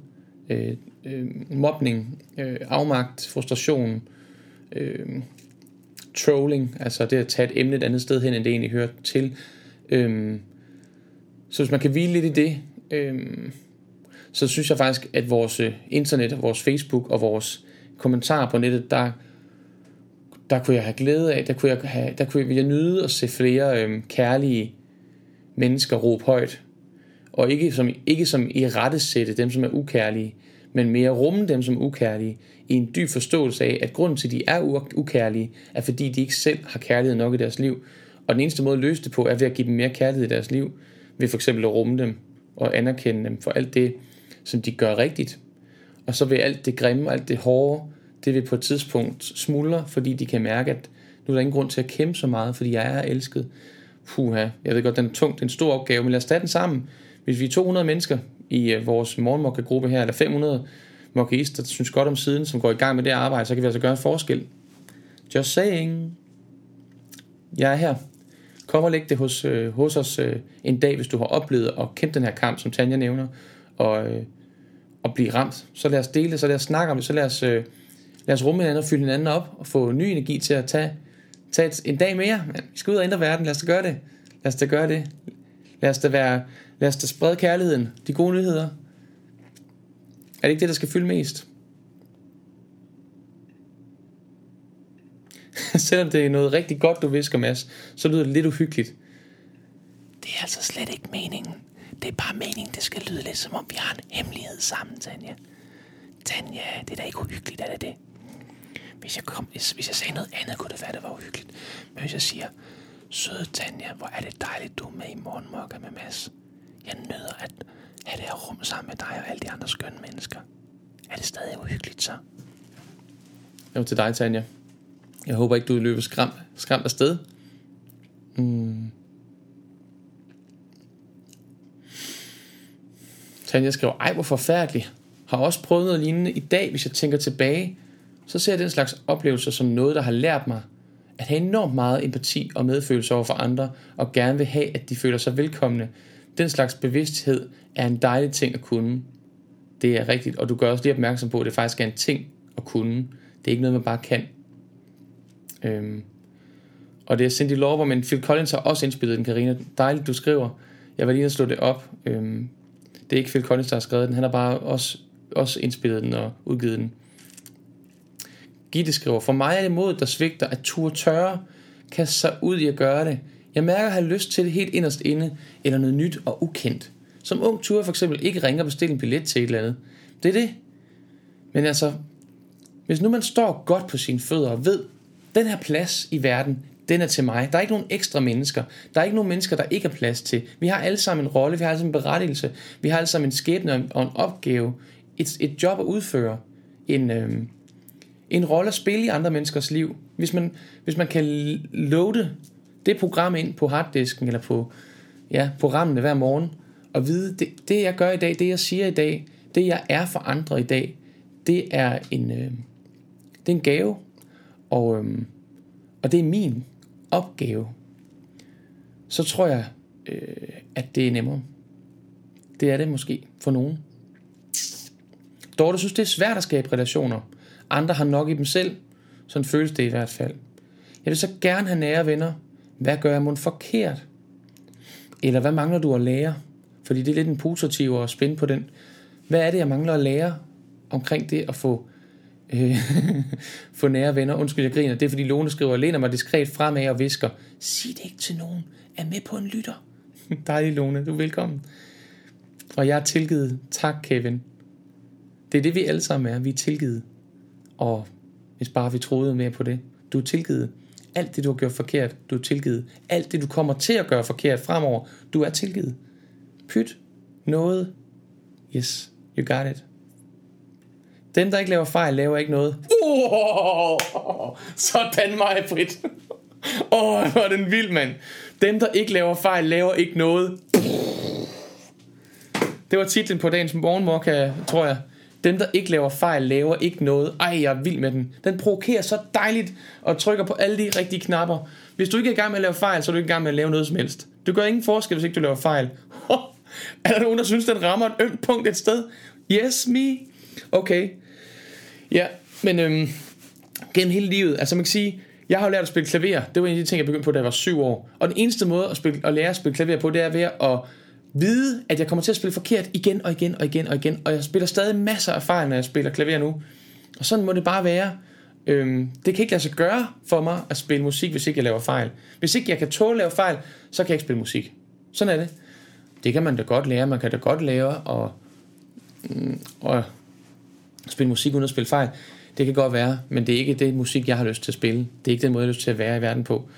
øh, 0.49 0.73
øh, 1.05 1.25
mobning, 1.49 2.23
øh, 2.37 2.57
afmagt, 2.69 3.27
frustration, 3.27 4.01
øh, 4.71 5.05
trolling, 6.15 6.77
altså 6.79 7.05
det 7.05 7.17
at 7.17 7.27
tage 7.27 7.51
et 7.51 7.59
emne 7.59 7.75
et 7.75 7.83
andet 7.83 8.01
sted 8.01 8.21
hen, 8.21 8.33
end 8.33 8.43
det 8.43 8.51
egentlig 8.51 8.71
hører 8.71 8.87
til. 9.03 9.35
Øhm, 9.89 10.41
så 11.53 11.63
hvis 11.63 11.71
man 11.71 11.79
kan 11.79 11.91
hvile 11.91 12.13
lidt 12.13 12.25
i 12.25 12.29
det, 12.29 12.57
øh, 12.91 13.21
så 14.31 14.47
synes 14.47 14.69
jeg 14.69 14.77
faktisk, 14.77 15.09
at 15.13 15.29
vores 15.29 15.59
øh, 15.59 15.73
internet, 15.89 16.41
vores 16.41 16.61
Facebook 16.61 17.09
og 17.09 17.21
vores 17.21 17.65
kommentarer 17.97 18.49
på 18.49 18.57
nettet, 18.57 18.91
der, 18.91 19.11
der 20.49 20.63
kunne 20.63 20.75
jeg 20.75 20.83
have 20.83 20.93
glæde 20.93 21.33
af, 21.33 21.45
der 21.45 21.53
kunne 21.53 21.69
jeg, 21.71 21.77
have, 21.83 22.13
der 22.17 22.25
kunne 22.25 22.47
jeg, 22.47 22.55
jeg 22.55 22.63
nyde 22.63 23.03
at 23.03 23.11
se 23.11 23.27
flere 23.27 23.83
øh, 23.83 24.01
kærlige 24.09 24.73
mennesker 25.55 25.97
råbe 25.97 26.23
højt, 26.23 26.61
og 27.33 27.51
ikke 27.51 27.71
som, 27.71 27.89
ikke 28.05 28.25
som 28.25 28.49
i 28.51 28.67
rettesætte 28.67 29.33
dem, 29.33 29.49
som 29.49 29.63
er 29.63 29.69
ukærlige, 29.69 30.35
men 30.73 30.89
mere 30.89 31.09
rumme 31.09 31.45
dem 31.45 31.61
som 31.61 31.81
ukærlige, 31.81 32.37
i 32.67 32.73
en 32.73 32.91
dyb 32.95 33.09
forståelse 33.09 33.63
af, 33.63 33.79
at 33.81 33.93
grunden 33.93 34.17
til, 34.17 34.27
at 34.27 34.31
de 34.31 34.43
er 34.47 34.87
ukærlige, 34.95 35.51
er 35.73 35.81
fordi 35.81 36.09
de 36.09 36.21
ikke 36.21 36.35
selv 36.35 36.59
har 36.63 36.79
kærlighed 36.79 37.15
nok 37.15 37.33
i 37.33 37.37
deres 37.37 37.59
liv. 37.59 37.83
Og 38.27 38.35
den 38.35 38.41
eneste 38.41 38.63
måde 38.63 38.73
at 38.73 38.79
løse 38.79 39.03
det 39.03 39.11
på, 39.11 39.25
er 39.25 39.35
ved 39.35 39.47
at 39.47 39.53
give 39.53 39.67
dem 39.67 39.75
mere 39.75 39.89
kærlighed 39.89 40.25
i 40.25 40.29
deres 40.29 40.51
liv, 40.51 40.73
ved 41.17 41.27
for 41.27 41.37
eksempel 41.37 41.63
at 41.63 41.71
rumme 41.71 41.97
dem 41.97 42.15
og 42.55 42.77
anerkende 42.77 43.29
dem 43.29 43.41
for 43.41 43.51
alt 43.51 43.73
det, 43.73 43.93
som 44.43 44.61
de 44.61 44.71
gør 44.71 44.97
rigtigt. 44.97 45.39
Og 46.07 46.15
så 46.15 46.25
vil 46.25 46.35
alt 46.35 46.65
det 46.65 46.75
grimme, 46.75 47.11
alt 47.11 47.27
det 47.27 47.37
hårde, 47.37 47.83
det 48.25 48.33
vil 48.33 48.41
på 48.41 48.55
et 48.55 48.61
tidspunkt 48.61 49.23
smuldre, 49.23 49.83
fordi 49.87 50.13
de 50.13 50.25
kan 50.25 50.41
mærke, 50.41 50.71
at 50.71 50.89
nu 51.27 51.31
er 51.31 51.35
der 51.35 51.39
ingen 51.39 51.53
grund 51.53 51.69
til 51.69 51.81
at 51.81 51.87
kæmpe 51.87 52.15
så 52.15 52.27
meget, 52.27 52.55
fordi 52.55 52.71
jeg 52.71 52.97
er 52.97 53.01
elsket. 53.01 53.47
Puha, 54.07 54.47
jeg 54.65 54.75
ved 54.75 54.83
godt, 54.83 54.95
den 54.95 55.05
er 55.05 55.09
tung, 55.13 55.33
det 55.33 55.41
er 55.41 55.45
en 55.45 55.49
stor 55.49 55.79
opgave, 55.79 56.03
men 56.03 56.11
lad 56.11 56.17
os 56.17 56.25
tage 56.25 56.39
den 56.39 56.47
sammen. 56.47 56.89
Hvis 57.23 57.39
vi 57.39 57.45
er 57.45 57.49
200 57.49 57.85
mennesker 57.85 58.17
i 58.49 58.73
øh, 58.73 58.87
vores 58.87 59.17
morgenmokkegruppe 59.17 59.89
her, 59.89 60.01
eller 60.01 60.13
500 60.13 60.67
mokkeister, 61.13 61.63
der 61.63 61.67
synes 61.67 61.89
godt 61.89 62.07
om 62.07 62.15
siden, 62.15 62.45
som 62.45 62.61
går 62.61 62.71
i 62.71 62.73
gang 62.73 62.95
med 62.95 63.03
det 63.03 63.09
arbejde, 63.09 63.45
så 63.45 63.55
kan 63.55 63.61
vi 63.61 63.67
altså 63.67 63.79
gøre 63.79 63.91
en 63.91 63.97
forskel. 63.97 64.47
Just 65.35 65.53
saying. 65.53 66.17
Jeg 67.57 67.71
er 67.71 67.75
her. 67.75 67.95
Kom 68.67 68.83
og 68.83 68.91
læg 68.91 69.09
det 69.09 69.17
hos, 69.17 69.45
øh, 69.45 69.73
hos 69.73 69.97
os 69.97 70.19
øh, 70.19 70.35
en 70.63 70.79
dag, 70.79 70.95
hvis 70.95 71.07
du 71.07 71.17
har 71.17 71.25
oplevet 71.25 71.71
at 71.79 71.95
kæmpe 71.95 72.13
den 72.13 72.23
her 72.23 72.31
kamp, 72.31 72.59
som 72.59 72.71
Tanja 72.71 72.97
nævner, 72.97 73.27
og, 73.77 74.11
øh, 74.11 74.23
og 75.03 75.13
blive 75.13 75.33
ramt. 75.33 75.65
Så 75.73 75.89
lad 75.89 75.99
os 75.99 76.07
dele 76.07 76.31
det, 76.31 76.39
så 76.39 76.47
lad 76.47 76.55
os 76.55 76.61
snakke 76.61 76.91
om 76.91 76.97
det, 76.97 77.05
så 77.05 77.13
lad 77.13 77.25
os, 77.25 77.43
øh, 77.43 77.63
lad 78.25 78.33
os 78.33 78.45
rumme 78.45 78.61
hinanden 78.61 78.83
og 78.83 78.89
fylde 78.89 78.99
hinanden 78.99 79.27
op, 79.27 79.49
og 79.57 79.67
få 79.67 79.91
ny 79.91 80.03
energi 80.03 80.39
til 80.39 80.53
at 80.53 80.65
tage, 80.65 80.93
tage 81.51 81.67
et, 81.67 81.81
en 81.85 81.97
dag 81.97 82.17
mere. 82.17 82.43
Man, 82.47 82.63
vi 82.71 82.77
skal 82.77 82.91
ud 82.91 82.97
og 82.97 83.03
ændre 83.03 83.19
verden, 83.19 83.45
lad 83.45 83.51
os 83.51 83.57
da 83.57 83.65
gøre 83.65 83.83
det. 83.83 83.97
Lad 84.43 84.53
os 84.53 84.55
da 84.55 84.65
gøre 84.65 84.87
det. 84.87 85.11
Lad 85.81 85.89
os 85.89 85.97
da, 85.97 86.07
være, 86.07 86.43
lad 86.79 86.89
os 86.89 86.95
da 86.95 87.07
sprede 87.07 87.35
kærligheden, 87.35 87.89
de 88.07 88.13
gode 88.13 88.33
nyheder. 88.33 88.63
Er 90.43 90.47
det 90.47 90.49
ikke 90.49 90.59
det, 90.59 90.69
der 90.69 90.75
skal 90.75 90.89
fylde 90.89 91.05
mest? 91.05 91.47
Selvom 95.75 96.09
det 96.09 96.25
er 96.25 96.29
noget 96.29 96.53
rigtig 96.53 96.79
godt, 96.79 97.01
du 97.01 97.07
visker, 97.07 97.37
Mads, 97.37 97.67
så 97.95 98.07
lyder 98.07 98.23
det 98.23 98.33
lidt 98.33 98.45
uhyggeligt. 98.45 98.93
Det 100.23 100.29
er 100.37 100.41
altså 100.41 100.63
slet 100.63 100.89
ikke 100.89 101.09
meningen. 101.11 101.53
Det 102.01 102.07
er 102.07 102.11
bare 102.11 102.33
meningen, 102.33 102.73
det 102.75 102.83
skal 102.83 103.03
lyde 103.09 103.21
lidt 103.21 103.37
som 103.37 103.53
om 103.53 103.65
vi 103.69 103.75
har 103.77 103.93
en 103.95 103.99
hemmelighed 104.11 104.59
sammen, 104.59 104.99
Tanja. 104.99 105.33
Tanja, 106.25 106.61
det 106.81 106.91
er 106.91 106.95
da 106.95 107.03
ikke 107.03 107.19
uhyggeligt, 107.19 107.61
er 107.61 107.71
det 107.71 107.81
det? 107.81 107.95
Hvis 108.99 109.15
jeg, 109.15 109.25
kom, 109.25 109.45
hvis, 109.45 109.71
hvis 109.71 109.87
jeg 109.87 109.95
sagde 109.95 110.13
noget 110.13 110.29
andet, 110.41 110.57
kunne 110.57 110.69
det 110.69 110.81
være, 110.81 110.91
det 110.91 111.03
var 111.03 111.11
uhyggeligt. 111.13 111.51
Men 111.93 112.01
hvis 112.01 112.13
jeg 112.13 112.21
siger, 112.21 112.47
søde 113.09 113.45
Tanja, 113.45 113.93
hvor 113.93 114.07
er 114.07 114.21
det 114.21 114.41
dejligt, 114.41 114.79
du 114.79 114.83
er 114.83 114.91
med 114.91 115.05
i 115.09 115.15
morgenmokka 115.15 115.77
med 115.77 115.91
Mads. 115.91 116.31
Jeg 116.85 116.95
nyder 117.09 117.33
at 117.39 117.51
have 118.05 118.17
det 118.17 118.25
her 118.25 118.35
rum 118.35 118.63
sammen 118.63 118.87
med 118.89 118.95
dig 118.95 119.21
og 119.23 119.29
alle 119.29 119.39
de 119.39 119.51
andre 119.51 119.67
skønne 119.67 119.97
mennesker. 120.07 120.39
Er 121.09 121.15
det 121.15 121.25
stadig 121.25 121.59
uhyggeligt 121.59 122.03
så? 122.03 122.11
Jo, 123.75 123.83
til 123.83 123.97
dig, 123.97 124.15
Tanja. 124.15 124.43
Jeg 125.27 125.35
håber 125.35 125.55
ikke, 125.55 125.67
du 125.67 125.77
løber 125.77 126.01
skram, 126.01 126.29
skram 126.55 126.81
afsted. 126.83 127.17
Mm. 128.35 128.91
Tanja 133.45 133.71
skriver, 133.71 133.93
ej 133.99 134.13
hvor 134.13 134.23
forfærdeligt. 134.23 134.93
Har 135.25 135.37
også 135.37 135.63
prøvet 135.63 135.85
noget 135.85 135.99
lignende 135.99 136.31
i 136.31 136.39
dag, 136.39 136.69
hvis 136.69 136.85
jeg 136.85 136.91
tænker 136.91 137.17
tilbage. 137.17 137.77
Så 138.27 138.39
ser 138.39 138.51
jeg 138.51 138.59
den 138.59 138.69
slags 138.69 139.01
oplevelser 139.07 139.51
som 139.51 139.67
noget, 139.67 139.95
der 139.95 140.01
har 140.01 140.11
lært 140.11 140.47
mig 140.47 140.61
at 141.17 141.25
have 141.25 141.41
enormt 141.41 141.75
meget 141.75 142.05
empati 142.05 142.49
og 142.55 142.65
medfølelse 142.65 143.13
over 143.13 143.23
for 143.23 143.33
andre, 143.33 143.71
og 143.97 144.11
gerne 144.11 144.37
vil 144.37 144.47
have, 144.47 144.75
at 144.75 144.89
de 144.89 144.95
føler 144.95 145.17
sig 145.17 145.37
velkomne. 145.37 145.89
Den 146.37 146.49
slags 146.49 146.73
bevidsthed 146.73 147.49
er 147.75 147.87
en 147.87 147.97
dejlig 147.97 148.31
ting 148.31 148.55
at 148.55 148.61
kunne. 148.61 149.01
Det 149.81 149.99
er 149.99 150.09
rigtigt, 150.09 150.35
og 150.35 150.49
du 150.49 150.55
gør 150.55 150.71
også 150.71 150.83
lige 150.83 150.93
opmærksom 150.93 151.29
på, 151.29 151.39
at 151.39 151.45
det 151.45 151.53
faktisk 151.53 151.81
er 151.81 151.85
en 151.85 151.93
ting 151.93 152.25
at 152.57 152.65
kunne. 152.65 152.95
Det 152.95 153.47
er 153.47 153.51
ikke 153.51 153.61
noget, 153.61 153.73
man 153.73 153.83
bare 153.83 153.97
kan. 153.97 154.21
Øhm. 155.63 156.03
Og 157.05 157.19
det 157.19 157.25
er 157.25 157.29
Cindy 157.29 157.53
Lauper, 157.53 157.85
men 157.85 158.01
Phil 158.01 158.21
Collins 158.21 158.51
har 158.51 158.57
også 158.57 158.85
indspillet 158.85 159.17
den, 159.17 159.25
Karina. 159.25 159.57
Dejligt, 159.77 160.07
du 160.07 160.13
skriver. 160.13 160.59
Jeg 160.97 161.07
var 161.07 161.13
lige 161.13 161.25
at 161.25 161.31
slå 161.31 161.45
det 161.45 161.59
op. 161.59 161.89
Øhm. 162.05 162.49
Det 163.09 163.13
er 163.13 163.17
ikke 163.17 163.29
Phil 163.29 163.43
Collins, 163.43 163.67
der 163.67 163.75
har 163.75 163.81
skrevet 163.81 164.07
den. 164.07 164.13
Han 164.13 164.23
har 164.23 164.31
bare 164.31 164.59
også, 164.59 164.97
også 165.35 165.59
indspillet 165.59 166.03
den 166.03 166.13
og 166.13 166.31
udgivet 166.45 166.79
den. 166.79 166.91
Gitte 168.71 168.93
skriver, 168.93 169.19
for 169.19 169.33
mig 169.33 169.55
er 169.57 169.61
det 169.61 169.71
mod, 169.71 169.93
der 169.93 170.05
svigter 170.05 170.47
at 170.47 170.59
tur 170.63 170.89
tørre, 170.89 171.39
kaste 171.91 172.15
sig 172.15 172.37
ud 172.41 172.57
i 172.57 172.67
at 172.67 172.75
gøre 172.75 173.05
det. 173.05 173.19
Jeg 173.55 173.63
mærker 173.63 173.85
at 173.85 173.91
have 173.91 174.05
lyst 174.05 174.31
til 174.31 174.43
det 174.43 174.51
helt 174.51 174.73
inderst 174.73 175.01
inde, 175.01 175.37
eller 175.63 175.77
noget 175.77 175.95
nyt 175.95 176.19
og 176.25 176.43
ukendt. 176.43 176.91
Som 177.23 177.43
ung 177.43 177.61
tur 177.61 177.83
for 177.83 177.91
eksempel 177.91 178.25
ikke 178.25 178.43
ringer 178.43 178.63
og 178.63 178.65
bestille 178.65 178.93
en 178.93 178.99
billet 178.99 179.23
til 179.23 179.43
et 179.43 179.47
eller 179.47 179.59
andet. 179.59 179.75
Det 180.23 180.29
er 180.29 180.41
det. 180.41 180.49
Men 181.53 181.65
altså, 181.65 181.93
hvis 182.85 183.01
nu 183.01 183.09
man 183.09 183.21
står 183.21 183.63
godt 183.65 183.87
på 183.87 183.97
sine 183.97 184.19
fødder 184.19 184.49
og 184.49 184.65
ved, 184.65 184.83
den 185.35 185.47
her 185.47 185.57
plads 185.57 186.07
i 186.11 186.23
verden, 186.23 186.59
den 186.89 187.01
er 187.01 187.07
til 187.07 187.23
mig. 187.23 187.49
Der 187.51 187.57
er 187.57 187.61
ikke 187.61 187.73
nogen 187.73 187.87
ekstra 187.89 188.19
mennesker. 188.19 188.63
Der 188.93 189.01
er 189.01 189.05
ikke 189.05 189.15
nogen 189.15 189.29
mennesker, 189.29 189.55
der 189.55 189.63
ikke 189.69 189.87
er 189.87 189.91
plads 189.91 190.21
til. 190.21 190.41
Vi 190.59 190.67
har 190.67 190.77
alle 190.77 190.97
sammen 190.97 191.25
en 191.25 191.31
rolle, 191.31 191.57
vi 191.57 191.63
har 191.63 191.69
alle 191.69 191.79
sammen 191.79 191.95
en 191.95 192.01
berettigelse, 192.01 192.51
vi 192.81 192.89
har 192.89 192.97
alle 192.97 193.07
sammen 193.07 193.27
en 193.27 193.31
skæbne 193.31 193.87
og 193.91 194.03
en 194.03 194.09
opgave, 194.15 194.73
et, 195.17 195.37
et 195.39 195.63
job 195.63 195.79
at 195.79 195.85
udføre, 195.85 196.37
en, 196.87 197.11
øhm, 197.11 197.47
en 198.29 198.45
rolle 198.45 198.67
at 198.67 198.73
spille 198.73 199.05
i 199.05 199.07
andre 199.07 199.31
menneskers 199.31 199.71
liv. 199.71 199.95
Hvis 200.15 200.33
man, 200.33 200.51
hvis 200.83 200.97
man 200.97 201.07
kan 201.07 201.25
loade 201.71 202.31
det 202.85 202.97
program 202.97 203.35
ind 203.35 203.53
på 203.53 203.67
harddisken, 203.67 204.27
eller 204.27 204.41
på 204.41 204.71
ja, 205.31 205.49
på 205.59 205.67
rammene 205.67 206.01
hver 206.01 206.13
morgen, 206.13 206.49
og 206.93 207.07
vide, 207.07 207.35
det, 207.35 207.47
det 207.67 207.81
jeg 207.81 207.95
gør 207.95 208.11
i 208.11 208.17
dag, 208.17 208.35
det 208.39 208.47
jeg 208.47 208.59
siger 208.59 208.87
i 208.87 208.91
dag, 208.91 209.25
det 209.55 209.67
jeg 209.67 209.83
er 209.89 210.05
for 210.05 210.19
andre 210.19 210.59
i 210.59 210.63
dag, 210.63 210.97
det 211.47 211.67
er 211.71 211.99
en, 212.11 212.31
øh, 212.31 212.51
det 213.45 213.51
er 213.51 213.51
en 213.51 213.59
gave, 213.59 213.95
og, 214.73 214.97
øhm, 214.97 215.25
og 216.01 216.11
det 216.11 216.19
er 216.19 216.23
min 216.23 216.63
opgave, 217.11 217.67
så 219.07 219.23
tror 219.23 219.47
jeg, 219.47 219.65
øh, 220.05 220.49
at 220.75 220.95
det 220.95 221.07
er 221.07 221.11
nemmere. 221.11 221.41
Det 222.59 222.71
er 222.71 222.77
det 222.77 222.87
måske 222.87 223.27
for 223.39 223.51
nogen. 223.51 223.79
Dorte 225.59 225.77
synes, 225.77 225.93
det 225.93 226.01
er 226.01 226.07
svært 226.07 226.37
at 226.37 226.43
skabe 226.43 226.73
relationer. 226.73 227.29
Andre 227.69 227.93
har 227.93 228.05
nok 228.05 228.29
i 228.29 228.33
dem 228.33 228.45
selv. 228.45 228.75
Sådan 229.27 229.45
føles 229.45 229.71
det 229.71 229.83
i 229.83 229.89
hvert 229.89 230.09
fald. 230.09 230.33
Jeg 231.05 231.11
vil 231.11 231.17
så 231.17 231.29
gerne 231.41 231.67
have 231.67 231.79
nære 231.79 232.05
venner. 232.05 232.33
Hvad 232.77 232.97
gør 232.97 233.11
jeg 233.11 233.21
mon 233.21 233.37
forkert? 233.37 234.07
Eller 235.23 235.39
hvad 235.39 235.51
mangler 235.51 235.79
du 235.79 235.95
at 235.95 236.01
lære? 236.01 236.35
Fordi 236.83 237.01
det 237.01 237.11
er 237.11 237.15
lidt 237.15 237.27
en 237.27 237.37
positiv 237.37 237.93
at 237.93 238.09
spænde 238.09 238.35
på 238.35 238.45
den. 238.45 238.69
Hvad 239.27 239.41
er 239.41 239.51
det, 239.51 239.57
jeg 239.57 239.67
mangler 239.67 239.93
at 239.93 239.99
lære 239.99 240.35
omkring 240.89 241.29
det 241.29 241.45
at 241.49 241.55
få, 241.55 241.87
øh, 242.53 242.75
få 243.79 243.87
nære 243.87 244.15
venner? 244.15 244.35
Undskyld, 244.35 244.65
jeg 244.65 244.73
griner. 244.73 244.95
Det 244.95 245.05
er 245.05 245.09
fordi 245.09 245.23
Lone 245.23 245.49
skriver, 245.49 245.77
læner 245.77 245.99
mig 245.99 246.11
diskret 246.11 246.47
fremad 246.47 246.87
og 246.87 246.99
visker. 246.99 247.29
Sig 247.59 247.91
det 247.97 248.01
ikke 248.03 248.17
til 248.17 248.37
nogen. 248.37 248.65
Er 248.97 249.05
med 249.05 249.21
på 249.25 249.37
en 249.37 249.45
lytter. 249.45 249.83
Dejlig 250.47 250.73
Lone, 250.73 251.05
du 251.05 251.13
er 251.13 251.17
velkommen. 251.17 251.61
Og 252.77 252.87
jeg 252.87 252.99
er 252.99 253.03
tilgivet. 253.03 253.59
Tak, 253.71 253.95
Kevin. 254.03 254.41
Det 255.51 255.57
er 255.57 255.61
det, 255.61 255.75
vi 255.75 255.83
alle 255.83 256.01
sammen 256.01 256.33
er. 256.33 256.39
Vi 256.39 256.49
er 256.49 256.53
tilgivet. 256.53 257.03
Og 257.77 258.07
hvis 258.57 258.69
bare 258.69 258.91
vi 258.91 258.99
troede 258.99 259.35
mere 259.35 259.51
på 259.51 259.63
det. 259.63 259.79
Du 260.13 260.17
er 260.17 260.23
tilgivet. 260.23 260.69
Alt 261.15 261.35
det, 261.35 261.43
du 261.43 261.51
har 261.51 261.57
gjort 261.57 261.71
forkert, 261.71 262.15
du 262.29 262.35
er 262.35 262.39
tilgivet. 262.39 262.85
Alt 263.09 263.31
det, 263.31 263.41
du 263.41 263.47
kommer 263.47 263.73
til 263.73 263.93
at 263.93 264.07
gøre 264.07 264.23
forkert 264.23 264.59
fremover, 264.59 265.07
du 265.33 265.41
er 265.41 265.49
tilgivet. 265.49 265.95
Pyt. 266.67 266.97
Noget. 267.45 267.93
Yes, 268.75 269.11
you 269.37 269.45
got 269.45 269.71
it. 269.71 269.85
Dem, 271.35 271.51
der 271.51 271.59
ikke 271.59 271.69
laver 271.69 271.85
fejl, 271.85 272.13
laver 272.13 272.37
ikke 272.37 272.51
noget. 272.51 272.75
Oh, 273.03 273.99
sådan 274.75 275.37
mig, 275.37 275.65
Britt. 275.69 275.99
Åh, 276.91 277.03
oh, 277.03 277.31
hvor 277.31 277.41
er 277.41 277.49
den 277.49 277.71
vild, 277.71 277.91
mand. 277.91 278.13
Dem, 278.61 278.79
der 278.79 278.87
ikke 278.87 279.13
laver 279.13 279.35
fejl, 279.35 279.65
laver 279.65 279.93
ikke 279.93 280.17
noget. 280.17 280.59
Det 282.91 282.99
var 282.99 283.05
titlen 283.05 283.39
på 283.39 283.49
dagens 283.49 283.73
morgenmokka, 283.73 284.45
øh, 284.45 284.51
tror 284.67 284.85
jeg. 284.85 284.97
Dem, 285.43 285.57
der 285.57 285.65
ikke 285.73 285.91
laver 285.91 286.09
fejl, 286.09 286.41
laver 286.41 286.75
ikke 286.75 287.05
noget. 287.05 287.33
Ej, 287.39 287.61
jeg 287.61 287.73
er 287.73 287.83
vild 287.83 287.99
med 287.99 288.11
den. 288.11 288.35
Den 288.43 288.57
provokerer 288.57 289.01
så 289.01 289.17
dejligt 289.33 289.73
og 290.01 290.17
trykker 290.17 290.45
på 290.45 290.53
alle 290.53 290.77
de 290.77 290.89
rigtige 290.99 291.19
knapper. 291.19 291.69
Hvis 291.95 292.09
du 292.09 292.17
ikke 292.17 292.29
er 292.29 292.33
i 292.33 292.35
gang 292.35 292.51
med 292.51 292.57
at 292.57 292.61
lave 292.61 292.73
fejl, 292.73 293.03
så 293.03 293.11
er 293.11 293.13
du 293.13 293.17
ikke 293.17 293.27
i 293.27 293.31
gang 293.31 293.43
med 293.43 293.51
at 293.51 293.55
lave 293.55 293.69
noget 293.69 293.87
som 293.87 293.95
helst. 293.95 294.27
Du 294.47 294.53
gør 294.53 294.63
ingen 294.63 294.83
forskel, 294.83 295.15
hvis 295.15 295.23
ikke 295.23 295.35
du 295.35 295.39
laver 295.39 295.55
fejl. 295.55 295.89
er 297.05 297.09
der 297.09 297.19
nogen, 297.19 297.37
der 297.37 297.43
synes, 297.43 297.65
den 297.65 297.83
rammer 297.83 298.05
et 298.05 298.13
ømt 298.19 298.41
punkt 298.41 298.67
et 298.67 298.77
sted? 298.77 299.03
Yes, 299.51 299.87
me. 299.87 300.17
Okay. 300.71 301.09
Ja, 302.13 302.27
men 302.63 302.79
øhm, 302.79 303.07
gennem 303.93 304.11
hele 304.11 304.27
livet, 304.27 304.55
altså 304.59 304.75
man 304.75 304.83
kan 304.83 304.91
sige, 304.91 305.21
Jeg 305.49 305.59
har 305.59 305.67
jo 305.67 305.71
lært 305.71 305.81
at 305.81 305.87
spille 305.87 306.09
klaver. 306.09 306.41
Det 306.55 306.63
var 306.63 306.67
en 306.67 306.77
af 306.77 306.83
de 306.83 306.89
ting, 306.89 306.97
jeg 306.97 307.05
begyndte 307.05 307.25
på, 307.25 307.31
da 307.31 307.37
jeg 307.37 307.43
var 307.43 307.51
syv 307.51 307.81
år. 307.81 308.09
Og 308.19 308.27
den 308.27 308.37
eneste 308.37 308.65
måde 308.65 308.89
at, 308.89 308.97
spille, 308.97 309.21
at 309.23 309.33
lære 309.33 309.49
at 309.49 309.55
spille 309.55 309.75
klaver 309.75 309.99
på, 309.99 310.09
det 310.09 310.21
er 310.21 310.29
ved 310.29 310.41
at 310.41 310.79
vide, 311.33 311.83
at 311.89 311.99
jeg 311.99 312.07
kommer 312.07 312.23
til 312.23 312.31
at 312.31 312.35
spille 312.35 312.53
forkert 312.53 312.89
igen 312.93 313.25
og 313.25 313.31
igen 313.31 313.55
og 313.59 313.65
igen 313.65 313.87
og 313.87 313.95
igen. 313.95 314.21
Og 314.25 314.33
jeg 314.33 314.43
spiller 314.43 314.65
stadig 314.65 314.95
masser 314.95 315.33
af 315.33 315.43
fejl, 315.43 315.69
når 315.69 315.75
jeg 315.75 315.85
spiller 315.85 316.11
klaver 316.11 316.37
nu. 316.37 316.61
Og 317.19 317.25
sådan 317.25 317.45
må 317.45 317.53
det 317.53 317.63
bare 317.63 317.83
være. 317.83 318.11
Øhm, 318.67 319.09
det 319.25 319.35
kan 319.35 319.43
ikke 319.43 319.51
lade 319.51 319.63
sig 319.63 319.71
gøre 319.71 320.07
for 320.27 320.41
mig 320.41 320.61
at 320.69 320.77
spille 320.77 321.03
musik, 321.03 321.31
hvis 321.31 321.47
ikke 321.47 321.57
jeg 321.57 321.63
laver 321.63 321.79
fejl. 321.79 322.09
Hvis 322.39 322.55
ikke 322.55 322.71
jeg 322.71 322.77
kan 322.77 322.89
tåle 322.89 323.11
at 323.11 323.17
lave 323.17 323.31
fejl, 323.31 323.57
så 323.91 324.03
kan 324.03 324.09
jeg 324.09 324.15
ikke 324.15 324.23
spille 324.23 324.39
musik. 324.39 324.73
Sådan 325.11 325.39
er 325.39 325.43
det. 325.43 325.53
Det 326.23 326.33
kan 326.33 326.43
man 326.43 326.55
da 326.55 326.63
godt 326.63 326.87
lære. 326.87 327.07
Man 327.07 327.19
kan 327.19 327.31
da 327.31 327.37
godt 327.37 327.61
lære 327.61 327.97
og, 327.97 328.21
og 328.21 328.31
mm, 329.23 329.59
spille 331.09 331.29
musik 331.29 331.53
uden 331.53 331.63
at 331.63 331.69
spille 331.69 331.87
fejl. 331.87 332.09
Det 332.57 332.65
kan 332.65 332.75
godt 332.75 332.93
være, 332.93 333.19
men 333.29 333.47
det 333.47 333.55
er 333.55 333.59
ikke 333.59 333.73
det 333.73 333.93
musik, 333.93 334.27
jeg 334.27 334.37
har 334.37 334.43
lyst 334.45 334.63
til 334.63 334.71
at 334.71 334.75
spille. 334.75 334.99
Det 334.99 335.31
er 335.31 335.31
ikke 335.31 335.41
den 335.41 335.53
måde, 335.53 335.61
jeg 335.63 335.67
har 335.67 335.73
lyst 335.73 335.83
til 335.83 335.91
at 335.91 335.97
være 335.97 336.17
i 336.17 336.21
verden 336.21 336.43
på. 336.43 336.69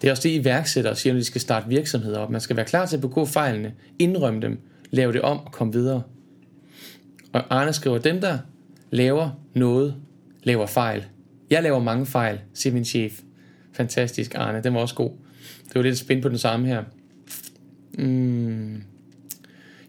Det 0.00 0.08
er 0.08 0.10
også 0.10 0.28
det, 0.28 0.34
iværksættere 0.34 0.96
siger, 0.96 1.12
når 1.12 1.20
de 1.20 1.24
skal 1.24 1.40
starte 1.40 1.68
virksomheder 1.68 2.18
op. 2.18 2.30
Man 2.30 2.40
skal 2.40 2.56
være 2.56 2.66
klar 2.66 2.86
til 2.86 2.96
at 2.96 3.02
begå 3.02 3.24
fejlene, 3.24 3.72
indrømme 3.98 4.40
dem, 4.40 4.58
lave 4.90 5.12
det 5.12 5.22
om 5.22 5.38
og 5.38 5.52
komme 5.52 5.72
videre. 5.72 6.02
Og 7.32 7.42
Arne 7.50 7.72
skriver, 7.72 7.98
dem 7.98 8.20
der 8.20 8.38
laver 8.90 9.30
noget, 9.54 9.94
laver 10.42 10.66
fejl. 10.66 11.04
Jeg 11.50 11.62
laver 11.62 11.78
mange 11.78 12.06
fejl, 12.06 12.38
siger 12.54 12.74
min 12.74 12.84
chef. 12.84 13.20
Fantastisk, 13.72 14.34
Arne. 14.34 14.62
Den 14.62 14.74
var 14.74 14.80
også 14.80 14.94
god. 14.94 15.10
Det 15.68 15.74
var 15.74 15.82
lidt 15.82 15.98
spændt 15.98 16.22
på 16.22 16.28
den 16.28 16.38
samme 16.38 16.66
her. 16.66 16.82
Mm. 17.98 18.82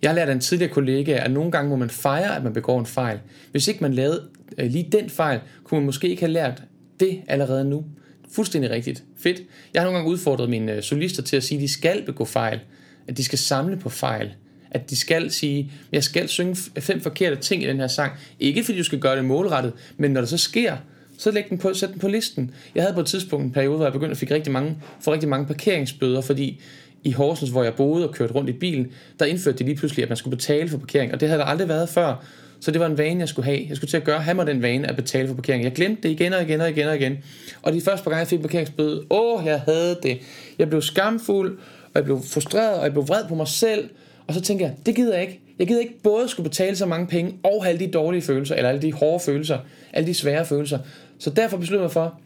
Jeg 0.01 0.09
har 0.09 0.15
lært 0.15 0.29
af 0.29 0.33
en 0.33 0.39
tidligere 0.39 0.73
kollega, 0.73 1.19
at 1.23 1.31
nogle 1.31 1.51
gange 1.51 1.69
må 1.69 1.75
man 1.75 1.89
fejre, 1.89 2.35
at 2.35 2.43
man 2.43 2.53
begår 2.53 2.79
en 2.79 2.85
fejl. 2.85 3.19
Hvis 3.51 3.67
ikke 3.67 3.81
man 3.81 3.93
lavede 3.93 4.23
øh, 4.57 4.71
lige 4.71 4.87
den 4.91 5.09
fejl, 5.09 5.39
kunne 5.63 5.79
man 5.79 5.85
måske 5.85 6.09
ikke 6.09 6.21
have 6.21 6.31
lært 6.31 6.63
det 6.99 7.21
allerede 7.27 7.65
nu. 7.65 7.85
Fuldstændig 8.31 8.71
rigtigt. 8.71 9.03
Fedt. 9.17 9.41
Jeg 9.73 9.81
har 9.81 9.85
nogle 9.85 9.97
gange 9.97 10.11
udfordret 10.11 10.49
mine 10.49 10.73
øh, 10.73 10.83
solister 10.83 11.23
til 11.23 11.37
at 11.37 11.43
sige, 11.43 11.57
at 11.57 11.61
de 11.61 11.67
skal 11.67 12.03
begå 12.05 12.25
fejl. 12.25 12.59
At 13.07 13.17
de 13.17 13.23
skal 13.23 13.39
samle 13.39 13.77
på 13.77 13.89
fejl. 13.89 14.33
At 14.71 14.89
de 14.89 14.95
skal 14.95 15.31
sige, 15.31 15.71
jeg 15.91 16.03
skal 16.03 16.27
synge 16.27 16.55
fem 16.79 17.01
forkerte 17.01 17.35
ting 17.35 17.63
i 17.63 17.67
den 17.67 17.79
her 17.79 17.87
sang. 17.87 18.11
Ikke 18.39 18.63
fordi 18.63 18.77
du 18.77 18.83
skal 18.83 18.99
gøre 18.99 19.15
det 19.15 19.25
målrettet, 19.25 19.73
men 19.97 20.11
når 20.11 20.21
det 20.21 20.29
så 20.29 20.37
sker, 20.37 20.77
så 21.17 21.31
læg 21.31 21.49
den 21.49 21.57
på, 21.57 21.73
sæt 21.73 21.89
den 21.89 21.99
på 21.99 22.07
listen. 22.07 22.51
Jeg 22.75 22.83
havde 22.83 22.93
på 22.93 22.99
et 22.99 23.05
tidspunkt 23.05 23.45
en 23.45 23.51
periode, 23.51 23.75
hvor 23.75 23.85
jeg 23.85 23.93
begyndte 23.93 24.11
at 24.11 24.17
fik 24.17 24.31
rigtig 24.31 24.53
mange, 24.53 24.77
få 25.01 25.13
rigtig 25.13 25.29
mange 25.29 25.47
parkeringsbøder, 25.47 26.21
fordi 26.21 26.61
i 27.07 27.11
Horsens, 27.11 27.49
hvor 27.49 27.63
jeg 27.63 27.73
boede 27.73 28.07
og 28.07 28.15
kørte 28.15 28.33
rundt 28.33 28.49
i 28.49 28.53
bilen, 28.53 28.87
der 29.19 29.25
indførte 29.25 29.57
de 29.57 29.63
lige 29.63 29.75
pludselig, 29.75 30.03
at 30.03 30.09
man 30.09 30.17
skulle 30.17 30.37
betale 30.37 30.69
for 30.69 30.77
parkering, 30.77 31.13
og 31.13 31.19
det 31.19 31.29
havde 31.29 31.39
der 31.39 31.45
aldrig 31.45 31.69
været 31.69 31.89
før. 31.89 32.25
Så 32.59 32.71
det 32.71 32.79
var 32.79 32.85
en 32.85 32.97
vane, 32.97 33.19
jeg 33.19 33.29
skulle 33.29 33.45
have. 33.45 33.65
Jeg 33.69 33.77
skulle 33.77 33.89
til 33.89 33.97
at 33.97 34.03
gøre, 34.03 34.19
have 34.19 34.35
mig 34.35 34.47
den 34.47 34.61
vane 34.61 34.89
at 34.89 34.95
betale 34.95 35.27
for 35.27 35.35
parkering. 35.35 35.63
Jeg 35.63 35.71
glemte 35.71 36.01
det 36.03 36.09
igen 36.09 36.33
og 36.33 36.41
igen 36.41 36.61
og 36.61 36.69
igen 36.69 36.87
og 36.87 36.95
igen. 36.95 37.17
Og 37.61 37.73
de 37.73 37.81
første 37.81 38.03
par 38.03 38.11
gange, 38.11 38.19
jeg 38.19 38.27
fik 38.27 38.41
parkeringsbøde, 38.41 39.03
åh, 39.09 39.45
jeg 39.45 39.59
havde 39.59 39.97
det. 40.03 40.19
Jeg 40.59 40.69
blev 40.69 40.81
skamfuld, 40.81 41.57
og 41.83 41.91
jeg 41.95 42.03
blev 42.03 42.21
frustreret, 42.23 42.77
og 42.77 42.83
jeg 42.83 42.91
blev 42.91 43.07
vred 43.07 43.27
på 43.29 43.35
mig 43.35 43.47
selv. 43.47 43.89
Og 44.27 44.33
så 44.33 44.41
tænker 44.41 44.65
jeg, 44.65 44.75
det 44.85 44.95
gider 44.95 45.13
jeg 45.13 45.21
ikke. 45.21 45.41
Jeg 45.59 45.67
gider 45.67 45.79
ikke 45.79 46.01
både 46.03 46.27
skulle 46.27 46.49
betale 46.49 46.75
så 46.75 46.85
mange 46.85 47.07
penge, 47.07 47.33
og 47.43 47.63
have 47.63 47.73
alle 47.73 47.85
de 47.85 47.91
dårlige 47.91 48.21
følelser, 48.21 48.55
eller 48.55 48.69
alle 48.69 48.81
de 48.81 48.93
hårde 48.93 49.19
følelser, 49.19 49.57
alle 49.93 50.07
de 50.07 50.13
svære 50.13 50.45
følelser. 50.45 50.79
Så 51.19 51.29
derfor 51.29 51.57
besluttede 51.57 51.81
jeg 51.81 51.85
mig 51.85 51.91
for, 51.91 52.19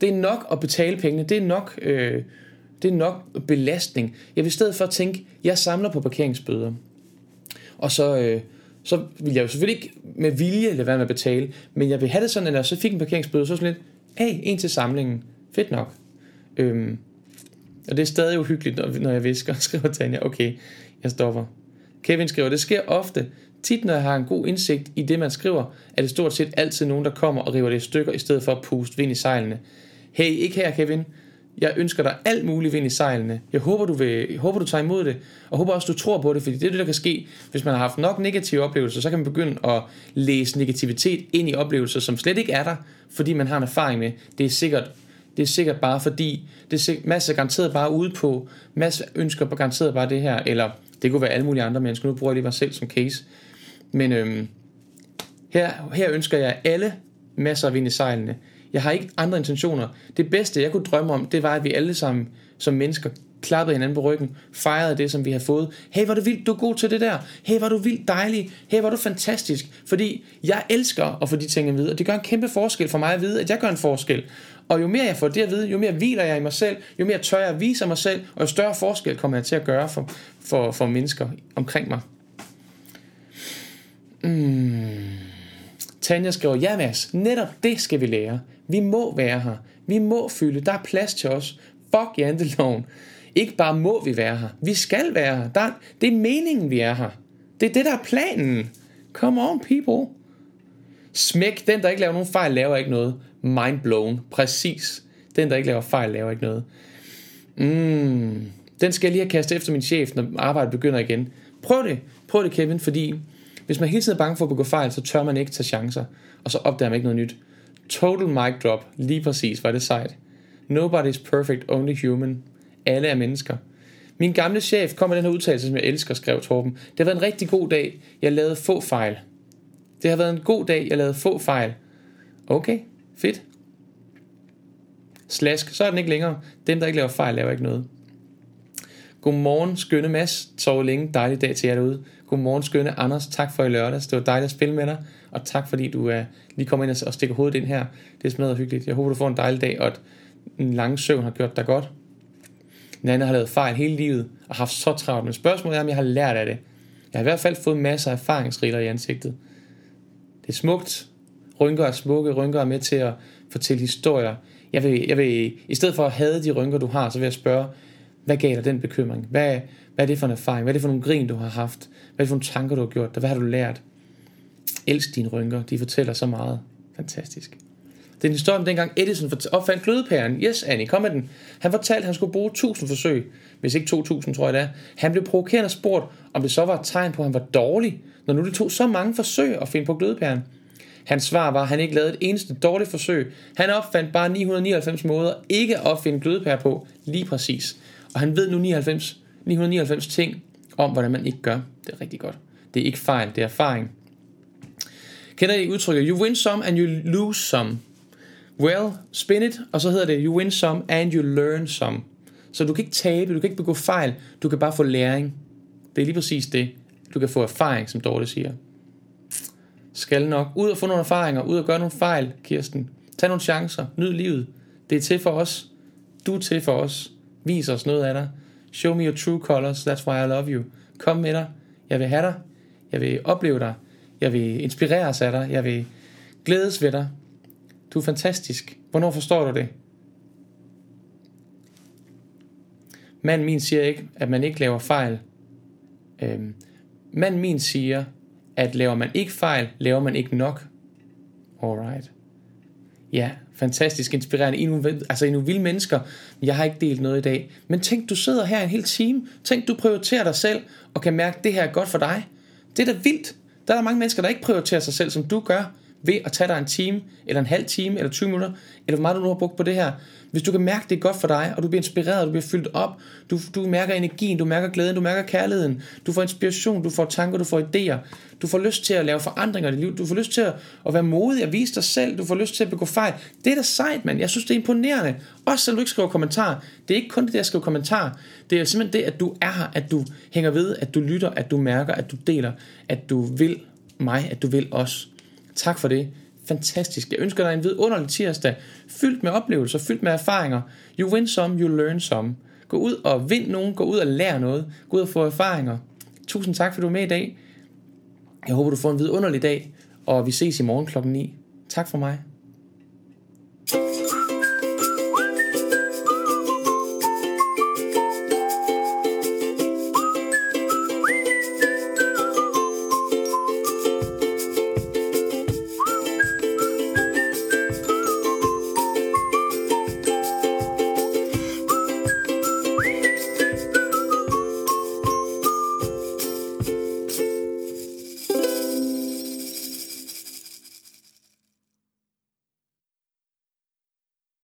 det 0.00 0.08
er 0.08 0.16
nok 0.16 0.46
at 0.52 0.60
betale 0.60 0.96
pengene, 0.96 1.24
det 1.24 1.36
er 1.36 1.42
nok, 1.42 1.78
øh, 1.82 2.22
det 2.84 2.92
er 2.92 2.96
nok 2.96 3.46
belastning. 3.46 4.16
Jeg 4.36 4.44
vil 4.44 4.48
i 4.48 4.52
stedet 4.52 4.74
for 4.74 4.86
tænke, 4.86 5.26
jeg 5.44 5.58
samler 5.58 5.92
på 5.92 6.00
parkeringsbøder. 6.00 6.72
Og 7.78 7.92
så, 7.92 8.18
øh, 8.18 8.40
så 8.82 9.04
vil 9.18 9.34
jeg 9.34 9.42
jo 9.42 9.48
selvfølgelig 9.48 9.82
ikke 9.82 9.94
med 10.16 10.30
vilje 10.30 10.74
lade 10.74 10.86
være 10.86 10.96
med 10.96 11.02
at 11.02 11.08
betale, 11.08 11.52
men 11.74 11.90
jeg 11.90 12.00
vil 12.00 12.08
have 12.08 12.22
det 12.22 12.30
sådan, 12.30 12.46
at 12.46 12.54
jeg 12.54 12.64
så 12.64 12.76
fik 12.76 12.92
en 12.92 12.98
parkeringsbøde, 12.98 13.46
så 13.46 13.56
sådan 13.56 13.72
lidt, 13.72 13.82
hey, 14.18 14.40
en 14.42 14.58
til 14.58 14.70
samlingen. 14.70 15.24
Fedt 15.52 15.70
nok. 15.70 15.94
Øhm, 16.56 16.98
og 17.90 17.96
det 17.96 18.02
er 18.02 18.06
stadig 18.06 18.40
uhyggeligt, 18.40 18.76
når, 18.76 18.98
når 19.00 19.10
jeg 19.10 19.24
visker, 19.24 19.54
skriver 19.60 19.88
Tanja, 19.88 20.26
okay, 20.26 20.52
jeg 21.02 21.10
stopper. 21.10 21.44
Kevin 22.02 22.28
skriver, 22.28 22.48
det 22.48 22.60
sker 22.60 22.80
ofte. 22.86 23.26
Tit 23.62 23.84
når 23.84 23.92
jeg 23.92 24.02
har 24.02 24.16
en 24.16 24.24
god 24.24 24.46
indsigt 24.46 24.90
i 24.96 25.02
det, 25.02 25.18
man 25.18 25.30
skriver, 25.30 25.74
er 25.96 26.02
det 26.02 26.10
stort 26.10 26.34
set 26.34 26.54
altid 26.56 26.86
nogen, 26.86 27.04
der 27.04 27.10
kommer 27.10 27.42
og 27.42 27.54
river 27.54 27.70
det 27.70 27.76
i 27.76 27.80
stykker, 27.80 28.12
i 28.12 28.18
stedet 28.18 28.42
for 28.42 28.52
at 28.52 28.62
puste 28.62 28.96
vind 28.96 29.12
i 29.12 29.14
sejlene. 29.14 29.58
Hey, 30.12 30.30
ikke 30.30 30.56
her, 30.56 30.70
Kevin. 30.70 31.04
Jeg 31.58 31.74
ønsker 31.76 32.02
dig 32.02 32.14
alt 32.24 32.44
muligt 32.44 32.72
vind 32.72 32.86
i 32.86 32.90
sejlene. 32.90 33.40
Jeg 33.52 33.60
håber, 33.60 33.86
du, 33.86 33.92
vil, 33.92 34.26
jeg 34.30 34.38
håber, 34.38 34.58
du 34.58 34.64
tager 34.64 34.84
imod 34.84 35.04
det, 35.04 35.16
og 35.50 35.58
håber 35.58 35.72
også, 35.72 35.92
du 35.92 35.98
tror 35.98 36.22
på 36.22 36.32
det, 36.32 36.42
fordi 36.42 36.56
det 36.56 36.66
er 36.66 36.70
det, 36.70 36.78
der 36.78 36.84
kan 36.84 36.94
ske. 36.94 37.26
Hvis 37.50 37.64
man 37.64 37.74
har 37.74 37.78
haft 37.78 37.98
nok 37.98 38.18
negative 38.18 38.62
oplevelser, 38.62 39.00
så 39.00 39.10
kan 39.10 39.18
man 39.18 39.24
begynde 39.24 39.58
at 39.64 39.82
læse 40.14 40.58
negativitet 40.58 41.26
ind 41.32 41.48
i 41.48 41.54
oplevelser, 41.54 42.00
som 42.00 42.16
slet 42.16 42.38
ikke 42.38 42.52
er 42.52 42.62
der, 42.62 42.76
fordi 43.10 43.32
man 43.32 43.46
har 43.46 43.56
en 43.56 43.62
erfaring 43.62 43.98
med. 43.98 44.12
Det 44.38 44.46
er 44.46 44.50
sikkert, 44.50 44.90
det 45.36 45.42
er 45.42 45.46
sikkert 45.46 45.80
bare 45.80 46.00
fordi, 46.00 46.48
det 46.70 46.88
er 46.88 46.94
masser 47.04 47.34
garanteret 47.34 47.72
bare 47.72 47.90
ude 47.90 48.10
på, 48.10 48.48
masser 48.74 49.04
ønsker 49.14 49.46
garanteret 49.46 49.94
bare 49.94 50.08
det 50.08 50.22
her, 50.22 50.40
eller 50.46 50.70
det 51.02 51.10
kunne 51.10 51.22
være 51.22 51.30
alle 51.30 51.46
mulige 51.46 51.62
andre 51.62 51.80
mennesker. 51.80 52.08
Nu 52.08 52.14
bruger 52.14 52.32
jeg 52.32 52.34
lige 52.34 52.42
mig 52.42 52.54
selv 52.54 52.72
som 52.72 52.88
case. 52.88 53.24
Men 53.92 54.12
øhm, 54.12 54.48
her, 55.50 55.70
her 55.94 56.12
ønsker 56.12 56.38
jeg 56.38 56.60
alle 56.64 56.94
masser 57.36 57.68
af 57.68 57.74
vind 57.74 57.86
i 57.86 57.90
sejlene. 57.90 58.36
Jeg 58.74 58.82
har 58.82 58.90
ikke 58.90 59.08
andre 59.16 59.38
intentioner. 59.38 59.88
Det 60.16 60.30
bedste, 60.30 60.62
jeg 60.62 60.72
kunne 60.72 60.84
drømme 60.84 61.12
om, 61.12 61.26
det 61.26 61.42
var, 61.42 61.54
at 61.54 61.64
vi 61.64 61.72
alle 61.72 61.94
sammen 61.94 62.28
som 62.58 62.74
mennesker 62.74 63.10
klappede 63.42 63.74
hinanden 63.74 63.94
på 63.94 64.00
ryggen, 64.00 64.30
fejrede 64.52 64.96
det, 64.96 65.10
som 65.10 65.24
vi 65.24 65.32
har 65.32 65.38
fået. 65.38 65.68
Hey, 65.90 66.06
var 66.06 66.14
du 66.14 66.20
vildt, 66.20 66.46
du 66.46 66.52
er 66.52 66.56
god 66.56 66.74
til 66.74 66.90
det 66.90 67.00
der. 67.00 67.18
Hey, 67.42 67.60
var 67.60 67.68
du 67.68 67.78
vildt 67.78 68.08
dejlig. 68.08 68.50
Hey, 68.68 68.80
var 68.80 68.90
du 68.90 68.96
fantastisk. 68.96 69.66
Fordi 69.86 70.24
jeg 70.44 70.62
elsker 70.68 71.22
at 71.22 71.28
få 71.28 71.36
de 71.36 71.48
ting 71.48 71.68
at 71.68 71.76
vide, 71.76 71.90
og 71.90 71.98
det 71.98 72.06
gør 72.06 72.14
en 72.14 72.20
kæmpe 72.20 72.48
forskel 72.48 72.88
for 72.88 72.98
mig 72.98 73.14
at 73.14 73.20
vide, 73.20 73.40
at 73.40 73.50
jeg 73.50 73.58
gør 73.58 73.68
en 73.68 73.76
forskel. 73.76 74.24
Og 74.68 74.80
jo 74.80 74.86
mere 74.86 75.04
jeg 75.04 75.16
får 75.16 75.28
det 75.28 75.42
at 75.42 75.50
vide, 75.50 75.66
jo 75.66 75.78
mere 75.78 75.92
hviler 75.92 76.24
jeg 76.24 76.36
i 76.36 76.40
mig 76.40 76.52
selv, 76.52 76.76
jo 76.98 77.04
mere 77.04 77.18
tør 77.18 77.38
jeg 77.38 77.60
vise 77.60 77.86
mig 77.86 77.98
selv, 77.98 78.20
og 78.34 78.40
jo 78.40 78.46
større 78.46 78.74
forskel 78.74 79.16
kommer 79.16 79.36
jeg 79.36 79.44
til 79.44 79.56
at 79.56 79.64
gøre 79.64 79.88
for, 79.88 80.10
for, 80.40 80.72
for 80.72 80.86
mennesker 80.86 81.28
omkring 81.54 81.88
mig. 81.88 82.00
Mm. 84.22 84.86
Tanja 86.00 86.30
skriver, 86.30 86.56
ja 86.56 86.76
Mads, 86.76 87.14
netop 87.14 87.48
det 87.62 87.80
skal 87.80 88.00
vi 88.00 88.06
lære. 88.06 88.40
Vi 88.68 88.80
må 88.80 89.16
være 89.16 89.40
her. 89.40 89.56
Vi 89.86 89.98
må 89.98 90.28
fylde. 90.28 90.60
Der 90.60 90.72
er 90.72 90.82
plads 90.84 91.14
til 91.14 91.30
os. 91.30 91.60
Fuck 91.90 92.18
janteloven. 92.18 92.86
Ikke 93.34 93.56
bare 93.56 93.78
må 93.78 94.04
vi 94.04 94.16
være 94.16 94.36
her. 94.36 94.48
Vi 94.62 94.74
skal 94.74 95.14
være 95.14 95.36
her. 95.36 95.48
Der, 95.48 95.70
det 96.00 96.06
er 96.06 96.16
meningen, 96.16 96.70
vi 96.70 96.80
er 96.80 96.94
her. 96.94 97.10
Det 97.60 97.68
er 97.68 97.72
det, 97.72 97.84
der 97.84 97.92
er 97.92 98.02
planen. 98.04 98.70
Come 99.12 99.50
on, 99.50 99.60
people. 99.60 100.14
Smæk. 101.12 101.66
Den, 101.66 101.82
der 101.82 101.88
ikke 101.88 102.00
laver 102.00 102.12
nogen 102.12 102.28
fejl, 102.28 102.52
laver 102.52 102.76
ikke 102.76 102.90
noget. 102.90 103.14
Mind 103.42 103.80
blown. 103.80 104.20
Præcis. 104.30 105.02
Den, 105.36 105.50
der 105.50 105.56
ikke 105.56 105.66
laver 105.66 105.80
fejl, 105.80 106.10
laver 106.10 106.30
ikke 106.30 106.42
noget. 106.42 106.64
Mm. 107.56 108.42
Den 108.80 108.92
skal 108.92 109.08
jeg 109.08 109.12
lige 109.12 109.22
have 109.22 109.30
kastet 109.30 109.56
efter 109.56 109.72
min 109.72 109.82
chef, 109.82 110.14
når 110.14 110.26
arbejdet 110.38 110.70
begynder 110.70 110.98
igen. 110.98 111.28
Prøv 111.62 111.88
det. 111.88 111.98
Prøv 112.28 112.44
det, 112.44 112.52
Kevin, 112.52 112.80
fordi 112.80 113.14
hvis 113.66 113.80
man 113.80 113.88
hele 113.88 114.02
tiden 114.02 114.16
er 114.16 114.18
bange 114.18 114.36
for 114.36 114.44
at 114.44 114.48
begå 114.48 114.64
fejl, 114.64 114.92
så 114.92 115.00
tør 115.00 115.22
man 115.22 115.36
ikke 115.36 115.52
tage 115.52 115.64
chancer. 115.64 116.04
Og 116.44 116.50
så 116.50 116.58
opdager 116.58 116.90
man 116.90 116.96
ikke 116.96 117.04
noget 117.04 117.16
nyt. 117.16 117.36
Total 117.88 118.28
mic 118.28 118.54
drop. 118.62 118.86
Lige 118.96 119.22
præcis, 119.22 119.64
var 119.64 119.72
det 119.72 119.82
sejt. 119.82 120.16
Nobody's 120.70 121.30
perfect, 121.30 121.64
only 121.68 122.06
human. 122.06 122.42
Alle 122.86 123.08
er 123.08 123.14
mennesker. 123.14 123.56
Min 124.18 124.32
gamle 124.32 124.60
chef 124.60 124.94
kom 124.94 125.10
med 125.10 125.16
den 125.16 125.24
her 125.24 125.32
udtalelse, 125.32 125.66
som 125.66 125.76
jeg 125.76 125.84
elsker, 125.84 126.14
skrev 126.14 126.40
Torben. 126.40 126.72
Det 126.72 126.98
har 126.98 127.04
været 127.04 127.16
en 127.16 127.22
rigtig 127.22 127.48
god 127.48 127.68
dag. 127.68 128.00
Jeg 128.22 128.32
lavede 128.32 128.56
få 128.56 128.80
fejl. 128.80 129.16
Det 130.02 130.10
har 130.10 130.16
været 130.16 130.30
en 130.30 130.40
god 130.40 130.66
dag. 130.66 130.86
Jeg 130.90 130.98
lavede 130.98 131.14
få 131.14 131.38
fejl. 131.38 131.74
Okay, 132.46 132.78
fedt. 133.16 133.42
Slask, 135.28 135.74
så 135.74 135.84
er 135.84 135.90
den 135.90 135.98
ikke 135.98 136.10
længere. 136.10 136.40
Dem, 136.66 136.80
der 136.80 136.86
ikke 136.86 136.96
laver 136.96 137.08
fejl, 137.08 137.34
laver 137.34 137.50
ikke 137.50 137.62
noget. 137.62 137.84
Godmorgen, 139.20 139.76
skønne 139.76 140.08
Mads. 140.08 140.48
Sov 140.56 140.82
længe. 140.82 141.10
Dejlig 141.14 141.40
dag 141.40 141.56
til 141.56 141.66
jer 141.66 141.74
derude. 141.74 142.04
Godmorgen, 142.34 142.62
skønne 142.62 142.98
Anders. 142.98 143.26
Tak 143.26 143.52
for 143.52 143.64
i 143.64 143.68
lørdags. 143.68 144.06
Det 144.06 144.18
var 144.18 144.24
dejligt 144.24 144.44
at 144.44 144.50
spille 144.50 144.74
med 144.74 144.86
dig. 144.86 144.98
Og 145.30 145.44
tak 145.44 145.68
fordi 145.68 145.90
du 145.90 146.08
uh, 146.08 146.14
lige 146.56 146.66
kom 146.66 146.82
ind 146.82 146.90
og 147.06 147.14
stikker 147.14 147.34
hovedet 147.34 147.54
ind 147.54 147.66
her. 147.66 147.84
Det 148.22 148.28
er 148.28 148.30
smadret 148.32 148.56
hyggeligt. 148.56 148.86
Jeg 148.86 148.94
håber, 148.94 149.08
du 149.08 149.14
får 149.14 149.28
en 149.28 149.36
dejlig 149.36 149.60
dag, 149.60 149.80
og 149.80 149.86
at 149.86 150.00
en 150.58 150.74
lang 150.74 150.98
søvn 150.98 151.22
har 151.22 151.30
gjort 151.30 151.56
dig 151.56 151.66
godt. 151.66 151.90
Nana 153.02 153.24
har 153.24 153.32
lavet 153.32 153.48
fejl 153.48 153.74
hele 153.74 153.96
livet 153.96 154.28
og 154.48 154.56
haft 154.56 154.72
så 154.72 154.92
travlt. 154.92 155.24
Men 155.24 155.32
spørgsmålet 155.32 155.76
er, 155.76 155.80
om 155.80 155.88
jeg 155.88 155.96
har 155.96 156.02
lært 156.02 156.36
af 156.36 156.46
det. 156.46 156.58
Jeg 157.12 157.18
har 157.18 157.20
i 157.20 157.22
hvert 157.22 157.40
fald 157.40 157.56
fået 157.56 157.76
masser 157.76 158.10
af 158.10 158.14
erfaringsriller 158.14 158.78
i 158.78 158.86
ansigtet. 158.86 159.34
Det 160.42 160.48
er 160.48 160.52
smukt. 160.52 161.06
Rynker 161.60 161.84
er 161.84 161.92
smukke. 161.92 162.32
Rynker 162.32 162.60
er 162.60 162.64
med 162.64 162.78
til 162.78 162.96
at 162.96 163.12
fortælle 163.50 163.80
historier. 163.80 164.34
Jeg 164.72 164.82
vil, 164.82 165.04
jeg 165.08 165.16
vil, 165.16 165.52
I 165.68 165.74
stedet 165.74 165.94
for 165.94 166.06
at 166.06 166.12
have 166.12 166.42
de 166.42 166.50
rynker, 166.50 166.78
du 166.78 166.86
har, 166.86 167.10
så 167.10 167.18
vil 167.18 167.26
jeg 167.26 167.32
spørge, 167.32 167.66
hvad 168.24 168.36
gav 168.36 168.54
dig 168.56 168.64
den 168.64 168.80
bekymring? 168.80 169.26
Hvad, 169.30 169.60
hvad 169.94 170.04
er 170.04 170.06
det 170.06 170.18
for 170.18 170.26
en 170.26 170.32
erfaring? 170.32 170.62
Hvad 170.62 170.70
er 170.70 170.72
det 170.72 170.82
for 170.82 170.88
nogle 170.88 171.02
grin, 171.02 171.26
du 171.26 171.34
har 171.34 171.48
haft? 171.48 171.88
Hvad 172.16 172.24
er 172.24 172.24
det 172.24 172.28
for 172.28 172.34
nogle 172.34 172.44
tanker, 172.44 172.76
du 172.76 172.82
har 172.82 172.88
gjort? 172.88 173.10
Hvad 173.18 173.28
har 173.28 173.36
du 173.36 173.44
lært? 173.44 173.82
Elsk 174.86 175.14
dine 175.14 175.28
rynker. 175.28 175.62
De 175.62 175.78
fortæller 175.78 176.12
så 176.12 176.26
meget. 176.26 176.60
Fantastisk. 176.96 177.50
Det 178.24 178.24
er 178.24 178.28
en 178.28 178.32
historie 178.32 178.58
om 178.58 178.64
dengang 178.64 178.92
Edison 178.96 179.30
opfandt 179.52 179.82
glødepæren. 179.82 180.32
Yes, 180.42 180.62
Annie, 180.62 180.86
kom 180.86 181.02
med 181.02 181.10
den. 181.10 181.30
Han 181.58 181.70
fortalte, 181.70 181.98
at 181.98 182.04
han 182.04 182.14
skulle 182.14 182.32
bruge 182.32 182.50
1000 182.50 182.88
forsøg. 182.88 183.32
Hvis 183.60 183.74
ikke 183.74 183.86
2000, 183.86 184.34
tror 184.34 184.44
jeg 184.44 184.54
det 184.54 184.62
er. 184.62 184.68
Han 184.96 185.12
blev 185.12 185.24
provokeret 185.24 185.64
og 185.64 185.70
spurgt, 185.70 186.06
om 186.34 186.42
det 186.42 186.50
så 186.50 186.64
var 186.64 186.78
et 186.78 186.86
tegn 186.86 187.12
på, 187.12 187.22
at 187.22 187.26
han 187.26 187.34
var 187.34 187.46
dårlig, 187.54 188.00
når 188.26 188.34
nu 188.34 188.44
det 188.44 188.54
tog 188.54 188.72
så 188.72 188.86
mange 188.86 189.14
forsøg 189.14 189.62
at 189.62 189.68
finde 189.68 189.86
på 189.86 189.94
glødepæren. 189.94 190.40
Hans 191.04 191.24
svar 191.24 191.50
var, 191.50 191.62
at 191.62 191.68
han 191.68 191.80
ikke 191.80 191.94
lavede 191.94 192.12
et 192.12 192.18
eneste 192.20 192.54
dårligt 192.54 192.90
forsøg. 192.90 193.32
Han 193.56 193.70
opfandt 193.70 194.12
bare 194.12 194.28
999 194.28 195.04
måder 195.04 195.34
ikke 195.48 195.78
at 195.78 195.84
opfinde 195.84 196.20
glødepære 196.20 196.58
på, 196.58 196.86
lige 197.04 197.24
præcis. 197.24 197.76
Og 198.14 198.20
han 198.20 198.36
ved 198.36 198.50
nu 198.50 198.58
99, 198.58 199.20
999 199.44 200.06
ting 200.06 200.42
om, 200.76 200.92
hvordan 200.92 201.10
man 201.10 201.26
ikke 201.26 201.38
gør. 201.42 201.60
Det 201.86 201.94
er 201.94 202.00
rigtig 202.00 202.20
godt. 202.20 202.38
Det 202.74 202.82
er 202.82 202.86
ikke 202.86 202.98
fejl, 202.98 203.28
det 203.34 203.38
er 203.38 203.44
erfaring. 203.44 203.90
Kender 205.36 205.54
I 205.54 205.70
udtrykket, 205.70 206.08
you 206.08 206.22
win 206.22 206.36
some 206.36 206.66
and 206.66 206.78
you 206.78 206.86
lose 207.04 207.40
some? 207.40 207.78
Well, 208.60 208.90
spin 209.12 209.42
it, 209.42 209.60
og 209.72 209.80
så 209.80 209.90
hedder 209.90 210.06
det, 210.06 210.20
you 210.24 210.36
win 210.36 210.50
some 210.50 210.82
and 210.88 211.14
you 211.14 211.22
learn 211.22 211.66
some. 211.66 212.00
Så 212.52 212.64
du 212.64 212.72
kan 212.72 212.84
ikke 212.84 212.94
tabe, 212.94 213.34
du 213.34 213.40
kan 213.40 213.50
ikke 213.50 213.56
begå 213.56 213.74
fejl, 213.74 214.14
du 214.42 214.48
kan 214.48 214.58
bare 214.58 214.72
få 214.72 214.82
læring. 214.82 215.34
Det 215.96 216.02
er 216.02 216.06
lige 216.06 216.14
præcis 216.14 216.46
det. 216.46 216.68
Du 217.14 217.18
kan 217.18 217.28
få 217.28 217.42
erfaring, 217.42 217.90
som 217.90 218.00
Dorte 218.00 218.26
siger. 218.26 218.52
Skal 219.92 220.28
nok. 220.28 220.48
Ud 220.56 220.70
og 220.70 220.76
få 220.76 220.86
nogle 220.86 221.00
erfaringer, 221.00 221.42
ud 221.42 221.56
og 221.56 221.64
gøre 221.64 221.78
nogle 221.78 221.90
fejl, 221.90 222.32
Kirsten. 222.44 222.90
Tag 223.18 223.28
nogle 223.28 223.40
chancer, 223.40 223.86
nyd 223.96 224.12
livet. 224.12 224.46
Det 224.90 224.96
er 224.96 225.00
til 225.00 225.18
for 225.18 225.30
os. 225.30 225.70
Du 226.26 226.34
er 226.34 226.38
til 226.38 226.60
for 226.60 226.72
os. 226.72 227.13
Vis 227.44 227.68
os 227.68 227.86
noget 227.86 228.04
af 228.04 228.14
dig. 228.14 228.28
Show 228.72 228.94
me 228.94 229.04
your 229.04 229.16
true 229.16 229.40
colors, 229.40 229.86
that's 229.86 230.06
why 230.06 230.24
I 230.24 230.28
love 230.28 230.48
you. 230.48 230.64
Kom 230.98 231.16
med 231.16 231.32
dig. 231.32 231.48
Jeg 231.90 231.98
vil 231.98 232.06
have 232.06 232.22
dig. 232.22 232.34
Jeg 232.92 233.00
vil 233.00 233.20
opleve 233.24 233.58
dig. 233.58 233.74
Jeg 234.20 234.32
vil 234.32 234.62
inspireres 234.62 235.22
af 235.22 235.32
dig. 235.32 235.48
Jeg 235.50 235.64
vil 235.64 235.86
glædes 236.44 236.82
ved 236.82 236.92
dig. 236.92 237.08
Du 237.90 237.98
er 237.98 238.02
fantastisk. 238.02 238.78
Hvornår 238.90 239.10
forstår 239.10 239.52
du 239.52 239.58
det? 239.58 239.68
Mand 243.22 243.44
min 243.44 243.60
siger 243.60 243.82
ikke, 243.82 244.08
at 244.16 244.30
man 244.30 244.44
ikke 244.44 244.60
laver 244.60 244.78
fejl. 244.78 245.18
Øhm, 246.22 246.54
mand 247.12 247.36
min 247.36 247.60
siger, 247.60 248.04
at 248.56 248.74
laver 248.74 248.94
man 248.94 249.10
ikke 249.14 249.32
fejl, 249.32 249.68
laver 249.78 250.00
man 250.00 250.16
ikke 250.16 250.36
nok. 250.36 250.66
Alright. 251.62 252.13
Ja, 253.14 253.30
fantastisk 253.56 254.14
inspirerende. 254.14 254.58
I 254.58 254.66
nu, 254.66 254.76
nogle, 254.76 255.00
altså 255.08 255.26
I 255.26 255.28
nu 255.28 255.32
nogle 255.32 255.46
vilde 255.46 255.60
mennesker. 255.60 256.00
Jeg 256.42 256.56
har 256.56 256.64
ikke 256.64 256.76
delt 256.80 257.00
noget 257.00 257.18
i 257.18 257.20
dag. 257.20 257.50
Men 257.68 257.80
tænk, 257.80 258.10
du 258.10 258.16
sidder 258.16 258.44
her 258.44 258.62
en 258.62 258.68
hel 258.68 258.82
time. 258.82 259.22
Tænk, 259.44 259.68
du 259.68 259.74
prioriterer 259.74 260.24
dig 260.24 260.34
selv 260.34 260.62
og 260.94 261.02
kan 261.02 261.12
mærke, 261.12 261.36
at 261.38 261.44
det 261.44 261.52
her 261.52 261.62
er 261.62 261.72
godt 261.72 261.88
for 261.88 261.98
dig. 261.98 262.28
Det 262.76 262.88
er 262.88 262.92
da 262.92 262.98
vildt. 263.02 263.34
Der 263.68 263.74
er 263.74 263.78
der 263.78 263.82
mange 263.82 263.98
mennesker, 263.98 264.22
der 264.22 264.28
ikke 264.28 264.40
prioriterer 264.40 264.80
sig 264.80 264.94
selv, 264.94 265.10
som 265.10 265.24
du 265.24 265.40
gør, 265.40 265.72
ved 266.04 266.18
at 266.24 266.32
tage 266.32 266.48
dig 266.48 266.58
en 266.58 266.64
time, 266.64 267.00
eller 267.26 267.40
en 267.40 267.46
halv 267.46 267.64
time, 267.64 267.98
eller 267.98 268.10
20 268.10 268.28
minutter, 268.28 268.52
eller 268.86 268.96
hvor 268.96 269.02
meget 269.02 269.16
du 269.16 269.20
nu 269.20 269.28
har 269.28 269.34
brugt 269.34 269.56
på 269.56 269.62
det 269.62 269.74
her. 269.74 269.92
Hvis 270.30 270.42
du 270.42 270.52
kan 270.52 270.60
mærke, 270.60 270.86
det 270.90 270.96
er 270.96 271.00
godt 271.00 271.16
for 271.16 271.28
dig, 271.28 271.54
og 271.56 271.62
du 271.62 271.68
bliver 271.68 271.80
inspireret, 271.80 272.26
du 272.26 272.30
bliver 272.30 272.42
fyldt 272.42 272.68
op, 272.72 272.90
du, 273.30 273.38
du 273.54 273.66
mærker 273.66 273.94
energien, 273.94 274.38
du 274.38 274.44
mærker 274.44 274.68
glæden, 274.68 274.94
du 274.94 275.00
mærker 275.00 275.22
kærligheden, 275.22 275.82
du 276.06 276.12
får 276.12 276.22
inspiration, 276.22 276.82
du 276.82 276.90
får 276.90 277.04
tanker, 277.04 277.38
du 277.38 277.44
får 277.44 277.60
idéer, 277.60 277.96
du 278.42 278.46
får 278.46 278.58
lyst 278.58 278.84
til 278.84 278.94
at 278.94 279.06
lave 279.06 279.20
forandringer 279.20 279.70
i 279.70 279.72
dit 279.72 279.80
liv, 279.80 279.98
du 279.98 280.06
får 280.06 280.14
lyst 280.14 280.32
til 280.32 280.40
at, 280.40 280.54
at 280.86 280.94
være 280.94 281.02
modig 281.02 281.46
og 281.46 281.52
vise 281.52 281.74
dig 281.74 281.84
selv, 281.84 282.18
du 282.18 282.24
får 282.24 282.34
lyst 282.34 282.54
til 282.54 282.64
at 282.64 282.70
begå 282.70 282.84
fejl. 282.84 283.12
Det 283.44 283.50
er 283.50 283.54
da 283.54 283.62
sejt, 283.62 284.04
mand. 284.04 284.18
Jeg 284.18 284.30
synes, 284.30 284.44
det 284.44 284.54
er 284.54 284.58
imponerende. 284.58 285.14
Også 285.44 285.64
selvom 285.64 285.76
du 285.76 285.80
ikke 285.80 285.90
skriver 285.90 286.08
kommentar. 286.08 286.64
Det 286.88 286.94
er 286.94 286.98
ikke 286.98 287.08
kun 287.08 287.26
det, 287.26 287.34
at 287.34 287.46
skrive 287.46 287.62
kommentar. 287.62 288.18
Det 288.50 288.60
er 288.60 288.64
simpelthen 288.64 289.00
det, 289.02 289.06
at 289.12 289.20
du 289.20 289.34
er 289.40 289.52
her, 289.52 289.66
at 289.74 289.90
du 289.90 290.04
hænger 290.30 290.50
ved, 290.50 290.76
at 290.80 290.94
du 290.94 291.00
lytter, 291.00 291.30
at 291.30 291.50
du 291.50 291.56
mærker, 291.58 291.92
at 291.92 292.10
du 292.10 292.16
deler, 292.26 292.52
at 292.88 293.10
du 293.10 293.22
vil 293.22 293.60
mig, 293.98 294.28
at 294.30 294.42
du 294.42 294.48
vil 294.48 294.68
os. 294.70 295.08
Tak 295.54 295.78
for 295.78 295.88
det 295.88 296.08
fantastisk. 296.46 297.10
Jeg 297.10 297.18
ønsker 297.20 297.44
dig 297.44 297.54
en 297.54 297.64
vidunderlig 297.64 298.08
tirsdag, 298.08 298.56
fyldt 298.88 299.22
med 299.22 299.30
oplevelser, 299.30 299.78
fyldt 299.78 300.02
med 300.02 300.12
erfaringer. 300.12 300.60
You 300.98 301.12
win 301.12 301.28
some, 301.28 301.60
you 301.60 301.76
learn 301.76 302.00
some. 302.00 302.36
Gå 302.68 302.76
ud 302.76 302.94
og 303.04 303.30
vind 303.30 303.50
nogen, 303.50 303.74
gå 303.74 303.84
ud 303.84 303.98
og 303.98 304.06
lær 304.06 304.38
noget, 304.38 304.72
gå 304.88 304.96
ud 304.96 305.02
og 305.02 305.08
få 305.08 305.24
erfaringer. 305.24 305.78
Tusind 306.26 306.54
tak, 306.54 306.74
for 306.74 306.80
du 306.80 306.86
er 306.86 306.90
med 306.90 307.02
i 307.02 307.08
dag. 307.08 307.38
Jeg 308.48 308.54
håber, 308.54 308.70
du 308.70 308.76
får 308.76 308.90
en 308.90 308.98
vidunderlig 308.98 309.42
dag, 309.42 309.74
og 310.06 310.26
vi 310.26 310.30
ses 310.30 310.60
i 310.60 310.62
morgen 310.62 310.86
klokken 310.86 311.12
9. 311.12 311.34
Tak 311.68 311.88
for 311.88 311.98
mig. 311.98 312.18